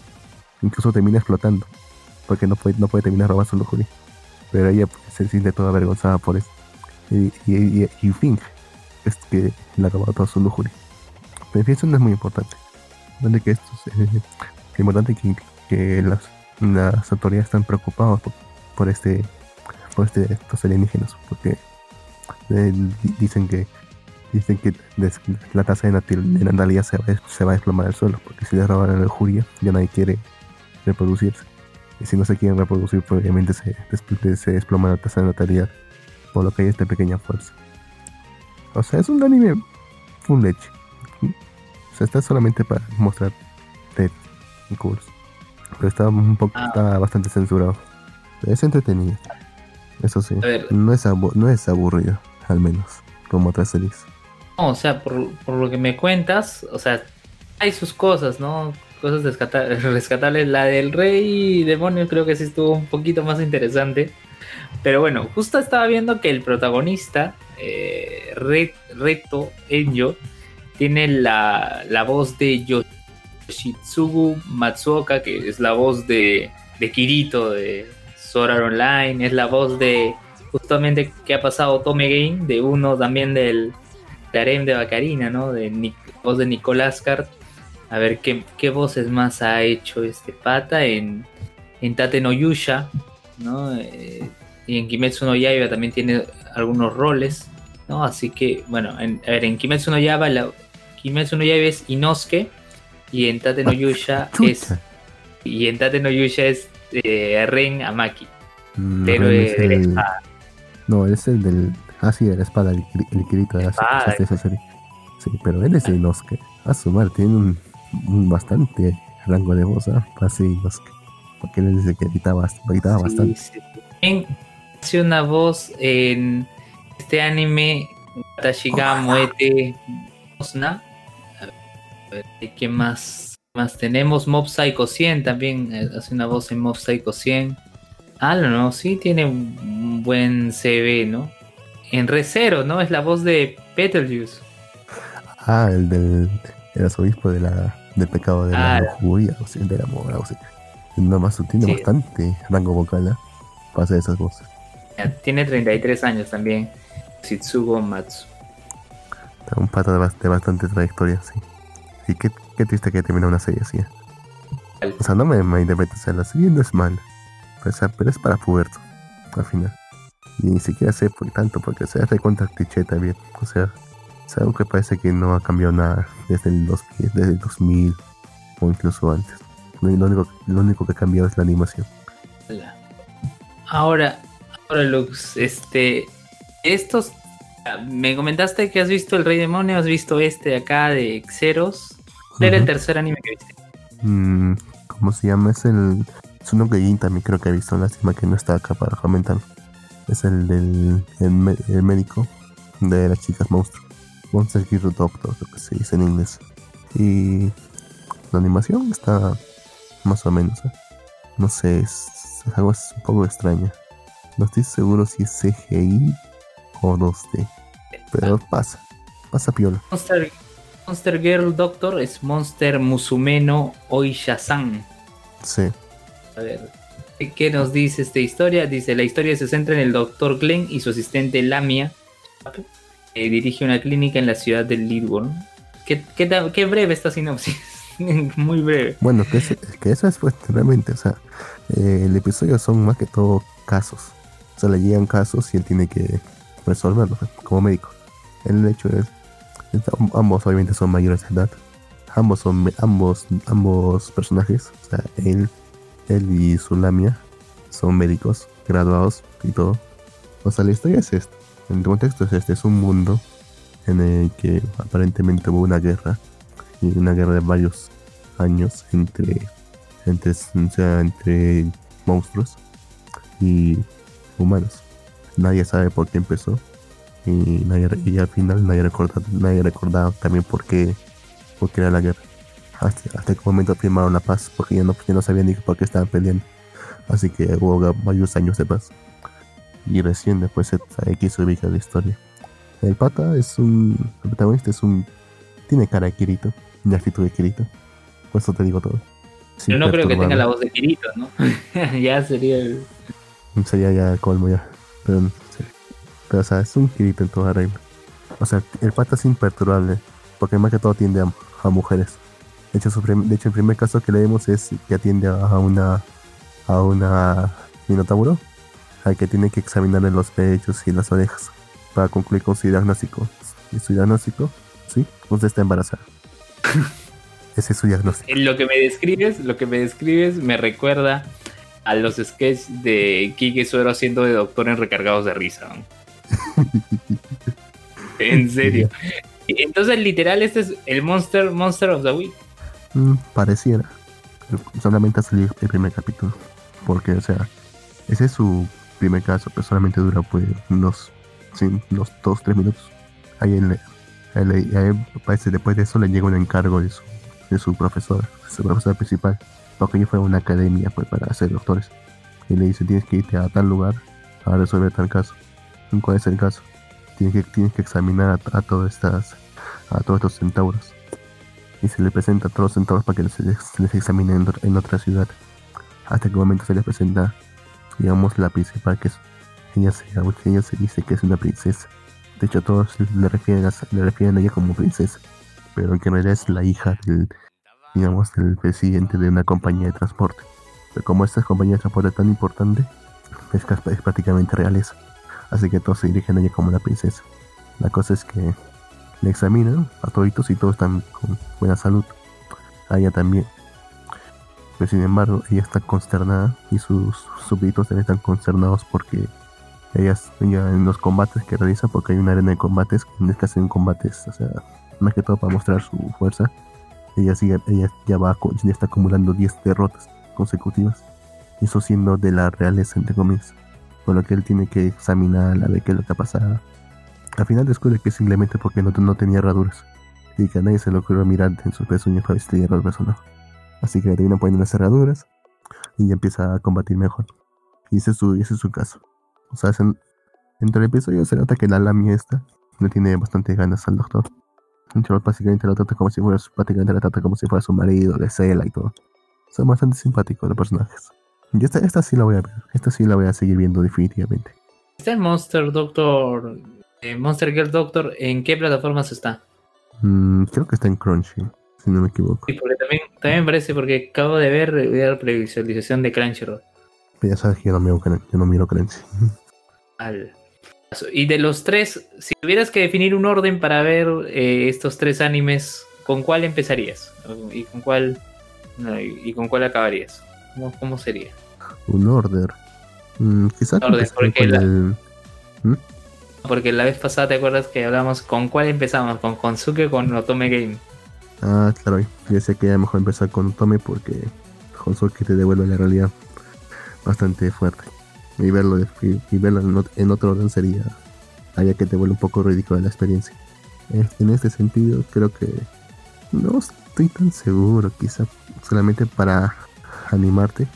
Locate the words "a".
27.07-27.29, 27.53-27.55, 87.89-87.99, 99.27-99.31, 116.65-116.73, 131.39-132.11, 226.37-226.41, 311.21-311.31, 311.63-311.69, 315.27-315.57, 316.67-316.81, 331.85-331.95, 360.25-360.29, 363.37-363.49, 364.45-364.55, 368.53-368.57, 368.57-368.61, 369.89-369.99, 372.47-372.49, 383.65-383.71, 384.37-384.39, 396.37-396.41, 400.01-400.09, 402.89-402.99, 425.63-425.67, 430.59-430.61, 436.55-436.59, 452.37-452.41, 453.27-453.33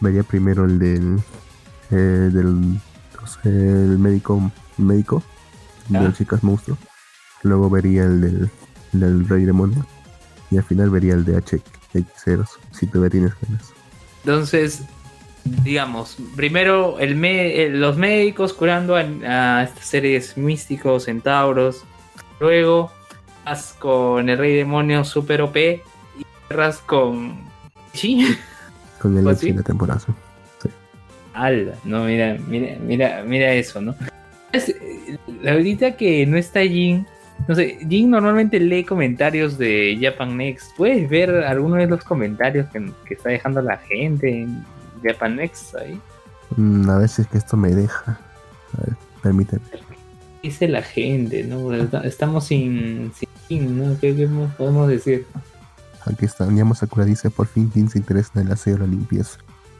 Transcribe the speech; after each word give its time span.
vería 0.00 0.22
primero 0.22 0.64
el 0.66 0.78
del, 0.78 1.22
eh, 1.90 2.30
del 2.32 2.80
sé, 3.26 3.48
el 3.48 3.98
médico, 3.98 4.50
médico, 4.78 5.22
Ah. 5.94 6.00
del 6.00 6.14
chicas 6.14 6.42
monstruo. 6.42 6.76
Luego 7.42 7.68
vería 7.70 8.04
el 8.04 8.20
del, 8.20 8.50
del 8.92 9.28
rey 9.28 9.44
demonio. 9.44 9.84
Y 10.52 10.58
al 10.58 10.64
final 10.64 10.90
vería 10.90 11.14
el 11.14 11.24
de 11.24 11.38
HX0, 11.42 12.46
si 12.72 12.86
todavía 12.86 13.10
tienes 13.10 13.32
ganas. 13.40 13.72
Entonces, 14.22 14.82
digamos, 15.64 16.16
primero 16.36 16.98
el 16.98 17.16
me- 17.16 17.70
los 17.70 17.96
médicos 17.96 18.52
curando 18.52 18.94
a, 18.96 19.00
a 19.00 19.62
estas 19.64 19.86
seres 19.86 20.36
místicos, 20.36 21.04
centauros. 21.04 21.84
Luego 22.38 22.92
vas 23.46 23.74
con 23.78 24.28
el 24.28 24.36
rey 24.36 24.54
demonio 24.54 25.04
super 25.04 25.40
OP 25.40 25.56
y 25.56 25.82
cerras 26.48 26.78
con... 26.78 27.40
¿Sí? 27.94 28.36
Con 29.00 29.16
el 29.18 29.24
Pues 29.24 29.40
de 29.40 29.52
la 29.54 29.62
temporada. 29.62 29.98
sí. 30.00 30.68
Ala, 31.34 31.72
no, 31.84 32.04
mira, 32.04 32.36
mira, 32.46 32.76
mira, 32.78 33.22
mira 33.26 33.52
eso, 33.54 33.80
¿no? 33.80 33.96
Es, 34.52 34.68
eh, 34.68 35.18
ahorita 35.48 35.96
que 35.96 36.24
no 36.26 36.36
está 36.36 36.60
Jin, 36.60 37.06
no 37.48 37.54
sé, 37.54 37.78
Jin 37.88 38.10
normalmente 38.10 38.60
lee 38.60 38.84
comentarios 38.84 39.58
de 39.58 39.98
Japan 40.00 40.36
Next. 40.36 40.76
¿Puedes 40.76 41.08
ver 41.08 41.30
algunos 41.30 41.78
de 41.78 41.86
los 41.86 42.04
comentarios 42.04 42.66
que, 42.70 42.90
que 43.04 43.14
está 43.14 43.30
dejando 43.30 43.60
la 43.62 43.78
gente 43.78 44.42
en 44.42 44.64
Japan 45.02 45.36
Next 45.36 45.74
ahí? 45.76 46.00
Mm, 46.56 46.88
a 46.88 46.98
ver 46.98 47.08
si 47.08 47.22
es 47.22 47.28
que 47.28 47.38
esto 47.38 47.56
me 47.56 47.74
deja. 47.74 48.18
A 48.78 48.86
ver, 48.86 48.96
permíteme. 49.22 49.62
Dice 50.42 50.68
la 50.68 50.82
gente, 50.82 51.44
¿no? 51.44 51.72
Estamos 52.02 52.46
sin, 52.46 53.12
sin 53.14 53.28
Jin, 53.48 53.78
¿no? 53.78 53.98
¿Qué, 54.00 54.14
qué 54.14 54.28
podemos 54.56 54.88
decir? 54.88 55.26
Aquí 56.04 56.24
está. 56.24 56.46
Nyama 56.46 56.74
Sakura 56.74 57.04
dice: 57.04 57.30
Por 57.30 57.46
fin 57.46 57.70
King 57.70 57.88
se 57.88 57.98
interesa 57.98 58.30
en 58.36 58.46
el 58.46 58.52
aseo 58.52 58.78
la 58.78 58.86
limpieza. 58.86 59.38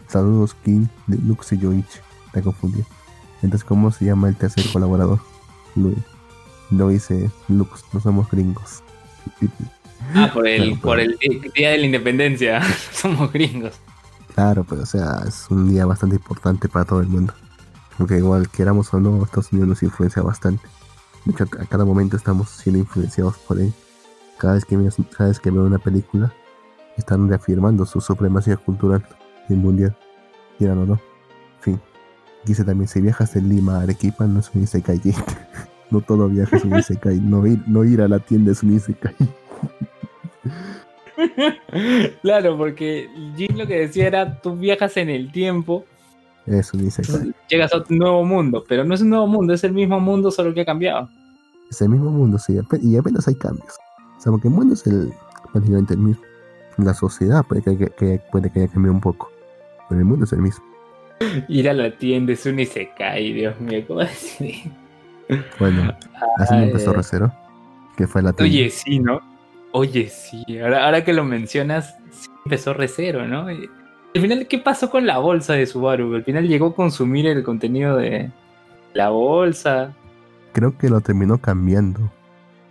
Saludos, 0.08 0.54
King, 0.64 0.86
de 1.06 1.16
Lux 1.18 1.52
y 1.52 1.58
Yoichi. 1.58 1.98
Te 2.32 2.42
confundí. 2.42 2.84
Entonces, 3.42 3.64
¿cómo 3.64 3.90
se 3.90 4.04
llama 4.04 4.28
el 4.28 4.36
tercer 4.36 4.64
colaborador? 4.72 5.20
Luis. 5.74 6.11
Lo 6.72 6.88
dice 6.88 7.30
Lux, 7.48 7.84
no 7.92 8.00
somos 8.00 8.30
gringos. 8.30 8.82
Ah, 10.14 10.28
por 10.34 10.48
el, 10.48 10.64
Claro, 10.64 10.80
por 10.82 11.00
el 11.00 11.16
Día 11.54 11.70
de 11.70 11.78
la 11.78 11.86
Independencia. 11.86 12.60
Somos 12.92 13.32
gringos. 13.32 13.72
Claro, 14.34 14.64
pero 14.68 14.82
o 14.82 14.86
sea, 14.86 15.20
es 15.26 15.46
un 15.48 15.70
día 15.70 15.86
bastante 15.86 16.16
importante 16.16 16.68
para 16.68 16.84
todo 16.84 17.00
el 17.00 17.06
mundo. 17.06 17.32
Aunque 17.98 18.18
igual 18.18 18.48
queramos 18.50 18.92
o 18.92 19.00
no, 19.00 19.22
Estados 19.22 19.52
Unidos 19.52 19.68
nos 19.68 19.82
influencia 19.84 20.20
bastante. 20.20 20.64
De 21.24 21.32
hecho, 21.32 21.44
a 21.44 21.66
cada 21.66 21.84
momento 21.84 22.16
estamos 22.16 22.50
siendo 22.50 22.80
influenciados 22.80 23.38
por 23.38 23.60
él. 23.60 23.72
Cada 24.38 24.54
vez 24.54 24.64
que, 24.64 24.76
cada 25.16 25.28
vez 25.28 25.38
que 25.38 25.52
veo 25.52 25.64
una 25.64 25.78
película, 25.78 26.32
están 26.96 27.28
reafirmando 27.28 27.86
su 27.86 28.00
supremacía 28.00 28.56
cultural 28.56 29.06
y 29.48 29.54
mundial. 29.54 29.96
Quieran 30.58 30.78
o 30.78 30.86
no. 30.86 30.94
En 30.94 31.62
fin. 31.62 31.80
Dice 32.44 32.64
también, 32.64 32.88
si 32.88 33.00
viajas 33.00 33.34
de 33.34 33.40
Lima 33.40 33.78
a 33.78 33.82
Arequipa, 33.82 34.26
no 34.26 34.40
es 34.40 34.50
un 34.52 34.64
Isekai. 34.64 35.00
No 35.92 36.00
todo 36.00 36.28
viaje 36.28 36.56
es 36.56 36.64
un 36.64 36.76
Isekai. 36.78 37.20
No 37.20 37.46
ir, 37.46 37.58
no 37.68 37.84
ir 37.84 38.00
a 38.00 38.08
la 38.08 38.18
tienda 38.18 38.50
es 38.52 38.62
un 38.62 38.74
Isekai. 38.74 39.14
Claro, 42.22 42.56
porque 42.56 43.08
Jin 43.36 43.56
lo 43.58 43.66
que 43.66 43.80
decía 43.80 44.06
era, 44.06 44.40
tú 44.40 44.56
viajas 44.56 44.96
en 44.96 45.08
el 45.08 45.30
tiempo, 45.30 45.84
Es 46.46 46.72
un 46.74 46.84
Isekai. 46.86 47.32
llegas 47.48 47.72
a 47.72 47.78
un 47.88 47.98
nuevo 47.98 48.24
mundo, 48.24 48.64
pero 48.68 48.84
no 48.84 48.94
es 48.94 49.00
un 49.02 49.10
nuevo 49.10 49.26
mundo, 49.26 49.52
es 49.54 49.62
el 49.64 49.72
mismo 49.72 50.00
mundo, 50.00 50.30
solo 50.30 50.52
que 50.52 50.62
ha 50.62 50.64
cambiado. 50.64 51.08
Es 51.70 51.80
el 51.80 51.88
mismo 51.90 52.10
mundo, 52.10 52.38
sí, 52.38 52.58
y 52.82 52.96
apenas 52.96 53.28
hay 53.28 53.34
cambios. 53.36 53.74
O 54.18 54.20
sea, 54.20 54.32
porque 54.32 54.48
el 54.48 54.54
mundo 54.54 54.74
es 54.74 54.86
el, 54.86 55.12
prácticamente 55.52 55.94
el 55.94 56.00
mismo. 56.00 56.22
La 56.78 56.94
sociedad 56.94 57.44
puede 57.46 57.62
que- 57.62 58.20
puede 58.32 58.50
que 58.50 58.60
haya 58.60 58.68
cambiado 58.72 58.94
un 58.94 59.00
poco, 59.00 59.30
pero 59.88 60.00
el 60.00 60.04
mundo 60.06 60.24
es 60.24 60.32
el 60.32 60.40
mismo. 60.42 60.64
Ir 61.48 61.68
a 61.68 61.72
la 61.74 61.96
tienda 61.96 62.32
es 62.32 62.44
un 62.46 62.58
Isekai, 62.58 63.32
Dios 63.32 63.60
mío, 63.60 63.84
¿cómo 63.86 64.00
decir? 64.00 64.72
Bueno, 65.58 65.94
así 66.38 66.54
me 66.54 66.64
empezó 66.64 66.90
ay. 66.90 66.96
Rosero, 66.96 67.32
que 67.96 68.06
fue 68.06 68.22
la. 68.22 68.34
Oye, 68.38 68.70
sí, 68.70 68.98
¿no? 68.98 69.20
Oye, 69.72 70.08
sí, 70.08 70.44
ahora, 70.58 70.84
ahora 70.84 71.04
que 71.04 71.12
lo 71.12 71.24
mencionas, 71.24 71.96
sí 72.10 72.28
empezó 72.44 72.74
Recero, 72.74 73.26
¿no? 73.26 73.50
Y 73.50 73.68
al 74.14 74.20
final, 74.20 74.46
¿qué 74.46 74.58
pasó 74.58 74.90
con 74.90 75.06
la 75.06 75.18
bolsa 75.18 75.54
de 75.54 75.66
Subaru? 75.66 76.14
Al 76.14 76.24
final 76.24 76.46
llegó 76.46 76.68
a 76.68 76.74
consumir 76.74 77.26
el 77.26 77.42
contenido 77.42 77.96
de 77.96 78.30
la 78.92 79.08
bolsa. 79.08 79.94
Creo 80.52 80.76
que 80.76 80.90
lo 80.90 81.00
terminó 81.00 81.38
cambiando 81.38 82.12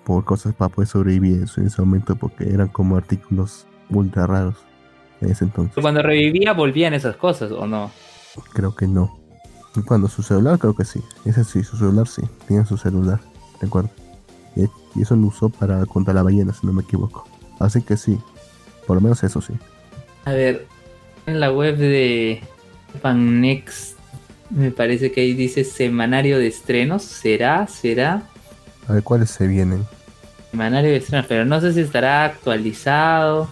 por 0.03 0.23
cosas 0.23 0.53
para 0.53 0.69
poder 0.69 0.87
sobrevivir 0.87 1.41
en 1.41 1.47
su, 1.47 1.61
en 1.61 1.67
ese 1.67 1.81
momento, 1.81 2.15
porque 2.15 2.47
eran 2.47 2.67
como 2.67 2.95
artículos 2.95 3.65
ultra 3.89 4.27
raros 4.27 4.57
en 5.21 5.31
ese 5.31 5.45
entonces. 5.45 5.81
Cuando 5.81 6.03
revivía, 6.03 6.53
volvían 6.53 6.93
esas 6.93 7.15
cosas, 7.15 7.51
¿o 7.51 7.65
no? 7.65 7.91
Creo 8.53 8.75
que 8.75 8.87
no. 8.87 9.20
Y 9.75 9.81
Cuando 9.81 10.07
su 10.07 10.21
celular, 10.21 10.59
creo 10.59 10.75
que 10.75 10.85
sí. 10.85 11.01
Ese 11.25 11.43
sí, 11.43 11.63
su 11.63 11.77
celular 11.77 12.07
sí. 12.07 12.21
Tiene 12.47 12.65
su 12.65 12.77
celular, 12.77 13.19
¿de 13.59 13.67
acuerdo? 13.67 13.89
Y, 14.55 14.63
y 14.95 15.01
eso 15.01 15.15
lo 15.15 15.27
usó 15.27 15.49
para 15.49 15.85
contra 15.85 16.13
la 16.13 16.23
ballena, 16.23 16.53
si 16.53 16.67
no 16.67 16.73
me 16.73 16.81
equivoco. 16.83 17.27
Así 17.59 17.81
que 17.81 17.95
sí. 17.95 18.19
Por 18.85 18.97
lo 18.97 19.01
menos 19.01 19.23
eso 19.23 19.39
sí. 19.41 19.53
A 20.25 20.33
ver, 20.33 20.67
en 21.25 21.39
la 21.39 21.51
web 21.51 21.77
de 21.77 22.41
Japan 22.93 23.41
Next, 23.41 23.97
me 24.49 24.71
parece 24.71 25.11
que 25.11 25.21
ahí 25.21 25.33
dice 25.33 25.63
semanario 25.63 26.37
de 26.37 26.47
estrenos. 26.47 27.03
¿Será? 27.03 27.67
¿Será? 27.67 28.23
A 28.87 28.93
ver 28.93 29.03
cuáles 29.03 29.29
se 29.29 29.47
vienen. 29.47 29.85
Semanario 30.51 30.91
de 30.91 30.97
estrenos, 30.97 31.25
pero 31.27 31.45
no 31.45 31.61
sé 31.61 31.73
si 31.73 31.79
estará 31.79 32.25
actualizado. 32.25 33.47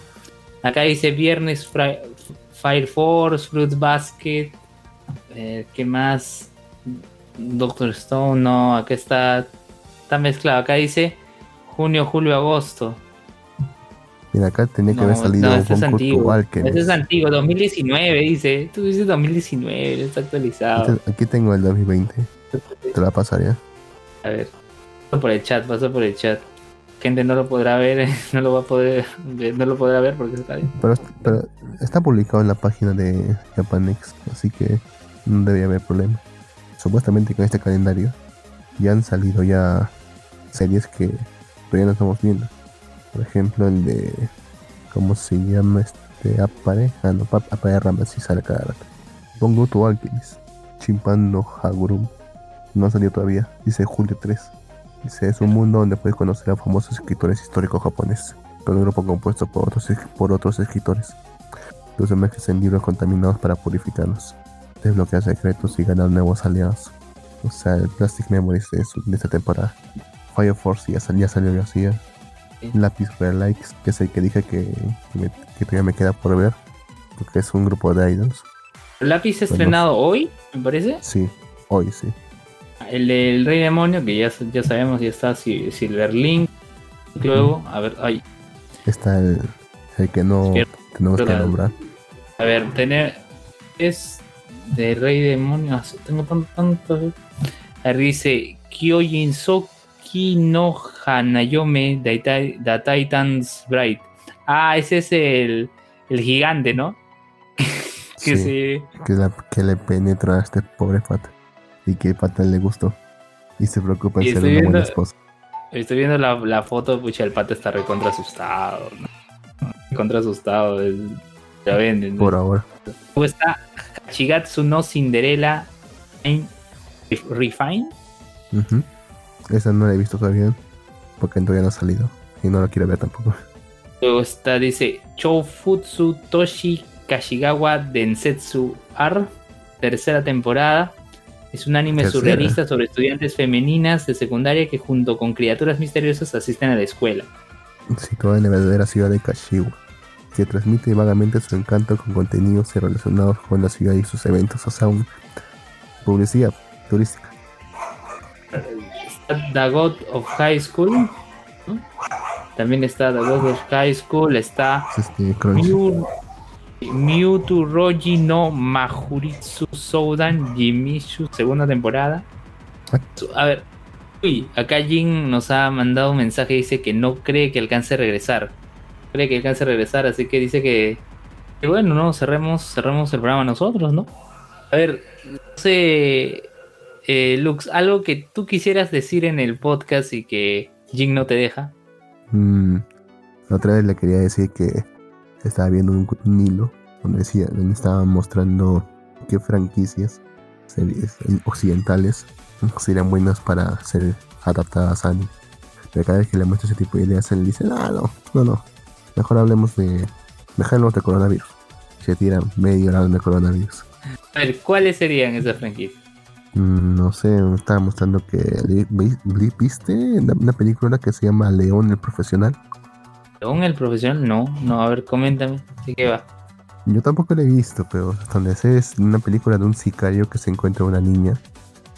Acá 0.62 0.82
dice 0.82 1.10
viernes 1.10 1.66
Fire 1.66 2.86
Force, 2.86 3.48
Fruit 3.48 3.74
Basket. 3.78 4.52
Eh, 5.34 5.66
¿Qué 5.74 5.84
más? 5.84 6.48
Doctor 7.38 7.90
Stone, 7.90 8.40
no, 8.40 8.76
acá 8.76 8.94
está. 8.94 9.46
Está 10.02 10.18
mezclado. 10.18 10.58
Acá 10.60 10.74
dice 10.74 11.16
junio, 11.68 12.04
julio, 12.04 12.34
agosto. 12.34 12.94
Mira, 14.32 14.46
acá 14.48 14.66
tenía 14.66 14.92
que 14.94 14.98
No, 14.98 15.04
haber 15.06 15.16
salido 15.16 15.48
no, 15.50 15.56
este 15.56 15.74
es 15.74 15.82
antiguo. 15.82 16.34
Este 16.34 16.78
es 16.80 16.88
antiguo, 16.88 17.30
2019, 17.30 18.20
dice. 18.20 18.70
Tú 18.72 18.84
dices 18.84 19.06
2019, 19.06 20.02
está 20.04 20.20
actualizado. 20.20 20.92
Este- 20.94 21.10
Aquí 21.10 21.26
tengo 21.26 21.54
el 21.54 21.62
2020. 21.62 22.14
Te 22.94 23.00
la 23.00 23.10
pasaría. 23.10 23.56
A 24.24 24.28
ver, 24.28 24.48
paso 25.10 25.20
por 25.20 25.30
el 25.30 25.42
chat, 25.42 25.64
paso 25.66 25.90
por 25.92 26.02
el 26.02 26.14
chat. 26.14 26.38
gente 27.00 27.24
no 27.24 27.34
lo 27.34 27.48
podrá 27.48 27.76
ver, 27.78 28.08
no 28.32 28.40
lo 28.40 28.52
va 28.52 28.60
a 28.60 28.64
poder, 28.64 29.06
no 29.56 29.64
lo 29.66 29.76
podrá 29.76 30.00
ver 30.00 30.14
porque 30.14 30.34
está 30.36 30.56
bien. 30.56 30.70
Pero, 30.82 30.94
pero 31.22 31.48
está 31.80 32.00
publicado 32.00 32.42
en 32.42 32.48
la 32.48 32.54
página 32.54 32.92
de 32.92 33.36
Japanex, 33.56 34.14
así 34.30 34.50
que 34.50 34.78
no 35.30 35.44
debería 35.44 35.66
haber 35.66 35.80
problema. 35.80 36.20
Supuestamente 36.78 37.34
con 37.34 37.44
este 37.44 37.58
calendario 37.58 38.12
ya 38.78 38.92
han 38.92 39.02
salido 39.02 39.42
ya 39.42 39.90
series 40.50 40.86
que 40.86 41.08
todavía 41.68 41.86
no 41.86 41.92
estamos 41.92 42.20
viendo. 42.20 42.46
Por 43.12 43.22
ejemplo, 43.22 43.68
el 43.68 43.84
de. 43.84 44.28
¿Cómo 44.94 45.14
se 45.14 45.36
llama 45.36 45.82
este? 45.82 46.40
Apare. 46.42 46.90
Ah, 47.02 47.12
no, 47.12 47.24
Pa- 47.24 47.42
Apare 47.50 47.78
Rama, 47.80 48.04
sí 48.04 48.20
sale 48.20 48.42
cada 48.42 48.60
rato. 48.60 48.84
Pongo 49.38 49.66
tu 49.66 49.86
Alchemist. 49.86 50.34
Chimpando 50.80 51.46
Hagurum. 51.62 52.06
No 52.74 52.86
ha 52.86 52.90
salido 52.90 53.10
todavía. 53.10 53.48
Dice 53.64 53.84
julio 53.84 54.18
3. 54.20 54.40
Dice: 55.04 55.28
Es 55.28 55.40
un 55.40 55.50
mundo 55.50 55.78
donde 55.80 55.96
puedes 55.96 56.16
conocer 56.16 56.50
a 56.50 56.56
famosos 56.56 56.92
escritores 56.98 57.40
históricos 57.42 57.82
japoneses. 57.82 58.34
Con 58.64 58.76
un 58.76 58.82
grupo 58.82 59.04
compuesto 59.04 59.46
por 59.46 59.68
otros, 59.68 59.88
por 60.16 60.32
otros 60.32 60.58
escritores. 60.60 61.14
Los 61.98 62.08
sumerges 62.08 62.48
en 62.48 62.60
libros 62.60 62.82
contaminados 62.82 63.38
para 63.38 63.54
purificarlos. 63.54 64.34
Desbloquear 64.82 65.22
secretos 65.22 65.78
y 65.78 65.84
ganar 65.84 66.10
nuevos 66.10 66.44
aliados. 66.44 66.90
O 67.42 67.50
sea, 67.50 67.74
el 67.74 67.88
Plastic 67.88 68.28
Memories 68.30 68.66
de, 68.72 68.82
de 69.06 69.16
esta 69.16 69.28
temporada. 69.28 69.74
Fire 70.34 70.54
Force 70.54 70.90
ya, 70.92 71.00
sal- 71.00 71.16
ya 71.18 71.28
salió 71.28 71.52
García. 71.54 71.98
Sí. 72.60 72.70
Lápiz 72.74 73.08
Rare 73.18 73.34
Likes, 73.34 73.68
que 73.84 73.90
es 73.90 74.00
el 74.02 74.10
que 74.10 74.20
dije 74.20 74.42
que, 74.42 74.64
que, 75.12 75.18
me- 75.18 75.30
que 75.58 75.64
todavía 75.64 75.82
me 75.82 75.92
queda 75.94 76.12
por 76.12 76.36
ver. 76.36 76.52
Porque 77.18 77.38
es 77.40 77.52
un 77.54 77.64
grupo 77.64 77.92
de 77.94 78.12
idols. 78.12 78.42
Lápiz 79.00 79.40
estrenado 79.42 79.96
hoy, 79.96 80.30
me 80.54 80.62
parece. 80.62 80.98
Sí, 81.00 81.28
hoy 81.68 81.90
sí. 81.92 82.08
El 82.90 83.08
del 83.08 83.46
Rey 83.46 83.60
Demonio, 83.60 84.04
que 84.04 84.16
ya, 84.18 84.30
ya 84.52 84.62
sabemos, 84.62 85.00
ya 85.00 85.08
está 85.08 85.34
Si- 85.34 85.70
Silverlink. 85.70 86.48
Luego, 87.22 87.62
a 87.66 87.80
ver, 87.80 87.96
ay, 88.00 88.22
Está 88.86 89.18
el, 89.18 89.40
el 89.98 90.08
que 90.08 90.22
no 90.24 90.52
tenemos 90.96 91.20
que 91.20 91.34
nombrar. 91.34 91.70
a 92.38 92.44
ver, 92.44 92.72
tener. 92.74 93.14
Es 93.78 94.18
de 94.76 94.94
Rey 94.94 95.20
Demonio. 95.20 95.74
ah, 95.76 95.82
Tengo 96.06 96.22
tanto. 96.24 96.48
tanto. 96.54 97.12
A 97.82 97.88
ver, 97.88 97.96
dice 97.96 98.56
Kyojin 98.70 99.32
Soki 99.34 100.36
no 100.36 100.76
Hanayome 101.06 102.00
da 102.60 102.82
Titans 102.82 103.64
Bright. 103.68 104.00
Ah, 104.46 104.76
ese 104.76 104.98
es 104.98 105.12
el, 105.12 105.70
el 106.08 106.20
gigante, 106.20 106.74
¿no? 106.74 106.96
que 107.56 108.36
Sí, 108.36 108.36
se. 108.36 108.82
que, 109.06 109.12
la- 109.14 109.32
que 109.50 109.62
le 109.62 109.76
penetra 109.76 110.36
a 110.36 110.40
este 110.42 110.62
pobre 110.62 111.00
pata. 111.00 111.30
Y 111.86 111.94
que 111.94 112.14
pata 112.14 112.42
le 112.42 112.58
gustó. 112.58 112.92
Y 113.58 113.66
se 113.66 113.80
preocupa 113.80 114.20
en 114.20 114.26
Y 114.28 114.32
ser 114.32 114.44
una 114.44 114.60
buena 114.62 114.82
esposa. 114.82 115.14
Estoy 115.72 115.98
viendo 115.98 116.18
la, 116.18 116.34
la 116.34 116.62
foto, 116.62 117.00
pucha, 117.00 117.24
el 117.24 117.32
pato 117.32 117.54
está 117.54 117.70
recontra 117.70 118.10
asustado. 118.10 118.90
¿no? 118.98 119.68
Recontra 119.90 120.18
asustado. 120.18 120.82
es- 120.82 120.94
Venden. 121.64 122.16
Por 122.16 122.34
ahora. 122.34 122.64
Luego 123.14 123.24
está 123.24 123.58
Hachigatsu 124.08 124.62
no 124.62 124.82
Cinderella 124.82 125.66
Fine- 126.22 126.46
Refine. 127.30 127.88
Ujú. 128.52 128.82
Esa 129.50 129.72
no 129.72 129.86
la 129.86 129.94
he 129.94 129.96
visto 129.96 130.18
todavía. 130.18 130.52
Porque 131.18 131.40
todavía 131.40 131.62
no 131.62 131.68
ha 131.68 131.72
salido. 131.72 132.08
Y 132.42 132.48
no 132.48 132.60
la 132.60 132.68
quiero 132.68 132.86
ver 132.88 132.98
tampoco. 132.98 133.34
Luego 134.00 134.20
está, 134.20 134.58
dice 134.58 135.00
Choufutsu 135.16 136.16
Toshi 136.30 136.82
Kashigawa 137.06 137.78
Densetsu 137.78 138.74
R. 138.98 139.24
Tercera 139.80 140.24
temporada. 140.24 140.92
Es 141.52 141.66
un 141.66 141.74
anime 141.76 142.02
Tercera. 142.02 142.20
surrealista 142.20 142.66
sobre 142.66 142.84
estudiantes 142.84 143.34
femeninas 143.34 144.06
de 144.06 144.14
secundaria 144.14 144.68
que 144.68 144.78
junto 144.78 145.18
con 145.18 145.34
criaturas 145.34 145.80
misteriosas 145.80 146.34
asisten 146.34 146.70
a 146.70 146.76
la 146.76 146.82
escuela. 146.82 147.24
Situada 147.98 148.36
en 148.36 148.44
la 148.44 148.50
verdadera 148.50 148.86
ciudad 148.86 149.10
de 149.10 149.18
Kashiwa. 149.18 149.76
Que 150.36 150.46
transmite 150.46 150.94
vagamente 150.94 151.40
su 151.40 151.56
encanto 151.56 151.96
con 151.96 152.14
contenidos 152.14 152.74
relacionados 152.74 153.38
con 153.40 153.62
la 153.62 153.68
ciudad 153.68 153.94
y 153.94 154.04
sus 154.04 154.24
eventos. 154.26 154.66
O 154.66 154.70
sea, 154.70 154.88
un 154.88 155.06
publicidad 156.04 156.54
turística. 156.88 157.30
Está 158.50 159.52
The 159.52 159.70
God 159.70 159.96
of 160.12 160.26
High 160.26 160.60
School. 160.60 161.08
¿no? 161.66 161.78
También 162.56 162.84
está 162.84 163.12
The 163.12 163.18
God 163.18 163.50
of 163.50 163.60
High 163.70 163.94
School. 163.94 164.36
Está 164.36 164.86
Es 164.96 165.08
este 165.08 165.34
Mewtwo 166.80 167.64
Roji 167.66 168.16
no 168.16 168.50
Majuritsu 168.50 169.66
Soudan 169.70 170.56
Jimishu, 170.56 171.28
segunda 171.30 171.66
temporada. 171.66 172.22
A 173.34 173.44
ver, 173.44 173.62
uy, 174.22 174.48
acá 174.56 174.82
Jin 174.82 175.30
nos 175.30 175.50
ha 175.50 175.70
mandado 175.70 176.12
un 176.12 176.16
mensaje, 176.16 176.54
dice 176.54 176.80
que 176.80 176.92
no 176.92 177.16
cree 177.16 177.52
que 177.52 177.58
alcance 177.58 177.94
a 177.94 177.96
regresar. 177.98 178.50
Cree 179.12 179.28
que 179.28 179.36
alcance 179.36 179.64
a 179.64 179.66
regresar, 179.66 180.06
así 180.06 180.26
que 180.26 180.38
dice 180.38 180.62
que, 180.62 180.98
bueno, 181.66 181.94
no, 181.94 182.12
cerremos, 182.12 182.62
cerremos 182.62 183.12
el 183.12 183.20
programa 183.20 183.44
nosotros, 183.44 183.92
¿no? 183.92 184.06
A 184.70 184.76
ver, 184.76 185.02
no 185.30 185.38
sé, 185.56 186.42
eh, 187.06 187.36
Lux, 187.38 187.68
algo 187.72 188.02
que 188.02 188.28
tú 188.32 188.46
quisieras 188.46 188.90
decir 188.90 189.24
en 189.24 189.40
el 189.40 189.58
podcast 189.58 190.12
y 190.12 190.24
que 190.24 190.70
Jin 190.92 191.14
no 191.14 191.26
te 191.26 191.34
deja. 191.34 191.72
Mm, 192.30 192.76
la 193.48 193.56
otra 193.56 193.74
vez 193.74 193.84
le 193.84 193.96
quería 193.96 194.18
decir 194.18 194.50
que 194.50 194.84
estaba 195.44 195.70
viendo 195.70 195.92
un, 195.92 196.08
un 196.24 196.46
hilo 196.46 196.72
donde 197.02 197.18
decía, 197.18 197.46
donde 197.46 197.72
estaban 197.72 198.08
mostrando 198.08 198.86
qué 199.28 199.38
franquicias 199.38 200.20
series 200.66 201.16
occidentales 201.44 202.26
serían 202.78 203.10
buenas 203.10 203.40
para 203.40 203.78
ser 203.80 204.14
adaptadas 204.44 205.04
a 205.04 205.10
anime. 205.10 205.28
Pero 205.92 206.04
cada 206.04 206.18
vez 206.18 206.28
que 206.28 206.38
le 206.38 206.44
muestro 206.44 206.68
ese 206.68 206.76
tipo 206.76 206.98
de 206.98 207.04
ideas, 207.04 207.32
él 207.32 207.44
dice, 207.44 207.64
no, 207.64 207.76
no, 207.90 208.10
no, 208.34 208.44
no. 208.44 208.64
Mejor 209.20 209.36
hablemos 209.36 209.76
de. 209.76 210.06
Hablemos 210.58 210.94
de 210.94 211.00
coronavirus. 211.02 211.46
Se 212.04 212.16
tira 212.16 212.38
medio 212.56 212.90
lado 212.90 213.06
de 213.06 213.18
coronavirus. 213.18 213.84
A 214.34 214.38
ver, 214.38 214.58
¿cuáles 214.60 214.96
serían 214.96 215.34
esas 215.34 215.58
franquicias? 215.58 216.02
Mm, 216.54 216.94
no 216.94 217.12
sé, 217.12 217.28
me 217.28 217.54
estaba 217.56 217.80
mostrando 217.80 218.24
que. 218.26 218.38
vi- 218.66 218.86
vi- 218.88 219.50
¿Viste 219.58 219.92
una 219.92 220.52
película 220.54 220.96
que 220.96 221.12
se 221.12 221.26
llama 221.26 221.50
León 221.50 221.90
el 221.90 221.98
Profesional? 221.98 222.56
¿León 223.42 223.62
el 223.62 223.74
profesional? 223.74 224.26
No, 224.26 224.46
no, 224.62 224.80
a 224.82 224.88
ver, 224.88 225.04
coméntame. 225.04 225.60
¿De 225.86 225.94
qué 225.94 226.08
va? 226.08 226.24
Yo 226.86 227.02
tampoco 227.02 227.34
la 227.34 227.42
he 227.42 227.46
visto, 227.46 227.86
pero 227.92 228.14
donde 228.32 228.54
sé 228.56 228.78
es 228.78 228.98
una 228.98 229.18
película 229.18 229.58
de 229.58 229.66
un 229.66 229.74
sicario 229.74 230.30
que 230.30 230.38
se 230.38 230.48
encuentra 230.50 230.86
una 230.86 231.00
niña 231.00 231.34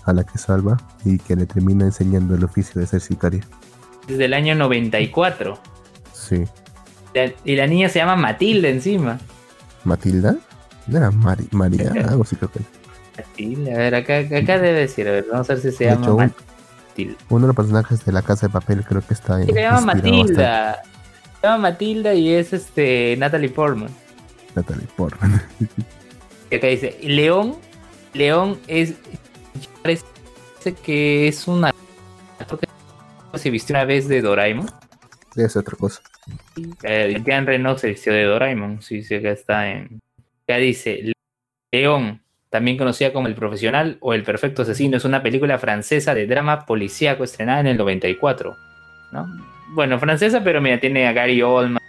a 0.04 0.12
la 0.12 0.24
que 0.24 0.38
salva 0.38 0.76
y 1.04 1.18
que 1.18 1.36
le 1.36 1.46
termina 1.46 1.84
enseñando 1.84 2.34
el 2.34 2.42
oficio 2.42 2.80
de 2.80 2.86
ser 2.88 3.00
sicario. 3.00 3.42
Desde 4.08 4.24
el 4.24 4.34
año 4.34 4.56
94. 4.56 5.56
Sí. 6.12 6.44
Y 7.44 7.56
la 7.56 7.66
niña 7.66 7.88
se 7.88 7.98
llama 7.98 8.16
Matilda 8.16 8.68
encima. 8.68 9.18
¿Matilda? 9.84 10.36
¿No 10.86 10.98
era 10.98 11.10
Mari- 11.10 11.48
María? 11.50 11.90
Algo 12.08 12.22
así 12.22 12.36
creo 12.36 12.50
que. 12.50 12.60
Matilda, 13.16 13.74
a 13.74 13.78
ver, 13.78 13.94
acá, 13.94 14.18
acá 14.18 14.58
debe 14.58 14.72
decir, 14.80 15.06
a 15.08 15.12
ver, 15.12 15.26
vamos 15.30 15.48
a 15.50 15.54
ver 15.54 15.62
si 15.62 15.70
se 15.72 15.84
De 15.84 15.90
llama 15.90 16.04
hecho, 16.04 16.16
Matilda. 16.16 17.14
Uno 17.28 17.40
de 17.42 17.46
los 17.48 17.56
personajes 17.56 18.04
de 18.04 18.12
la 18.12 18.22
casa 18.22 18.46
de 18.46 18.52
papel 18.52 18.84
creo 18.84 19.02
que 19.06 19.14
está 19.14 19.40
en. 19.40 19.46
Se 19.46 19.60
llama 19.60 19.80
Matilda. 19.82 20.82
Se 21.40 21.46
llama 21.46 21.58
Matilda 21.58 22.14
y 22.14 22.32
es 22.32 22.52
este 22.52 23.16
Natalie 23.18 23.48
Portman. 23.50 23.90
Natalie 24.54 24.86
Portman. 24.96 25.42
Y 26.50 26.56
acá 26.56 26.66
dice, 26.66 26.98
León, 27.02 27.56
León 28.12 28.58
es 28.66 28.92
parece 29.80 30.04
que 30.84 31.26
es 31.26 31.48
una 31.48 31.72
actor 32.38 32.58
que 32.60 32.68
se 33.38 33.48
vistió 33.48 33.74
una 33.74 33.86
vez 33.86 34.06
de 34.06 34.20
Doraemon. 34.20 34.70
Ser 35.34 35.58
otra 35.58 35.76
cosa. 35.76 36.02
Eh, 36.82 37.22
Jean 37.24 37.46
Reno 37.46 37.78
se 37.78 37.88
vistió 37.88 38.12
de 38.12 38.24
Doraemon, 38.24 38.82
sí, 38.82 39.02
sí, 39.02 39.14
acá 39.14 39.30
está 39.30 39.70
en. 39.70 40.00
Acá 40.44 40.56
dice 40.58 41.12
León, 41.72 42.22
también 42.50 42.76
conocida 42.76 43.12
como 43.12 43.28
El 43.28 43.34
Profesional 43.34 43.96
o 44.00 44.12
El 44.12 44.24
Perfecto 44.24 44.62
Asesino, 44.62 44.98
es 44.98 45.04
una 45.06 45.22
película 45.22 45.58
francesa 45.58 46.14
de 46.14 46.26
drama 46.26 46.66
policíaco 46.66 47.24
estrenada 47.24 47.60
en 47.60 47.68
el 47.68 47.78
94. 47.78 48.54
¿no? 49.12 49.26
Bueno, 49.70 49.98
francesa, 49.98 50.44
pero 50.44 50.60
mira, 50.60 50.78
tiene 50.78 51.06
a 51.06 51.12
Gary 51.12 51.40
Oldman, 51.40 51.80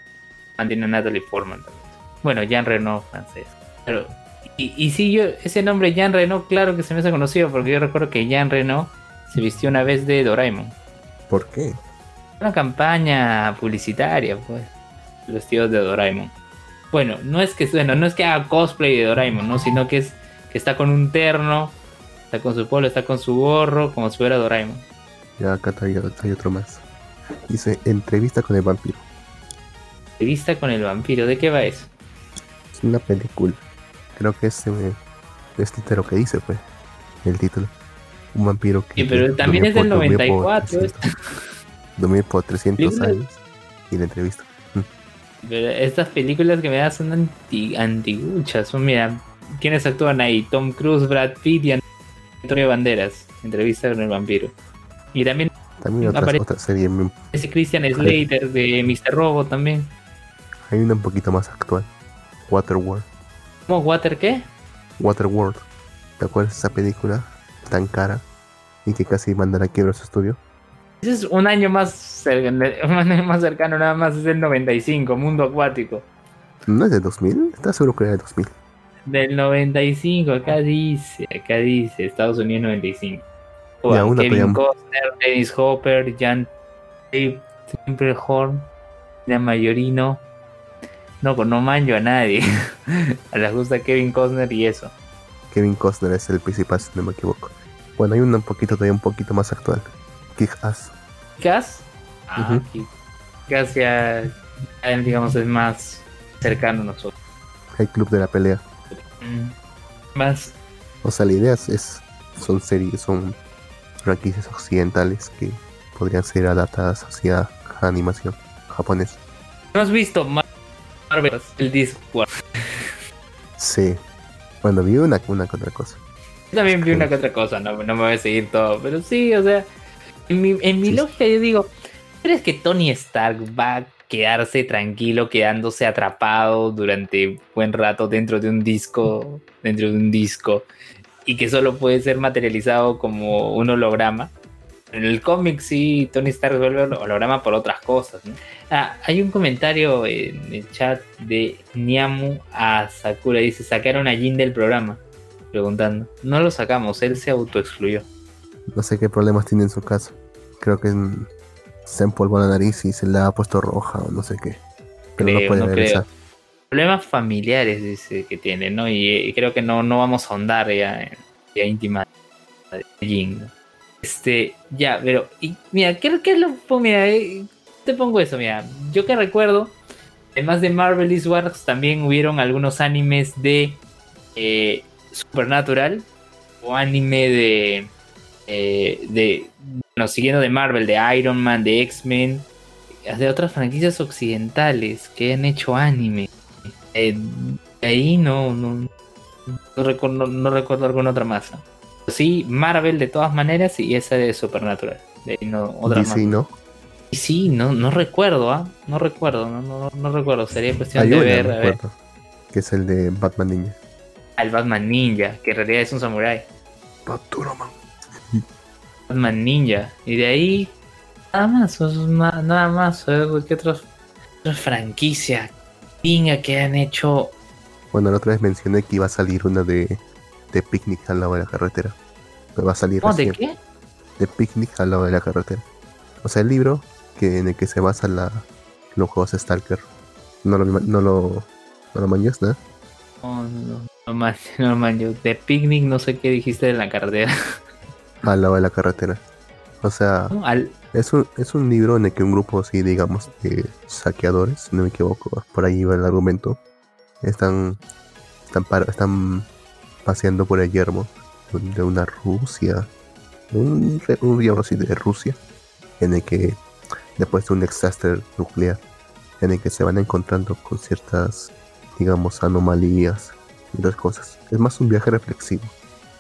tiene 0.68 0.86
a 0.86 0.88
Natalie 0.88 1.22
Portman 1.30 1.61
también. 1.64 1.84
Bueno, 2.24 2.44
Jean 2.44 2.64
Reno 2.64 3.02
francés. 3.11 3.45
Pero, 3.86 4.07
y, 4.56 4.74
y 4.78 4.91
sí, 4.91 5.11
yo, 5.11 5.26
ese 5.44 5.61
nombre 5.64 5.94
Jean 5.94 6.14
Reno, 6.14 6.48
claro 6.48 6.78
que 6.78 6.84
se 6.84 6.94
me 6.94 7.02
hace 7.02 7.11
conocido, 7.11 7.49
porque 7.49 7.72
yo 7.72 7.80
recuerdo 7.80 8.10
que 8.10 8.26
Jean 8.28 8.49
Reno 8.49 8.90
se 9.34 9.41
vistió 9.41 9.68
una 9.68 9.84
vez 9.84 10.07
de 10.07 10.24
Doraemon. 10.24 10.70
¿Por 11.30 11.48
qué? 11.48 11.74
Una 12.44 12.52
campaña 12.52 13.56
publicitaria, 13.57 14.36
pues. 14.36 14.64
Vestidos 15.30 15.72
de 15.72 15.78
Doraemon. 15.78 16.30
Bueno, 16.91 17.15
no 17.24 17.41
es 17.41 17.53
que 17.53 17.68
bueno, 17.68 17.95
no 17.95 18.06
es 18.06 18.15
que 18.15 18.26
haga 18.26 18.49
cosplay 18.49 18.98
de 18.98 19.06
Doraemon, 19.06 19.48
¿no? 19.48 19.60
Sino 19.60 19.88
que 19.88 19.99
es 19.99 20.11
que 20.52 20.57
está 20.57 20.76
con 20.76 20.90
un 20.90 21.14
terno, 21.14 21.72
está 22.26 22.40
con 22.40 22.53
su 22.53 22.68
polo, 22.68 22.86
está 22.86 23.06
con 23.06 23.18
su 23.18 23.38
gorro, 23.38 23.94
como 23.94 24.10
si 24.10 24.18
fuera 24.18 24.36
Doraemon. 24.36 24.76
Ya 25.40 25.53
acá 25.53 25.74
hay, 25.84 25.95
hay 26.22 26.32
otro 26.34 26.52
más. 26.52 26.82
Dice 27.48 27.80
entrevista 27.86 28.41
con 28.41 28.57
el 28.57 28.61
vampiro. 28.61 28.98
Entrevista 30.11 30.56
con 30.56 30.70
el 30.70 30.84
vampiro, 30.84 31.26
¿de 31.26 31.38
qué 31.38 31.49
va 31.49 31.64
eso? 31.64 31.86
Es 32.74 32.84
una 32.84 32.99
película. 32.99 33.53
Creo 34.18 34.38
que 34.38 34.48
es, 34.48 34.68
eh, 34.68 34.91
es 35.57 35.72
lo 35.95 36.03
que 36.06 36.18
dice, 36.18 36.41
pues. 36.41 36.57
El 37.24 37.40
título. 37.40 37.68
Un 38.36 38.48
vampiro 38.48 38.86
que. 38.86 38.95
Sí, 38.95 39.03
pero 39.06 39.34
también 39.34 39.64
es 39.64 39.74
del 39.76 39.88
durmió 39.88 40.18
por- 40.18 40.28
94 40.28 40.80
durmió 40.82 40.91
por- 40.91 41.52
dormir 41.98 42.24
por 42.24 42.44
300 42.44 42.78
Películas- 42.86 43.10
años 43.10 43.28
y 43.91 43.98
la 43.98 44.03
entrevista. 44.06 44.44
Pero 45.49 45.68
estas 45.70 46.07
películas 46.07 46.61
que 46.61 46.70
me 46.70 46.78
das 46.78 46.95
son 46.95 47.11
anti, 47.11 47.76
antiguchas. 47.76 48.70
Son, 48.70 48.84
mira, 48.86 49.20
¿quiénes 49.60 49.86
actúan 49.86 50.22
ahí? 50.22 50.44
Tom 50.49 50.72
Cruise, 50.72 51.07
Brad 51.07 51.32
Pitt 51.44 51.65
y 51.65 51.72
Antonio 52.44 52.70
Banderas. 52.70 53.26
Entrevista 53.44 53.90
con 53.91 54.02
el 54.02 54.07
vampiro. 54.07 54.49
Y 55.14 55.26
también 55.26 55.52
También 55.82 56.10
otras, 56.10 56.24
Apare- 56.24 56.41
otra 56.41 56.57
serie, 56.57 56.90
ese 57.34 57.49
Christian 57.49 57.84
Slater 57.84 58.49
de 58.52 58.84
Mr. 58.84 59.14
Robot 59.14 59.49
también. 59.49 59.86
hay 60.72 60.80
una 60.80 60.94
un 60.94 61.02
poquito 61.02 61.30
más 61.32 61.49
actual. 61.49 61.84
Waterworld. 62.49 63.03
¿Cómo 63.68 63.80
Water 63.80 64.18
qué? 64.18 64.41
Waterworld. 64.99 65.57
¿Te 66.20 66.26
acuerdas 66.26 66.53
de 66.53 66.60
esa 66.60 66.70
película 66.70 67.24
tan 67.70 67.86
cara 67.88 68.22
y 68.86 68.94
que 68.94 69.03
casi 69.03 69.36
mandará 69.36 69.65
a 69.65 69.68
quiebra 69.68 69.91
su 69.94 70.03
estudio? 70.03 70.38
Ese 71.03 71.11
es 71.11 71.23
un 71.25 71.47
año 71.47 71.69
más 71.69 71.91
cercano, 71.91 72.65
un 72.85 72.91
año 72.93 73.23
más 73.25 73.41
cercano 73.41 73.77
nada 73.77 73.93
más, 73.93 74.15
es 74.15 74.25
el 74.25 74.39
95, 74.39 75.17
Mundo 75.17 75.43
Acuático. 75.43 76.01
¿No 76.65 76.85
es 76.85 76.91
de 76.91 77.01
2000? 77.01 77.51
¿Estás 77.53 77.75
seguro 77.75 77.93
que 77.93 78.05
era 78.05 78.13
de 78.13 78.19
2000? 78.19 78.47
Del 79.07 79.35
95, 79.35 80.31
acá 80.31 80.59
dice, 80.59 81.25
acá 81.25 81.57
dice, 81.57 82.05
Estados 82.05 82.38
Unidos 82.38 82.63
95. 82.63 83.21
Ya, 83.21 83.89
Juan 83.89 84.05
una 84.05 84.21
Kevin. 84.21 84.53
Costner, 84.53 85.13
Dennis 85.19 85.53
Hopper, 85.57 86.15
Jan 86.17 86.47
Horn, 88.25 88.61
Jan 89.27 89.43
Mayorino. 89.43 90.17
No, 91.21 91.35
no 91.35 91.59
manjo 91.59 91.95
a 91.95 91.99
nadie. 91.99 92.43
a 93.34 93.38
les 93.38 93.53
gusta 93.53 93.80
Kevin 93.80 94.13
Costner 94.13 94.49
y 94.53 94.67
eso. 94.67 94.89
Kevin 95.53 95.75
Costner 95.75 96.13
es 96.13 96.30
el 96.30 96.39
principal, 96.39 96.80
si 96.80 96.91
no 96.95 97.03
me 97.03 97.11
equivoco. 97.11 97.49
Bueno, 97.97 98.13
hay 98.13 98.21
un 98.21 98.41
poquito 98.41 98.75
todavía 98.75 98.93
un 98.93 98.99
poquito 98.99 99.34
más 99.34 99.51
actual. 99.51 99.81
Kick 100.48 100.57
Ass. 100.64 100.91
¿Gas? 101.40 101.80
Ah, 102.28 102.60
ya, 103.49 103.64
ya, 103.74 104.24
digamos, 104.98 105.36
es 105.36 105.45
más 105.45 106.02
cercano 106.41 106.82
a 106.82 106.86
nosotros. 106.86 107.22
El 107.78 107.88
Club 107.90 108.10
de 108.10 108.20
la 108.20 108.28
Pelea. 108.28 108.60
Mm. 109.22 110.18
Más 110.18 110.52
O 111.03 111.11
sea, 111.11 111.26
la 111.26 111.34
idea 111.34 111.53
es, 111.53 112.02
son 112.40 112.61
series, 112.61 113.02
son 113.02 113.34
franquicias 114.03 114.48
occidentales 114.48 115.32
que 115.40 115.49
podrían 115.98 116.24
ser 116.24 116.48
adaptadas 116.48 117.03
hacia 117.03 117.49
animación 117.82 118.36
japonesa. 118.70 119.18
¿No 119.74 119.82
has 119.82 119.90
visto 119.91 120.24
Mar- 120.24 120.45
Marvel? 121.10 121.41
El 121.57 121.72
Discord. 121.72 122.30
Sí. 123.57 123.95
Bueno, 124.61 124.84
vi 124.84 124.98
una, 124.98 125.20
una 125.28 125.48
que 125.48 125.56
otra 125.57 125.72
cosa. 125.72 125.95
Yo 126.52 126.57
también 126.57 126.82
vi 126.82 126.91
una 126.91 127.07
que 127.10 127.15
otra 127.15 127.34
cosa, 127.34 127.60
no, 127.60 127.72
no 127.84 127.95
me 127.95 128.02
voy 128.02 128.14
a 128.14 128.18
seguir 128.18 128.49
todo. 128.52 128.80
Pero 128.80 129.02
sí, 129.02 129.34
o 129.34 129.44
sea, 129.44 129.65
en 130.30 130.41
mi, 130.41 130.58
en 130.62 130.80
mi 130.82 130.88
Sí. 130.88 130.94
lógica 130.94 131.26
yo 131.28 131.40
digo, 131.40 131.68
¿crees 132.22 132.41
que 132.41 132.54
Tony 132.54 132.90
Stark 132.91 133.38
va 133.58 133.78
a 133.78 133.86
quedarse 134.08 134.64
tranquilo, 134.64 135.30
quedándose 135.30 135.86
atrapado 135.86 136.72
durante 136.72 137.40
buen 137.56 137.74
rato 137.74 138.08
dentro 138.08 138.40
de 138.40 138.50
un 138.50 138.64
disco, 138.64 139.41
dentro 139.64 139.90
de 139.90 139.98
un 139.98 140.12
disco, 140.12 140.64
y 141.26 141.36
que 141.38 141.50
solo 141.50 141.78
puede 141.78 142.00
ser 142.02 142.18
materializado 142.18 143.00
como 143.00 143.56
un 143.56 143.70
holograma? 143.70 144.30
En 144.91 145.04
el 145.06 145.22
cómic 145.22 145.60
sí, 145.60 146.08
Tony 146.14 146.30
Stark 146.30 146.60
vuelve 146.60 146.84
holograma 146.84 147.41
por 147.41 147.56
otras 147.56 147.82
cosas. 147.82 148.24
¿no? 148.26 148.36
Ah, 148.70 148.98
hay 149.04 149.24
un 149.24 149.32
comentario 149.32 150.06
en 150.06 150.54
el 150.54 150.70
chat 150.70 151.02
de 151.20 151.56
Niamu 151.74 152.38
a 152.52 152.88
Sakura. 152.90 153.40
Dice, 153.40 153.64
sacaron 153.64 154.08
a 154.08 154.12
Jin 154.16 154.38
del 154.38 154.54
programa. 154.54 155.00
Preguntando. 155.52 156.08
No 156.22 156.40
lo 156.40 156.52
sacamos, 156.52 157.02
él 157.02 157.16
se 157.18 157.32
autoexcluyó. 157.32 158.04
No 158.76 158.84
sé 158.84 158.98
qué 158.99 159.10
problemas 159.10 159.45
tiene 159.45 159.64
en 159.64 159.69
su 159.69 159.81
casa. 159.81 160.11
Creo 160.60 160.80
que 160.80 160.90
en- 160.90 161.27
se 161.85 162.03
empolvó 162.03 162.40
la 162.40 162.48
nariz 162.48 162.85
y 162.85 162.94
se 162.94 163.06
le 163.07 163.19
ha 163.19 163.31
puesto 163.31 163.60
roja 163.61 163.99
o 163.99 164.11
no 164.11 164.23
sé 164.23 164.38
qué. 164.41 164.56
Pero 165.18 165.31
no 165.31 165.48
puede 165.48 165.61
no 165.61 165.68
regresar. 165.68 166.06
Problemas 166.69 167.06
familiares 167.06 167.84
dice 167.84 168.26
que 168.26 168.38
tiene, 168.38 168.69
¿no? 168.69 168.88
Y, 168.88 169.07
y 169.10 169.34
creo 169.34 169.53
que 169.53 169.61
no, 169.61 169.84
no 169.84 169.99
vamos 169.99 170.26
a 170.26 170.30
ahondar 170.34 170.72
ya 170.72 171.02
en 171.02 171.11
ya 171.56 171.64
íntima 171.65 172.07
de 172.72 172.85
Jin. 173.06 173.40
¿no? 173.41 173.48
Este, 174.02 174.56
ya, 174.72 174.99
pero, 175.03 175.30
y, 175.40 175.56
mira, 175.72 175.95
¿qué, 175.98 176.19
qué 176.22 176.31
es 176.34 176.40
lo 176.40 176.49
pues, 176.68 176.81
mira, 176.81 177.07
eh, 177.07 177.45
te 177.85 177.94
pongo 177.94 178.19
eso, 178.19 178.38
mira, 178.38 178.65
yo 178.91 179.06
que 179.06 179.15
recuerdo, 179.15 179.69
además 180.34 180.61
de 180.61 180.72
Marvelous 180.72 181.26
Wars, 181.27 181.64
también 181.64 182.02
hubieron 182.02 182.40
algunos 182.40 182.81
animes 182.81 183.34
de 183.41 183.73
eh, 184.35 184.84
Supernatural 185.11 186.02
o 186.64 186.76
anime 186.76 187.30
de, 187.30 187.88
eh, 188.55 188.99
de, 189.09 189.47
bueno, 189.95 190.07
siguiendo 190.07 190.39
de 190.39 190.49
Marvel, 190.49 190.85
de 190.85 191.17
Iron 191.17 191.38
Man, 191.38 191.63
de 191.63 191.81
X-Men, 191.81 192.39
de 193.17 193.27
otras 193.27 193.51
franquicias 193.51 193.99
occidentales 193.99 195.09
que 195.09 195.34
han 195.34 195.43
hecho 195.45 195.75
anime. 195.75 196.30
Eh, 196.93 197.17
de 197.81 197.88
ahí 197.88 198.15
no, 198.15 198.53
no, 198.53 198.88
no, 199.75 199.84
recuerdo, 199.84 200.27
no, 200.27 200.49
recuerdo 200.51 200.85
alguna 200.85 201.09
otra 201.09 201.25
más. 201.25 201.51
¿no? 201.51 201.59
Sí, 202.07 202.45
Marvel 202.47 202.99
de 202.99 203.07
todas 203.07 203.34
maneras 203.34 203.80
y 203.80 203.95
esa 203.95 204.17
de 204.17 204.31
Supernatural. 204.35 204.99
De 205.25 205.39
ahí 205.41 205.47
no, 205.47 205.75
otra 205.81 206.03
más. 206.03 206.15
DC, 206.15 206.27
¿no? 206.27 206.47
Y 207.09 207.15
sí, 207.15 207.49
no, 207.49 207.73
no 207.73 207.89
recuerdo, 207.89 208.51
¿ah? 208.51 208.67
No 208.85 208.99
recuerdo, 208.99 209.49
no, 209.49 209.63
no, 209.63 209.89
no 209.91 210.11
recuerdo. 210.11 210.45
Sería 210.45 210.75
cuestión 210.75 211.03
Hay 211.03 211.09
de 211.09 211.19
ver, 211.19 211.51
a 211.51 211.57
ver. 211.57 211.77
que 212.51 212.59
es 212.59 212.71
el 212.71 212.85
de 212.85 213.09
Batman 213.09 213.47
Ninja. 213.47 213.73
Al 214.35 214.51
Batman 214.51 214.88
Ninja, 214.88 215.38
que 215.43 215.51
en 215.51 215.57
realidad 215.57 215.81
es 215.81 215.91
un 215.91 215.99
samurái. 215.99 216.43
Batman. 217.07 217.82
Batman 219.09 219.43
Ninja. 219.43 219.91
Y 220.05 220.15
de 220.17 220.25
ahí, 220.25 220.69
nada 221.34 221.47
más, 221.47 221.80
nada 221.80 222.69
más. 222.69 223.05
¿qué 223.05 223.53
otras, 223.53 223.81
otras 224.39 224.59
franquicias 224.59 225.51
pinga 226.01 226.41
que 226.41 226.61
han 226.61 226.75
hecho? 226.75 227.30
Bueno, 227.91 228.11
la 228.11 228.17
otra 228.17 228.34
vez 228.34 228.41
mencioné 228.41 228.84
que 228.84 228.95
iba 228.97 229.05
a 229.05 229.09
salir 229.09 229.45
una 229.45 229.63
de, 229.63 229.97
de 230.51 230.61
Picnic 230.61 231.09
al 231.09 231.19
lado 231.19 231.34
de 231.34 231.41
la 231.41 231.45
carretera. 231.45 231.93
Me 232.57 232.63
va 232.63 232.71
a 232.73 232.75
salir 232.75 233.01
¿Cómo 233.01 233.13
de 233.13 233.31
qué? 233.31 233.55
de 234.19 234.27
Picnic 234.27 234.80
al 234.80 234.91
lado 234.91 235.05
de 235.05 235.11
la 235.11 235.21
carretera. 235.21 235.61
O 236.23 236.30
sea, 236.30 236.41
el 236.41 236.47
libro 236.47 236.81
que, 237.19 237.39
en 237.39 237.49
el 237.49 237.55
que 237.55 237.67
se 237.67 237.80
basa 237.80 238.07
la, 238.07 238.31
los 238.95 239.09
juegos 239.09 239.31
Stalker. 239.31 239.80
No 240.43 240.57
lo, 240.57 240.65
no 240.65 241.01
lo, 241.01 241.43
no 241.93 242.01
lo 242.01 242.07
manjas, 242.07 242.41
¿no? 242.41 242.55
No, 243.23 243.43
no, 243.43 243.81
no, 244.07 244.35
no 244.59 244.75
man, 244.75 244.99
yo 244.99 245.13
de 245.23 245.35
picnic 245.35 245.85
no 245.85 245.97
sé 245.99 246.17
qué 246.17 246.30
dijiste 246.30 246.65
de 246.67 246.73
la 246.73 246.89
carretera. 246.89 247.34
Al 248.24 248.41
lado 248.41 248.56
de 248.56 248.62
la 248.62 248.70
carretera. 248.70 249.18
O 249.82 249.90
sea, 249.91 250.28
¿no? 250.32 250.45
Al, 250.45 250.72
es 250.94 251.12
un, 251.14 251.28
es 251.38 251.54
un 251.56 251.70
libro 251.70 251.98
en 251.98 252.06
el 252.06 252.14
que 252.14 252.24
un 252.24 252.32
grupo 252.32 252.60
así, 252.60 252.82
digamos, 252.82 253.30
de 253.41 253.66
saqueadores, 253.88 254.62
si 254.70 254.76
no 254.76 254.84
me 254.84 254.90
equivoco, 254.90 255.44
por 255.54 255.66
ahí 255.66 255.84
va 255.84 255.95
el 255.95 256.06
argumento, 256.06 256.58
están, 257.22 257.78
están, 258.45 258.64
para- 258.64 258.86
están 258.90 259.45
paseando 260.06 260.45
por 260.45 260.60
el 260.62 260.72
yermo 260.72 261.06
de 261.52 261.84
una 261.84 262.06
Rusia, 262.06 262.88
un, 263.52 264.02
un 264.22 264.41
yermo 264.41 264.62
así 264.62 264.76
de 264.76 264.95
Rusia, 264.95 265.36
en 266.00 266.14
el 266.14 266.24
que 266.24 266.56
después 267.18 267.45
de 267.45 267.54
un 267.54 267.60
desastre 267.60 268.22
nuclear, 268.38 268.80
en 269.41 269.52
el 269.52 269.60
que 269.62 269.70
se 269.70 269.84
van 269.84 269.98
encontrando 269.98 270.56
con 270.56 270.78
ciertas, 270.80 271.52
digamos, 272.00 272.41
anomalías 272.44 273.32
y 273.74 273.80
otras 273.80 273.95
cosas. 273.98 274.40
Es 274.50 274.60
más 274.60 274.80
un 274.80 274.88
viaje 274.90 275.12
reflexivo. 275.12 275.64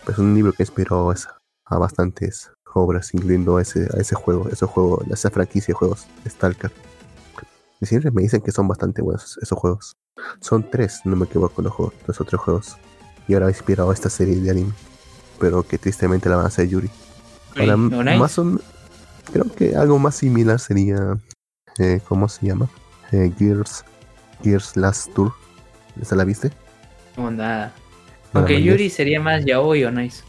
Es 0.07 0.17
un 0.17 0.35
libro 0.35 0.51
que 0.51 0.63
inspiró 0.63 1.11
esa- 1.13 1.37
a 1.73 1.79
bastantes 1.79 2.51
obras, 2.73 3.13
incluyendo 3.13 3.57
a 3.57 3.61
ese, 3.61 3.87
a 3.93 3.99
ese 3.99 4.15
juego, 4.15 4.49
ese 4.49 4.65
juego, 4.65 5.03
esa 5.11 5.29
franquicia 5.29 5.73
de 5.73 5.73
juegos, 5.73 6.07
Stalker. 6.27 6.71
Y 7.81 7.85
siempre 7.85 8.11
me 8.11 8.21
dicen 8.21 8.41
que 8.41 8.51
son 8.51 8.67
bastante 8.67 9.01
buenos 9.01 9.37
esos 9.41 9.57
juegos. 9.57 9.97
Son 10.39 10.69
tres, 10.69 11.01
no 11.03 11.15
me 11.15 11.25
equivoco, 11.25 11.61
los, 11.61 11.73
juegos, 11.73 11.93
los 12.07 12.21
otros 12.21 12.41
juegos. 12.41 12.77
Y 13.27 13.33
ahora 13.33 13.47
ha 13.47 13.49
inspirado 13.49 13.91
esta 13.91 14.09
serie 14.09 14.35
de 14.35 14.49
anime. 14.49 14.71
Pero 15.39 15.63
que 15.63 15.77
tristemente 15.77 16.29
la 16.29 16.37
van 16.37 16.45
a 16.45 16.47
hacer 16.47 16.69
Yuri. 16.69 16.89
Ahora, 17.57 17.75
no, 17.75 18.17
más 18.17 18.39
o 18.39 18.59
creo 19.31 19.45
que 19.55 19.75
algo 19.75 19.99
más 19.99 20.15
similar 20.15 20.59
sería, 20.59 21.17
eh, 21.79 21.99
¿cómo 22.07 22.29
se 22.29 22.47
llama? 22.47 22.69
Eh, 23.11 23.31
Gears, 23.37 23.83
Gears 24.43 24.77
Last 24.77 25.13
Tour. 25.13 25.33
¿Esa 26.01 26.15
la 26.15 26.23
viste? 26.23 26.51
No, 27.17 27.29
nada. 27.29 27.73
¿No 28.33 28.39
la 28.39 28.47
Aunque? 28.47 28.63
Yuri 28.63 28.89
sería 28.89 29.19
más 29.19 29.45
yaoi 29.45 29.83
o 29.83 29.91
nice. 29.91 30.23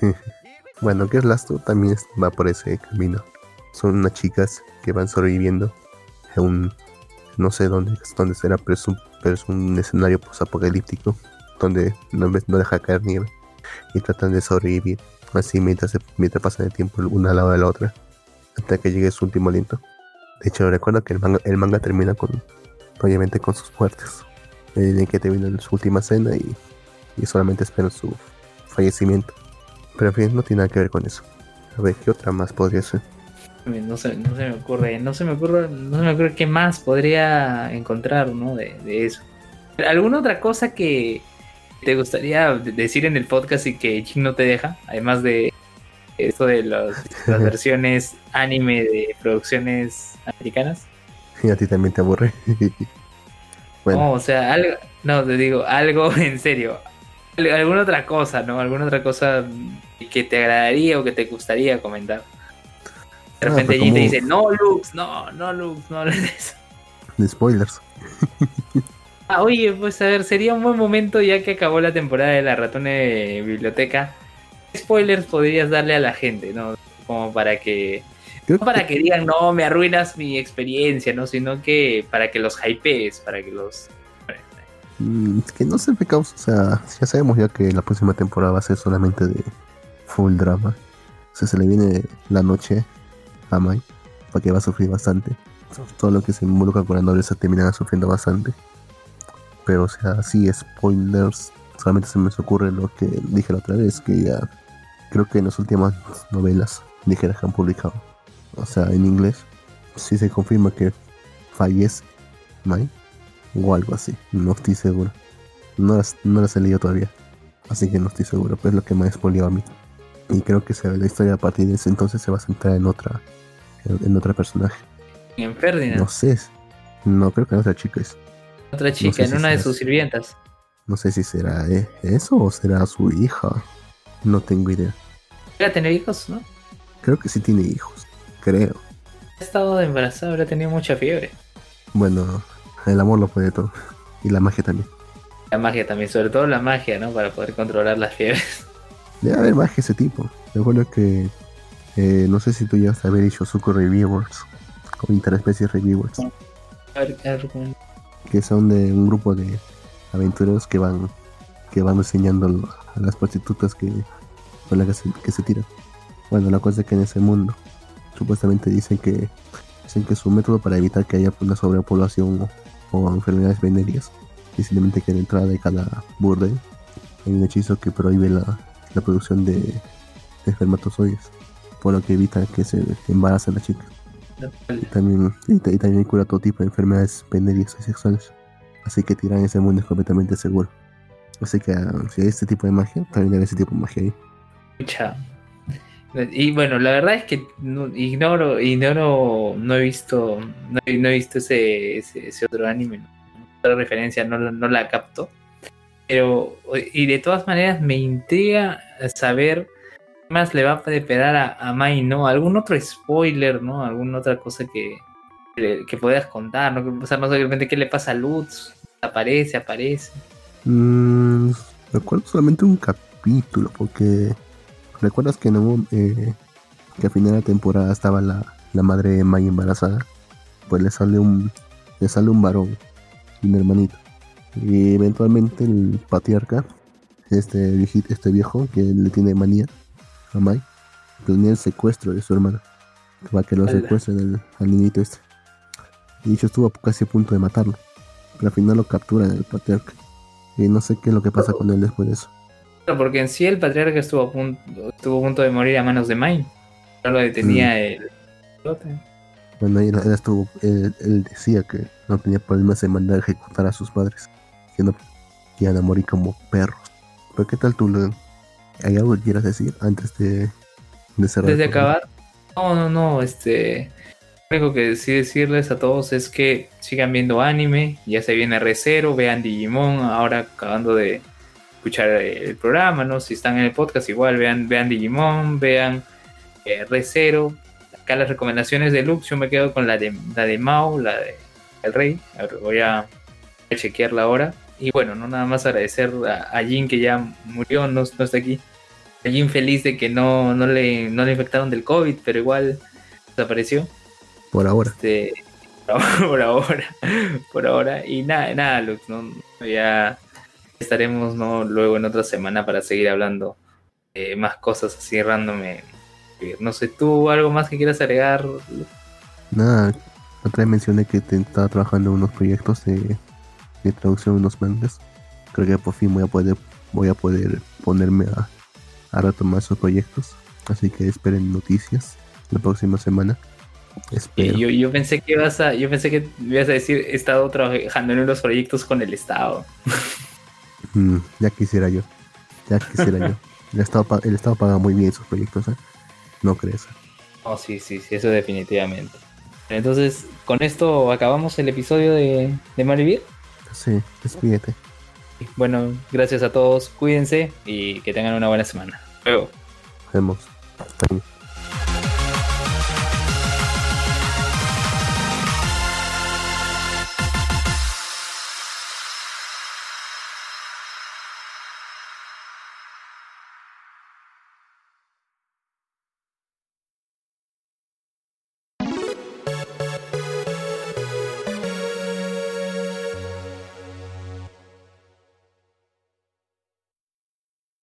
Bueno, 0.80 1.08
Last 1.10 1.48
Tour 1.48 1.60
también 1.64 1.94
es- 1.94 2.06
va 2.22 2.30
por 2.30 2.48
ese 2.48 2.78
camino. 2.78 3.22
Son 3.72 3.94
unas 3.96 4.14
chicas 4.14 4.62
que 4.82 4.92
van 4.92 5.08
sobreviviendo 5.08 5.72
a 6.36 6.40
un, 6.40 6.72
no 7.36 7.50
sé 7.50 7.68
dónde, 7.68 7.98
dónde 8.16 8.34
será, 8.34 8.56
pero 8.58 8.74
es 8.74 8.86
un, 8.88 8.96
pero 9.22 9.34
es 9.34 9.48
un 9.48 9.78
escenario 9.78 10.18
posapocalíptico 10.20 11.16
donde 11.60 11.94
no, 12.12 12.30
no 12.46 12.58
deja 12.58 12.78
caer 12.78 13.04
nieve 13.04 13.26
y 13.94 14.00
tratan 14.00 14.32
de 14.32 14.40
sobrevivir 14.40 14.98
así 15.34 15.60
mientras, 15.60 15.92
mientras 16.16 16.42
pasan 16.42 16.66
el 16.66 16.72
tiempo 16.72 17.02
una 17.02 17.30
al 17.30 17.36
lado 17.36 17.50
de 17.50 17.58
la 17.58 17.66
otra 17.66 17.92
hasta 18.56 18.78
que 18.78 18.90
llegue 18.92 19.10
su 19.10 19.24
último 19.24 19.50
aliento. 19.50 19.80
De 20.40 20.48
hecho, 20.48 20.70
recuerdo 20.70 21.02
que 21.02 21.14
el 21.14 21.20
manga, 21.20 21.40
el 21.44 21.56
manga 21.56 21.78
termina 21.80 22.14
con, 22.14 22.42
obviamente, 23.00 23.40
con 23.40 23.54
sus 23.54 23.72
muertes. 23.78 24.24
El 24.74 25.06
que 25.08 25.18
termina 25.18 25.60
su 25.60 25.74
última 25.74 26.00
cena 26.00 26.36
y, 26.36 26.56
y 27.16 27.26
solamente 27.26 27.64
esperan 27.64 27.90
su 27.90 28.14
fallecimiento. 28.68 29.34
Pero 29.98 30.10
en 30.10 30.14
fin, 30.14 30.34
no 30.34 30.42
tiene 30.42 30.58
nada 30.62 30.68
que 30.72 30.80
ver 30.80 30.90
con 30.90 31.04
eso. 31.04 31.22
A 31.76 31.82
ver, 31.82 31.94
¿qué 31.96 32.10
otra 32.10 32.32
más 32.32 32.52
podría 32.52 32.80
ser? 32.82 33.00
no 33.66 33.98
se, 33.98 34.16
no 34.16 34.34
se 34.34 34.48
me 34.48 34.54
ocurre, 34.54 34.98
no 34.98 35.12
se 35.12 35.24
me 35.24 35.32
ocurre, 35.32 35.68
no 35.68 35.98
se 35.98 36.02
me 36.02 36.10
ocurre 36.12 36.34
qué 36.34 36.46
más 36.46 36.80
podría 36.80 37.70
encontrar, 37.74 38.28
¿no? 38.30 38.54
De, 38.56 38.78
de 38.82 39.04
eso. 39.04 39.20
¿Alguna 39.86 40.20
otra 40.20 40.40
cosa 40.40 40.72
que 40.74 41.20
te 41.84 41.94
gustaría 41.94 42.54
decir 42.54 43.04
en 43.04 43.16
el 43.18 43.26
podcast 43.26 43.66
y 43.66 43.76
que 43.76 44.02
Jin 44.02 44.22
no 44.22 44.34
te 44.34 44.44
deja? 44.44 44.78
Además 44.86 45.22
de 45.22 45.52
esto 46.16 46.46
de 46.46 46.62
los- 46.62 46.96
las 47.26 47.42
versiones 47.42 48.14
anime 48.32 48.84
de 48.84 49.14
producciones 49.20 50.14
americanas. 50.24 50.86
Y 51.42 51.50
a 51.50 51.56
ti 51.56 51.66
también 51.66 51.92
te 51.92 52.00
aburre. 52.00 52.32
bueno, 53.84 54.00
No, 54.00 54.12
o 54.12 54.18
sea, 54.20 54.52
algo, 54.54 54.70
no, 55.04 55.22
te 55.24 55.36
digo, 55.36 55.64
algo 55.66 56.12
en 56.16 56.38
serio. 56.38 56.78
Al- 57.36 57.50
Alguna 57.50 57.82
otra 57.82 58.06
cosa, 58.06 58.42
¿no? 58.42 58.60
Alguna 58.60 58.86
otra 58.86 59.02
cosa 59.02 59.44
que 60.06 60.24
te 60.24 60.38
agradaría 60.38 60.98
o 60.98 61.04
que 61.04 61.12
te 61.12 61.24
gustaría 61.26 61.80
comentar. 61.82 62.22
De 63.40 63.46
Ah, 63.46 63.50
repente 63.50 63.78
Jin 63.78 63.94
te 63.94 64.00
dice, 64.00 64.20
no, 64.20 64.50
Lux, 64.50 64.94
no, 64.94 65.30
no, 65.32 65.52
Lux, 65.52 65.90
no 65.90 65.98
hables 66.00 66.20
de 66.22 66.28
eso. 66.28 66.54
de 67.16 67.28
spoilers. 67.28 67.80
Ah, 69.30 69.42
oye, 69.42 69.74
pues 69.74 70.00
a 70.00 70.06
ver, 70.06 70.24
sería 70.24 70.54
un 70.54 70.62
buen 70.62 70.78
momento 70.78 71.20
ya 71.20 71.42
que 71.42 71.50
acabó 71.50 71.82
la 71.82 71.92
temporada 71.92 72.30
de 72.30 72.40
la 72.40 72.56
ratone 72.56 73.42
biblioteca. 73.42 74.14
¿Qué 74.72 74.78
spoilers 74.78 75.26
podrías 75.26 75.68
darle 75.68 75.94
a 75.94 76.00
la 76.00 76.14
gente, 76.14 76.54
no? 76.54 76.76
Como 77.06 77.30
para 77.34 77.60
que. 77.60 78.02
No 78.46 78.58
para 78.58 78.86
que 78.86 78.94
digan, 78.98 79.26
no, 79.26 79.52
me 79.52 79.64
arruinas 79.64 80.16
mi 80.16 80.38
experiencia, 80.38 81.12
¿no? 81.12 81.26
Sino 81.26 81.60
que 81.60 82.06
para 82.10 82.30
que 82.30 82.38
los 82.38 82.56
hypees, 82.58 83.20
para 83.20 83.42
que 83.42 83.50
los. 83.50 83.88
Mm, 84.98 85.40
es 85.44 85.52
que 85.52 85.66
no 85.66 85.76
sé, 85.76 85.92
pecados. 85.92 86.32
O 86.32 86.38
sea, 86.38 86.82
ya 86.98 87.06
sabemos 87.06 87.36
ya 87.36 87.48
que 87.50 87.70
la 87.70 87.82
próxima 87.82 88.14
temporada 88.14 88.54
va 88.54 88.60
a 88.60 88.62
ser 88.62 88.78
solamente 88.78 89.26
de 89.26 89.44
full 90.18 90.36
drama. 90.36 90.74
O 91.40 91.46
se 91.46 91.56
le 91.56 91.68
viene 91.68 92.02
la 92.28 92.42
noche 92.42 92.84
a 93.52 93.60
Mai, 93.60 93.80
porque 94.32 94.50
va 94.50 94.58
a 94.58 94.60
sufrir 94.60 94.90
bastante. 94.90 95.30
Todo 95.96 96.10
lo 96.10 96.22
que 96.22 96.32
se 96.32 96.44
involucra 96.44 96.82
con 96.82 96.96
la 96.96 97.02
nobleza 97.02 97.36
terminará 97.36 97.72
sufriendo 97.72 98.08
bastante. 98.08 98.52
Pero, 99.64 99.84
o 99.84 99.88
sea, 99.88 100.20
sí, 100.24 100.50
spoilers. 100.52 101.52
Solamente 101.76 102.08
se 102.08 102.18
me 102.18 102.30
ocurre 102.36 102.72
lo 102.72 102.88
que 102.96 103.06
dije 103.28 103.52
la 103.52 103.60
otra 103.60 103.76
vez, 103.76 104.00
que 104.00 104.24
ya 104.24 104.50
creo 105.10 105.26
que 105.26 105.38
en 105.38 105.44
las 105.44 105.60
últimas 105.60 105.94
novelas 106.32 106.82
ligeras 107.06 107.38
que 107.38 107.46
han 107.46 107.52
publicado, 107.52 107.94
o 108.56 108.66
sea, 108.66 108.90
en 108.90 109.06
inglés, 109.06 109.36
sí 109.94 110.18
se 110.18 110.28
confirma 110.28 110.72
que 110.72 110.92
fallece 111.52 112.02
Mai 112.64 112.90
o 113.54 113.72
algo 113.72 113.94
así. 113.94 114.16
No 114.32 114.50
estoy 114.50 114.74
seguro. 114.74 115.12
No 115.76 115.96
las, 115.96 116.16
no 116.24 116.40
las 116.40 116.56
he 116.56 116.60
leído 116.60 116.80
todavía. 116.80 117.08
Así 117.68 117.88
que 117.88 118.00
no 118.00 118.08
estoy 118.08 118.24
seguro. 118.24 118.56
Pero 118.56 118.70
es 118.70 118.74
lo 118.74 118.82
que 118.82 118.96
me 118.96 119.06
ha 119.06 119.12
spoileado 119.12 119.46
a 119.46 119.50
mí. 119.50 119.62
Y 120.30 120.40
creo 120.42 120.64
que 120.64 120.74
se- 120.74 120.96
la 120.96 121.06
historia 121.06 121.34
a 121.34 121.36
partir 121.38 121.66
de 121.66 121.74
ese 121.74 121.88
entonces 121.88 122.20
se 122.20 122.30
va 122.30 122.36
a 122.36 122.40
centrar 122.40 122.74
en 122.76 122.86
otra. 122.86 123.20
En, 123.84 123.98
en 124.04 124.16
otra 124.16 124.32
personaje. 124.34 124.76
En 125.36 125.54
Ferdinand, 125.56 126.00
No 126.00 126.08
sé. 126.08 126.38
No 127.04 127.30
creo 127.30 127.46
que 127.46 127.54
en 127.54 127.60
otra 127.60 127.74
chica 127.74 128.00
es. 128.00 128.16
otra 128.72 128.92
chica, 128.92 129.12
sé 129.14 129.22
en 129.22 129.28
si 129.30 129.36
una 129.36 129.48
de 129.48 129.58
sus 129.58 129.76
sirvientas. 129.78 130.36
No 130.86 130.96
sé 130.96 131.12
si 131.12 131.22
será 131.22 131.66
eh, 131.68 131.88
eso 132.02 132.36
o 132.36 132.50
será 132.50 132.84
su 132.86 133.10
hija. 133.12 133.62
No 134.24 134.40
tengo 134.40 134.70
idea. 134.70 134.94
Llega 135.58 135.70
a 135.70 135.72
tener 135.72 135.92
hijos, 135.92 136.28
¿no? 136.28 136.40
Creo 137.02 137.18
que 137.18 137.28
sí 137.28 137.40
tiene 137.40 137.62
hijos. 137.62 138.06
Creo. 138.40 138.74
Ha 139.40 139.44
estado 139.44 139.80
embarazada, 139.80 140.32
habrá 140.32 140.46
tenido 140.46 140.70
mucha 140.70 140.96
fiebre. 140.96 141.30
Bueno, 141.92 142.42
el 142.86 142.98
amor 143.00 143.18
lo 143.20 143.28
puede 143.28 143.50
todo. 143.52 143.72
Y 144.24 144.30
la 144.30 144.40
magia 144.40 144.64
también. 144.64 144.88
La 145.50 145.58
magia 145.58 145.86
también, 145.86 146.10
sobre 146.10 146.28
todo 146.30 146.46
la 146.46 146.58
magia, 146.60 146.98
¿no? 146.98 147.10
Para 147.12 147.30
poder 147.30 147.54
controlar 147.54 147.96
las 147.98 148.14
fiebres. 148.14 148.66
Debe 149.22 149.38
haber 149.38 149.54
magia 149.54 149.74
ese 149.78 149.94
tipo. 149.94 150.28
Recuerdo 150.54 150.88
que. 150.90 151.28
eh, 151.96 152.26
no 152.28 152.38
sé 152.40 152.52
si 152.52 152.66
tú 152.66 152.76
llegaste 152.76 153.08
a 153.08 153.10
ver 153.10 153.24
Ishozuku 153.24 153.72
Reviewers. 153.72 154.40
O 155.08 155.12
Interespecies 155.12 155.70
Reviewers. 155.72 156.18
Que 158.30 158.42
son 158.42 158.68
de 158.68 158.92
un 158.92 159.06
grupo 159.06 159.34
de 159.34 159.58
aventureros 160.12 160.66
que 160.66 160.78
van 160.78 161.08
que 161.70 161.82
van 161.82 161.98
enseñando 161.98 162.46
a 162.94 163.00
las 163.00 163.14
prostitutas 163.16 163.74
que 163.74 163.92
con 164.68 164.78
las 164.78 164.86
que 164.86 164.94
se, 164.94 165.12
que 165.22 165.30
se 165.30 165.42
tiran. 165.42 165.64
Bueno, 166.30 166.50
la 166.50 166.58
cosa 166.58 166.80
es 166.80 166.86
que 166.86 166.94
en 166.94 167.02
ese 167.02 167.20
mundo 167.20 167.54
supuestamente 168.16 168.70
dicen 168.70 168.98
que 168.98 169.28
dicen 169.84 170.04
que 170.04 170.16
su 170.16 170.30
método 170.30 170.58
para 170.58 170.76
evitar 170.78 171.06
que 171.06 171.18
haya 171.18 171.32
una 171.40 171.56
sobrepoblación 171.56 172.48
o, 172.92 172.98
o 172.98 173.14
enfermedades 173.14 173.60
venéreas 173.60 174.10
es 174.56 174.66
simplemente 174.66 175.00
que 175.00 175.12
en 175.12 175.18
la 175.18 175.20
entrada 175.20 175.46
de 175.46 175.58
cada 175.58 176.02
burdel 176.18 176.58
hay 177.24 177.32
un 177.32 177.44
hechizo 177.44 177.78
que 177.78 177.90
prohíbe 177.90 178.28
la, 178.30 178.58
la 178.94 179.00
producción 179.02 179.44
de, 179.44 179.54
de 179.54 179.80
espermatozoides, 180.46 181.30
por 181.82 181.94
lo 181.94 182.00
que 182.00 182.14
evita 182.14 182.44
que 182.54 182.64
se 182.64 182.82
embaracen 183.08 183.54
las 183.54 183.64
chicas. 183.64 183.86
Y 184.68 184.86
también, 184.86 185.34
y, 185.48 185.58
ta- 185.58 185.72
y 185.72 185.78
también 185.78 186.04
cura 186.04 186.24
todo 186.24 186.38
tipo 186.40 186.58
de 186.58 186.66
enfermedades 186.66 187.24
venéreas 187.30 187.76
y 187.78 187.82
sexuales. 187.82 188.32
Así 188.84 189.02
que 189.02 189.14
tirar 189.16 189.38
en 189.40 189.44
ese 189.46 189.58
mundo 189.60 189.80
es 189.80 189.86
completamente 189.86 190.36
seguro. 190.36 190.68
Así 191.40 191.58
que 191.60 191.72
ah, 191.72 191.92
si 192.10 192.22
hay 192.22 192.28
este 192.28 192.46
tipo 192.46 192.66
de 192.66 192.72
magia, 192.72 193.04
también 193.12 193.34
hay 193.34 193.44
ese 193.44 193.56
tipo 193.56 193.72
de 193.72 193.80
magia 193.80 194.02
ahí. 194.04 194.12
Y 196.32 196.52
bueno, 196.52 196.78
la 196.78 196.92
verdad 196.92 197.14
es 197.14 197.24
que 197.24 197.42
no- 197.58 197.88
ignoro, 197.94 198.58
ignoro, 198.60 199.54
no 199.58 199.74
he 199.74 199.80
visto, 199.82 200.40
no 200.70 200.80
he, 200.86 200.96
no 200.96 201.08
he 201.08 201.14
visto 201.14 201.38
ese, 201.38 201.98
ese, 201.98 202.28
ese 202.28 202.46
otro 202.46 202.66
anime, 202.66 203.00
otra 203.58 203.74
referencia, 203.74 204.24
no, 204.24 204.38
no 204.38 204.68
la 204.68 204.88
capto. 204.88 205.28
Pero, 206.08 206.56
y 206.92 207.06
de 207.06 207.18
todas 207.18 207.46
maneras 207.46 207.80
me 207.80 207.96
intriga 207.96 208.80
saber 209.14 209.68
qué 210.26 210.34
más 210.34 210.54
le 210.54 210.64
va 210.64 210.82
a 210.84 210.90
esperar 210.90 211.36
a, 211.36 211.52
a 211.60 211.72
Mai, 211.74 212.02
¿no? 212.02 212.26
Algún 212.26 212.56
otro 212.56 212.78
spoiler, 212.80 213.62
¿no? 213.62 213.84
Alguna 213.84 214.18
otra 214.18 214.38
cosa 214.38 214.64
que, 214.72 214.96
que, 215.54 215.84
que 215.86 215.96
puedas 215.98 216.26
contar, 216.26 216.72
¿no? 216.72 217.02
O 217.02 217.06
sea, 217.06 217.18
no 217.18 217.28
sé 217.28 217.34
de 217.34 217.44
repente 217.44 217.68
qué 217.68 217.76
le 217.76 217.86
pasa 217.86 218.12
a 218.12 218.14
Lutz, 218.14 218.74
aparece, 219.02 219.56
aparece. 219.58 220.12
Mm, 220.64 221.50
recuerdo 221.92 222.26
solamente 222.26 222.64
un 222.64 222.76
capítulo, 222.76 223.70
porque 223.76 224.34
recuerdas 225.00 225.36
que 225.36 225.48
un, 225.48 225.86
eh, 225.92 226.32
que 227.00 227.06
a 227.06 227.10
final 227.10 227.32
de 227.32 227.38
la 227.38 227.44
temporada 227.44 227.92
estaba 227.92 228.20
la, 228.20 228.54
la 228.72 228.82
madre 228.82 229.10
de 229.10 229.24
Mai 229.24 229.46
embarazada, 229.46 229.98
pues 230.68 230.82
le 230.82 230.90
sale 230.90 231.18
un 231.18 231.50
le 232.00 232.08
sale 232.08 232.30
un 232.30 232.40
varón, 232.40 232.76
un 233.42 233.54
hermanito, 233.54 233.96
y 234.56 234.94
eventualmente 234.94 235.64
el 235.64 236.00
patriarca, 236.08 236.64
este 237.30 237.70
viejito, 237.72 238.12
este 238.12 238.30
viejo 238.30 238.68
que 238.72 238.82
le 238.82 239.10
tiene 239.10 239.34
manía 239.34 239.66
a 240.32 240.40
Mai, 240.40 240.60
planea 241.24 241.52
el 241.52 241.56
secuestro 241.56 242.12
de 242.12 242.22
su 242.22 242.34
hermana, 242.34 242.62
para 243.30 243.46
que 243.46 243.56
lo 243.56 243.68
secuestren 243.68 244.18
al, 244.18 244.42
al 244.58 244.70
niñito 244.70 245.00
este. 245.00 245.18
Y 246.24 246.30
dicho 246.30 246.46
estuvo 246.46 246.70
casi 246.70 247.04
a 247.04 247.06
punto 247.06 247.34
de 247.34 247.38
matarlo, 247.38 247.74
pero 248.36 248.48
al 248.48 248.54
final 248.54 248.76
lo 248.76 248.84
capturan 248.84 249.30
el 249.30 249.44
patriarca. 249.44 249.92
Y 250.56 250.68
no 250.68 250.80
sé 250.80 250.98
qué 251.00 251.10
es 251.10 251.14
lo 251.14 251.22
que 251.22 251.30
pasa 251.30 251.52
con 251.52 251.70
él 251.70 251.80
después 251.80 252.08
de 252.08 252.14
eso. 252.14 252.28
Porque 252.96 253.20
en 253.20 253.28
sí 253.28 253.46
el 253.46 253.58
patriarca 253.58 253.98
estuvo 253.98 254.22
a 254.22 254.32
punto, 254.32 254.60
estuvo 254.88 255.18
a 255.18 255.22
punto 255.22 255.42
de 255.42 255.50
morir 255.50 255.78
a 255.78 255.82
manos 255.82 256.08
de 256.08 256.14
Mai. 256.14 256.46
No 257.04 257.10
lo 257.10 257.18
detenía 257.18 257.78
el. 257.78 258.10
Bueno, 259.60 259.80
él, 259.80 259.94
él 260.04 260.12
estuvo, 260.12 260.48
él, 260.62 260.94
él 261.00 261.24
decía 261.24 261.62
que 261.62 261.86
no 262.08 262.18
tenía 262.18 262.38
problemas 262.38 262.82
en 262.82 262.92
mandar 262.92 263.16
a 263.16 263.18
ejecutar 263.20 263.66
a 263.66 263.72
sus 263.72 263.90
padres, 263.90 264.28
que 264.78 264.84
no 264.84 264.94
iban 265.60 265.76
a 265.76 265.82
morir 265.82 266.06
como 266.06 266.34
perros. 266.50 266.78
Pero 267.36 267.46
¿qué 267.46 267.56
tal 267.56 267.74
tú, 267.74 267.88
Leon? 267.88 268.14
¿Hay 268.84 268.96
algo 268.96 269.16
que 269.16 269.22
quieras 269.22 269.42
decir 269.42 269.74
antes 269.80 270.16
de, 270.16 270.48
de 271.16 271.28
cerrar? 271.28 271.50
Antes 271.50 271.58
de 271.58 271.64
el 271.64 271.70
programa? 271.70 271.98
acabar. 271.98 272.08
No, 272.56 272.74
no, 272.74 272.88
no, 272.88 273.22
este. 273.22 273.90
Lo 274.48 274.56
único 274.56 274.72
que 274.72 274.96
sí 274.96 275.12
decirles 275.12 275.70
a 275.70 275.78
todos 275.78 276.12
es 276.14 276.30
que 276.30 276.70
sigan 276.80 277.12
viendo 277.12 277.42
anime. 277.42 277.98
Ya 278.06 278.22
se 278.22 278.34
viene 278.34 278.58
R0, 278.58 279.14
vean 279.14 279.42
Digimon. 279.42 279.98
Ahora 279.98 280.38
acabando 280.40 280.94
de 280.94 281.20
escuchar 281.76 282.08
el 282.08 282.56
programa, 282.56 283.04
¿no? 283.04 283.20
Si 283.20 283.34
están 283.34 283.58
en 283.58 283.64
el 283.64 283.72
podcast, 283.72 284.08
igual 284.08 284.38
vean, 284.38 284.68
vean 284.68 284.88
Digimon, 284.88 285.60
vean 285.60 286.02
eh, 286.64 286.86
R0. 286.88 287.54
Acá 288.00 288.16
las 288.16 288.28
recomendaciones 288.28 288.92
de 288.92 289.02
Lux, 289.02 289.28
yo 289.28 289.36
me 289.36 289.50
quedo 289.50 289.74
con 289.74 289.86
la 289.86 289.98
de, 289.98 290.14
la 290.34 290.46
de 290.46 290.56
Mao, 290.56 290.98
la 290.98 291.18
de 291.18 291.34
El 291.82 291.92
Rey. 291.92 292.18
Voy 292.62 292.80
a 292.80 293.06
chequearla 293.76 294.22
ahora. 294.22 294.54
Y 294.80 294.90
bueno, 294.92 295.14
no 295.14 295.26
nada 295.26 295.44
más 295.44 295.66
agradecer 295.66 296.12
a, 296.26 296.56
a 296.56 296.64
Jin 296.64 296.88
que 296.88 296.98
ya 297.00 297.26
murió, 297.44 297.86
no, 297.88 298.04
no 298.18 298.24
está 298.24 298.38
aquí. 298.38 298.60
A 299.24 299.28
Jin 299.28 299.50
feliz 299.50 299.82
de 299.82 299.96
que 299.96 300.08
no, 300.08 300.54
no, 300.54 300.66
le, 300.66 301.10
no 301.10 301.24
le 301.24 301.32
infectaron 301.32 301.70
del 301.70 301.84
COVID, 301.84 302.16
pero 302.24 302.38
igual 302.38 302.78
desapareció. 303.28 303.88
Por 304.52 304.66
ahora. 304.66 304.90
Este, 304.90 305.32
por 306.26 306.42
ahora, 306.42 306.84
por 307.52 307.66
ahora. 307.66 308.06
Y 308.06 308.22
nada, 308.22 308.54
nada, 308.54 308.80
Lux, 308.82 309.08
¿no? 309.08 309.24
ya 309.66 310.18
estaremos 310.78 311.34
¿no? 311.34 311.64
luego 311.64 311.96
en 311.96 312.04
otra 312.04 312.22
semana 312.22 312.64
para 312.64 312.82
seguir 312.82 313.08
hablando 313.08 313.56
eh, 314.14 314.36
más 314.36 314.56
cosas 314.58 314.96
así 314.96 315.20
random. 315.22 315.62
eh. 315.64 315.84
No 316.60 316.72
sé, 316.72 316.86
tú 316.86 317.30
algo 317.30 317.50
más 317.50 317.68
que 317.68 317.76
quieras 317.76 318.00
agregar. 318.00 318.44
Nada, 319.50 319.92
otra 320.44 320.62
vez 320.62 320.68
mencioné 320.68 321.04
que 321.04 321.20
te 321.20 321.36
estaba 321.36 321.68
trabajando 321.68 322.10
en 322.10 322.16
unos 322.16 322.30
proyectos 322.30 322.84
de, 322.84 323.16
traducción 323.92 324.36
unos 324.36 324.60
mangas. 324.60 324.98
Creo 325.52 325.66
que 325.66 325.78
por 325.78 325.94
fin 325.94 326.12
voy 326.12 326.22
a 326.22 326.26
poder, 326.26 326.56
voy 326.92 327.08
a 327.08 327.14
poder 327.14 327.60
ponerme 327.84 328.26
a, 328.26 328.48
a 329.12 329.20
retomar 329.20 329.58
esos 329.58 329.78
proyectos. 329.78 330.34
Así 330.68 330.90
que 330.90 331.08
esperen 331.08 331.52
noticias 331.52 332.16
la 332.50 332.58
próxima 332.58 332.98
semana. 332.98 333.38
Espero. 334.12 334.56
yo, 334.56 334.68
yo 334.68 334.90
pensé 334.92 335.20
que 335.20 335.32
ibas 335.32 335.60
a, 335.60 335.74
yo 335.74 335.90
pensé 335.90 336.10
que 336.10 336.28
ibas 336.40 336.68
a 336.68 336.72
decir 336.72 337.04
he 337.08 337.16
estado 337.16 337.48
trabajando 337.50 338.12
en 338.12 338.20
unos 338.20 338.40
proyectos 338.40 338.84
con 338.84 339.02
el 339.02 339.12
Estado. 339.12 339.64
Mm, 340.94 341.18
ya 341.40 341.50
quisiera 341.50 341.88
yo. 341.88 342.02
Ya 342.68 342.78
quisiera 342.78 343.28
yo. 343.28 343.34
El 343.74 343.80
Estado, 343.80 344.06
el 344.24 344.34
Estado 344.34 344.56
paga 344.56 344.78
muy 344.78 344.94
bien 344.94 345.12
sus 345.12 345.26
proyectos, 345.26 345.68
¿eh? 345.68 345.74
No 346.40 346.54
crees. 346.56 346.86
Oh, 347.42 347.58
sí, 347.58 347.78
sí, 347.80 348.00
sí, 348.00 348.14
eso 348.14 348.28
definitivamente. 348.28 349.12
Entonces, 349.68 350.24
con 350.46 350.62
esto 350.62 351.12
acabamos 351.12 351.58
el 351.58 351.68
episodio 351.68 352.14
de, 352.14 352.54
de 352.78 352.84
Malvivir. 352.84 353.20
Sí, 353.72 354.02
despídete. 354.22 354.74
Bueno, 355.56 355.92
gracias 356.10 356.42
a 356.42 356.52
todos, 356.52 356.88
cuídense 356.88 357.52
y 357.64 358.00
que 358.00 358.12
tengan 358.12 358.34
una 358.34 358.48
buena 358.48 358.64
semana. 358.64 359.00
Luego. 359.24 359.50
Nos 360.04 360.12
vemos. 360.12 360.38
Hasta 360.78 361.06
luego. 361.10 361.37